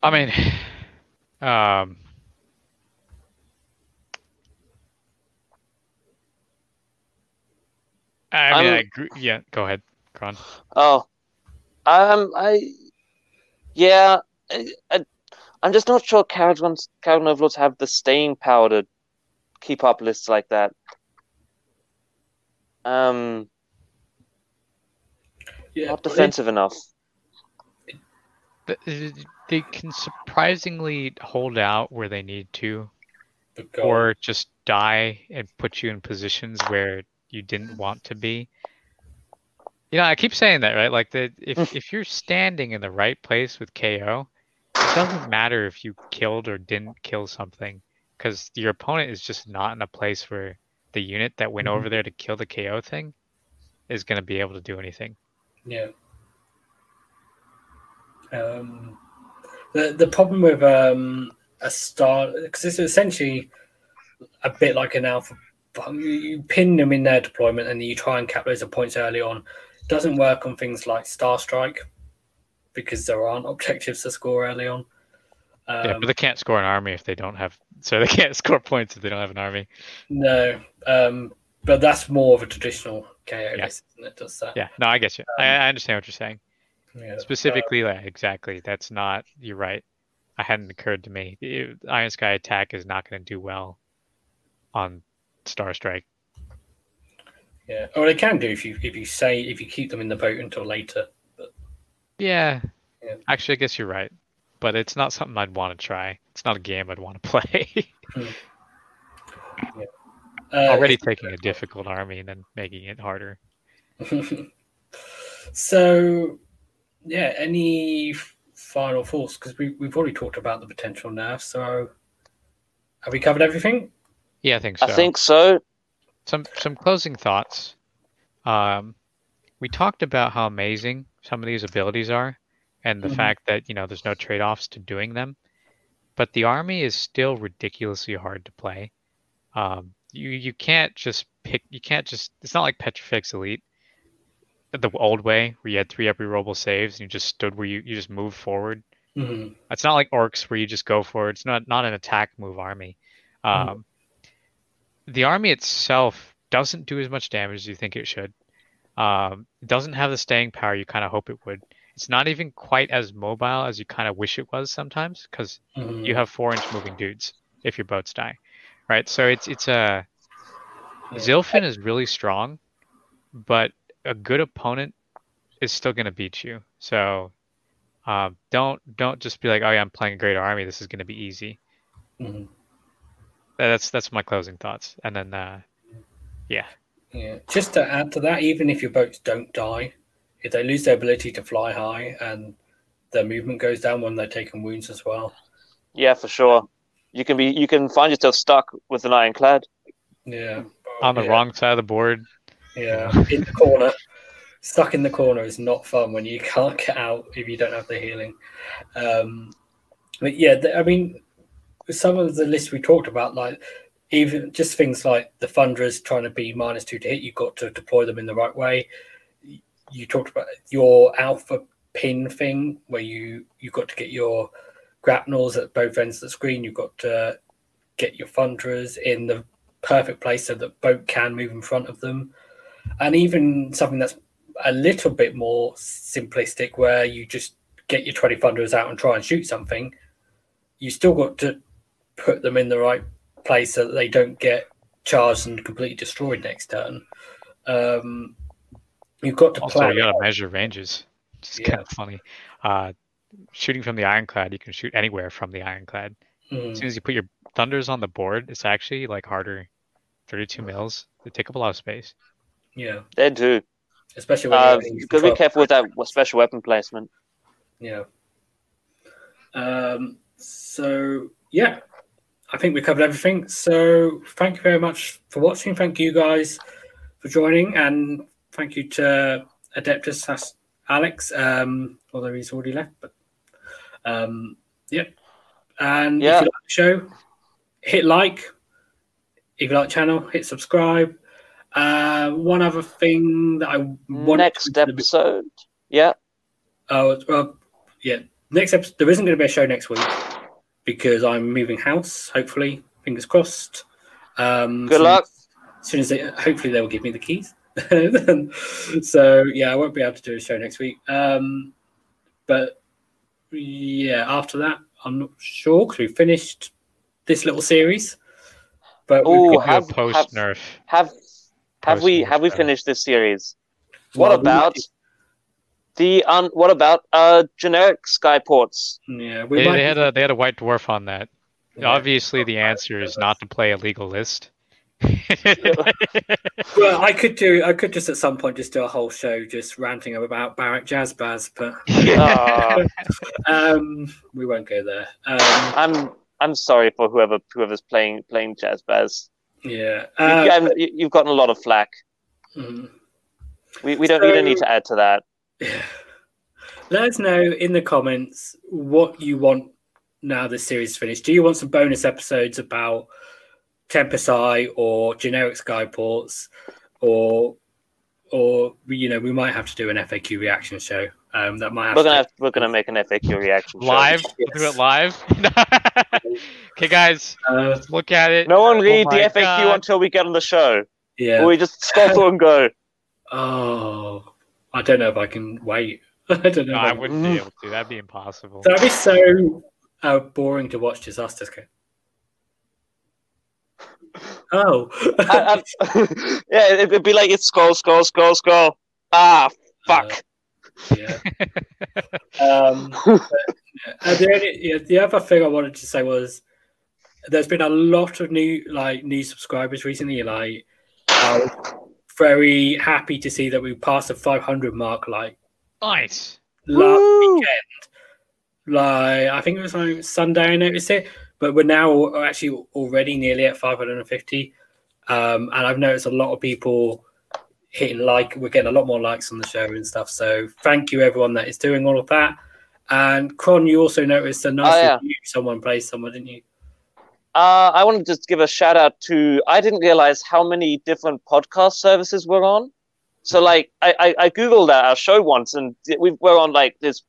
[0.03, 0.33] I mean,
[1.43, 1.97] um,
[8.33, 9.09] I mean, I'm- I agree.
[9.21, 9.83] Yeah, go ahead,
[10.15, 10.37] Kron.
[10.77, 11.07] Oh,
[11.87, 12.73] um, I,
[13.75, 14.19] yeah,
[14.51, 15.05] I, I,
[15.63, 18.87] I'm just not sure Kharadron's Kharadron Overlords have the staying power to
[19.61, 20.73] keep up lists like that.
[22.85, 23.49] Um,
[25.75, 26.75] Yeah, not defensive enough.
[28.67, 32.91] They can surprisingly hold out where they need to,
[33.83, 38.49] or just die and put you in positions where you didn't want to be.
[39.91, 40.93] You know, I keep saying that, right?
[40.93, 44.29] Like that if if you're standing in the right place with KO,
[44.75, 47.81] it doesn't matter if you killed or didn't kill something,
[48.17, 50.59] because your opponent is just not in a place where
[50.93, 53.15] the unit that went over there to kill the KO thing
[53.89, 55.17] is going to be able to do anything.
[55.67, 55.89] Yeah.
[58.33, 58.99] Um,
[59.73, 63.51] the the problem with um, a star because it's essentially
[64.43, 65.37] a bit like an alpha.
[65.89, 68.97] You, you pin them in their deployment and you try and cap loads of points
[68.97, 69.45] early on.
[69.89, 71.81] doesn't work on things like Star Strike
[72.75, 74.85] because there aren't objectives to score early on.
[75.67, 77.59] Um, yeah, but they can't score an army if they don't have.
[77.81, 79.69] So they can't score points if they don't have an army.
[80.09, 81.33] no, um,
[81.65, 83.65] but that's more of a traditional KO Yeah.
[83.65, 84.17] list, isn't it?
[84.17, 84.55] Does that?
[84.57, 85.25] Yeah, no, I get you.
[85.39, 86.41] I, I understand what you're saying.
[86.95, 87.19] Yeah.
[87.19, 88.61] Specifically, like, exactly.
[88.65, 89.25] That's not.
[89.39, 89.85] You're right.
[90.39, 91.37] I hadn't occurred to me.
[91.89, 93.79] Iron Sky attack is not going to do well
[94.73, 95.03] on
[95.49, 96.05] Star Strike.
[97.69, 100.09] Yeah, or they can do if you if you say if you keep them in
[100.09, 101.07] the boat until later.
[102.19, 102.61] Yeah.
[103.03, 103.15] Yeah.
[103.29, 104.11] Actually, I guess you're right.
[104.61, 106.19] But it's not something I'd want to try.
[106.33, 107.93] It's not a game I'd want to play.
[110.53, 113.39] Uh, Already taking a difficult army and then making it harder.
[115.53, 116.39] so,
[117.05, 118.15] yeah, any
[118.55, 119.37] final thoughts?
[119.37, 121.45] Because we, we've already talked about the potential nerfs.
[121.45, 121.91] So,
[123.01, 123.93] have we covered everything?
[124.43, 124.87] Yeah, I think so.
[124.87, 125.61] I think so.
[126.27, 127.77] some some closing thoughts.
[128.45, 128.95] Um,
[129.61, 132.39] we talked about how amazing some of these abilities are,
[132.85, 133.17] and the Mhm.
[133.17, 135.37] fact that you know there's no trade-offs to doing them.
[136.17, 138.93] But the army is still ridiculously hard to play.
[139.55, 141.63] Um, you you can't just pick.
[141.71, 142.33] You can't just.
[142.43, 143.63] It's not like Petrifex Elite,
[144.73, 147.67] the old way where you had three every rollable saves and you just stood where
[147.67, 148.83] you you just moved forward.
[149.17, 149.57] Mhm.
[149.71, 151.33] It's not like orcs where you just go for it.
[151.33, 152.97] It's not not an attack move army.
[153.53, 153.71] Mhm.
[153.71, 153.85] Um,
[155.09, 158.33] The army itself doesn't do as much damage as you think it should.
[158.97, 161.63] Um, it doesn't have the staying power you kind of hope it would.
[161.97, 165.61] It's not even quite as mobile as you kind of wish it was sometimes because
[165.77, 166.07] Mhm.
[166.07, 168.39] you have four inch moving dudes if your boats die,
[168.89, 169.09] right?
[169.09, 170.07] So it's it's a
[171.11, 171.19] Yeah.
[171.19, 172.59] Zilfin is really strong,
[173.33, 173.73] but
[174.05, 174.95] a good opponent
[175.61, 176.63] is still going to beat you.
[176.79, 177.33] So
[178.07, 180.65] um, don't don't just be like, oh yeah, I'm playing a great army.
[180.65, 181.61] This is going to be easy.
[182.21, 182.49] Mhm.
[183.59, 184.97] That's that's my closing thoughts.
[185.05, 185.61] And then uh,
[186.49, 186.67] yeah,
[187.13, 187.39] Yeah.
[187.49, 189.93] Just to add to that, even if your boats don't die,
[190.43, 192.55] if they lose their ability to fly high and
[193.11, 195.35] their movement goes down when they're taking wounds as well.
[195.95, 196.69] Yeah, for sure.
[197.13, 197.47] You can be.
[197.47, 199.65] You can find yourself stuck with an ironclad.
[200.25, 200.63] Yeah.
[201.03, 201.29] on the Yeah.
[201.31, 202.25] wrong side of the board.
[202.77, 203.93] Yeah, in the corner.
[204.61, 207.73] Stuck in the corner is not fun when you can't get out if you don't
[207.73, 208.35] have the healing.
[208.95, 209.53] Um,
[210.21, 211.21] but yeah, th- I mean,
[211.91, 213.63] some of the lists we talked about, like
[214.11, 217.57] even just things like the Thunderers trying to be minus two to hit, you've got
[217.57, 218.89] to deploy them in the right way.
[219.91, 221.61] You talked about your alpha
[221.95, 224.51] pin thing where you you've got to get your
[225.03, 226.65] grapnels at both ends of the screen.
[226.65, 227.39] You've got to
[227.97, 229.45] get your Thunderers in the
[229.83, 232.33] perfect place so that boat can move in front of them
[233.01, 234.17] and even something that's
[234.65, 237.55] a little bit more simplistic where you just
[237.87, 239.95] get your 20 thunderers out and try and shoot something
[240.79, 241.61] you still got to
[242.19, 243.03] put them in the right
[243.45, 244.69] place so that they don't get
[245.05, 247.07] charged and completely destroyed next turn
[247.67, 248.37] um,
[249.23, 251.07] you've got to Also, plan you gotta measure ranges.
[251.39, 251.67] It's Yeah.
[251.71, 252.23] kind of funny.
[252.63, 252.93] Uh,
[253.53, 256.17] shooting from the ironclad, you can shoot anywhere from the ironclad.
[256.51, 259.69] Mm, As soon as you put your thunders on the board, it's actually like harder.
[260.29, 261.07] 32 mils.
[261.25, 262.15] They take up a lot of space.
[262.77, 263.61] yeah They do.
[264.17, 267.11] especially when Uh, you're gotta be careful with that special weapon placement.
[267.81, 268.05] Yeah.
[269.55, 271.81] Um, so yeah,
[272.51, 273.49] I think we covered everything.
[273.49, 275.75] So thank you very much for watching.
[275.75, 276.59] Thank you guys
[277.21, 279.45] for joining, and thank you to
[279.77, 280.55] Adeptus
[280.89, 282.93] Alex, um, although he's already left.
[283.01, 283.13] But
[284.05, 284.57] um,
[284.91, 285.05] yeah,
[285.79, 286.37] and Yeah.
[286.39, 287.07] if you like the show,
[287.83, 288.51] hit like,
[289.59, 291.15] if you like the channel, hit subscribe.
[291.75, 293.77] Uh, one other thing that I
[294.09, 295.45] want next episode.
[295.91, 296.15] Yeah.
[296.89, 297.59] Oh, well,
[298.03, 298.21] yeah.
[298.51, 299.99] Next episode, there isn't going to be a show next week
[300.89, 302.31] because I'm moving house.
[302.31, 303.85] Hopefully, fingers crossed.
[304.39, 305.29] Um, Good luck.
[305.83, 307.55] As soon as they, hopefully, they will give me the keys.
[309.03, 310.97] so yeah, I won't be able to do a show next week.
[311.07, 311.75] Um,
[312.47, 312.81] but
[313.51, 316.73] yeah, after that, I'm not sure because we finished
[317.27, 318.17] this little series.
[319.07, 320.59] But oh, have, have post have, nerf.
[320.87, 321.11] have
[321.83, 323.57] have we have we finished this series?
[324.15, 324.83] What well, about we
[325.99, 326.51] the um?
[326.55, 328.99] What about uh generic skyports?
[329.07, 331.29] Yeah, they, they had a they had a white dwarf on that.
[331.77, 331.89] Yeah.
[331.89, 334.51] Obviously, the answer is not to play a legal list.
[336.77, 337.63] well, I could do.
[337.65, 340.87] I could just at some point just do a whole show just ranting about Barak
[340.87, 341.75] Jazzbaz, but
[343.47, 345.09] um, we won't go there.
[345.27, 346.11] Um, I'm
[346.41, 349.29] I'm sorry for whoever whoever's playing playing Jazzbaz.
[349.63, 351.91] Yeah, uh, you, you've gotten a lot of flack.
[352.57, 352.87] Mm-hmm.
[353.85, 355.23] We we don't so, we don't need to add to that.
[355.61, 355.83] Yeah.
[356.91, 359.73] Let us know in the comments what you want
[360.23, 361.25] now the series is finished.
[361.25, 363.09] Do you want some bonus episodes about
[363.89, 366.49] Tempest Eye or generic Skyports,
[367.01, 367.57] or
[368.31, 371.09] or you know we might have to do an FAQ reaction show.
[371.35, 371.95] Um, that might.
[371.95, 372.17] we're gonna to...
[372.17, 374.21] have, we're gonna make an FAQ reaction live.
[374.21, 374.29] Show.
[374.39, 374.49] Yes.
[374.55, 375.25] We'll do it live.
[376.73, 378.49] okay, guys, uh, look at it.
[378.49, 379.75] No one read oh the FAQ God.
[379.75, 380.85] until we get on the show.
[381.19, 382.69] Yeah, or we just scroll through and go.
[383.31, 384.35] Oh,
[384.73, 386.01] I don't know if I can wait.
[386.29, 386.75] I don't know.
[386.75, 387.71] No, I wouldn't be able to.
[387.71, 388.63] That'd be impossible.
[388.63, 389.63] That'd be so
[390.03, 391.63] uh, boring to watch disasters go.
[394.51, 394.89] Oh.
[395.19, 398.79] I, I, yeah, it'd be like it's scroll, scroll, scroll, scroll.
[399.13, 399.51] Ah,
[399.87, 400.25] fuck.
[400.91, 401.19] Uh, yeah.
[402.41, 403.29] um, but,
[404.07, 404.15] yeah.
[404.15, 406.41] the, only, yeah, the other thing I wanted to say was
[407.29, 410.23] there's been a lot of new like new subscribers recently.
[410.23, 410.65] Like,
[411.09, 411.75] I was
[412.19, 415.09] very happy to see that we passed the 500 mark.
[415.09, 415.39] Like,
[415.83, 417.35] nice last Woo!
[417.35, 417.47] weekend.
[418.67, 420.53] Like, I think it was like Sunday.
[420.53, 424.53] I noticed it but we're now actually already nearly at 550
[425.09, 427.05] um, and i've noticed a lot of people
[427.71, 430.91] hitting like we're getting a lot more likes on the show and stuff so thank
[430.93, 432.37] you everyone that is doing all of that
[432.91, 434.95] and Cron, you also noticed a nice oh, yeah.
[434.95, 436.43] review someone placed somewhere didn't you
[437.39, 439.41] uh, I want to just give a shout out to.
[439.47, 442.73] I didn't realize how many different podcast services we're on.
[443.23, 447.05] So, like, I, I, I googled our show once, and we were on like this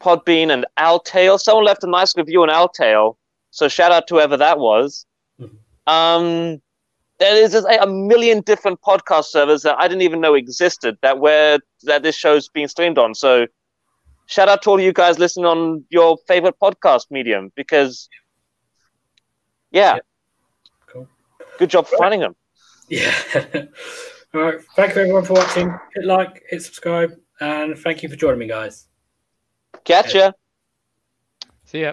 [0.00, 1.40] Podbean and Owltail.
[1.40, 3.16] Someone left a nice review on Owltail,
[3.50, 5.04] so shout out to whoever that was.
[5.40, 5.92] Mm-hmm.
[5.92, 6.62] Um,
[7.18, 11.58] there is a million different podcast servers that I didn't even know existed that where
[11.82, 13.16] that this show's being streamed on.
[13.16, 13.48] So
[14.26, 18.21] shout out to all you guys listening on your favorite podcast medium because yeah,
[19.72, 19.98] yeah.
[20.86, 21.08] cool.
[21.58, 22.36] Good job finding them.
[22.88, 23.14] Yeah.
[24.34, 24.60] all right.
[24.76, 25.74] Thank you everyone for watching.
[25.94, 28.86] Hit like, hit subscribe, and thank you for joining me, guys.
[29.84, 30.32] Catch ya.
[31.64, 31.92] See ya.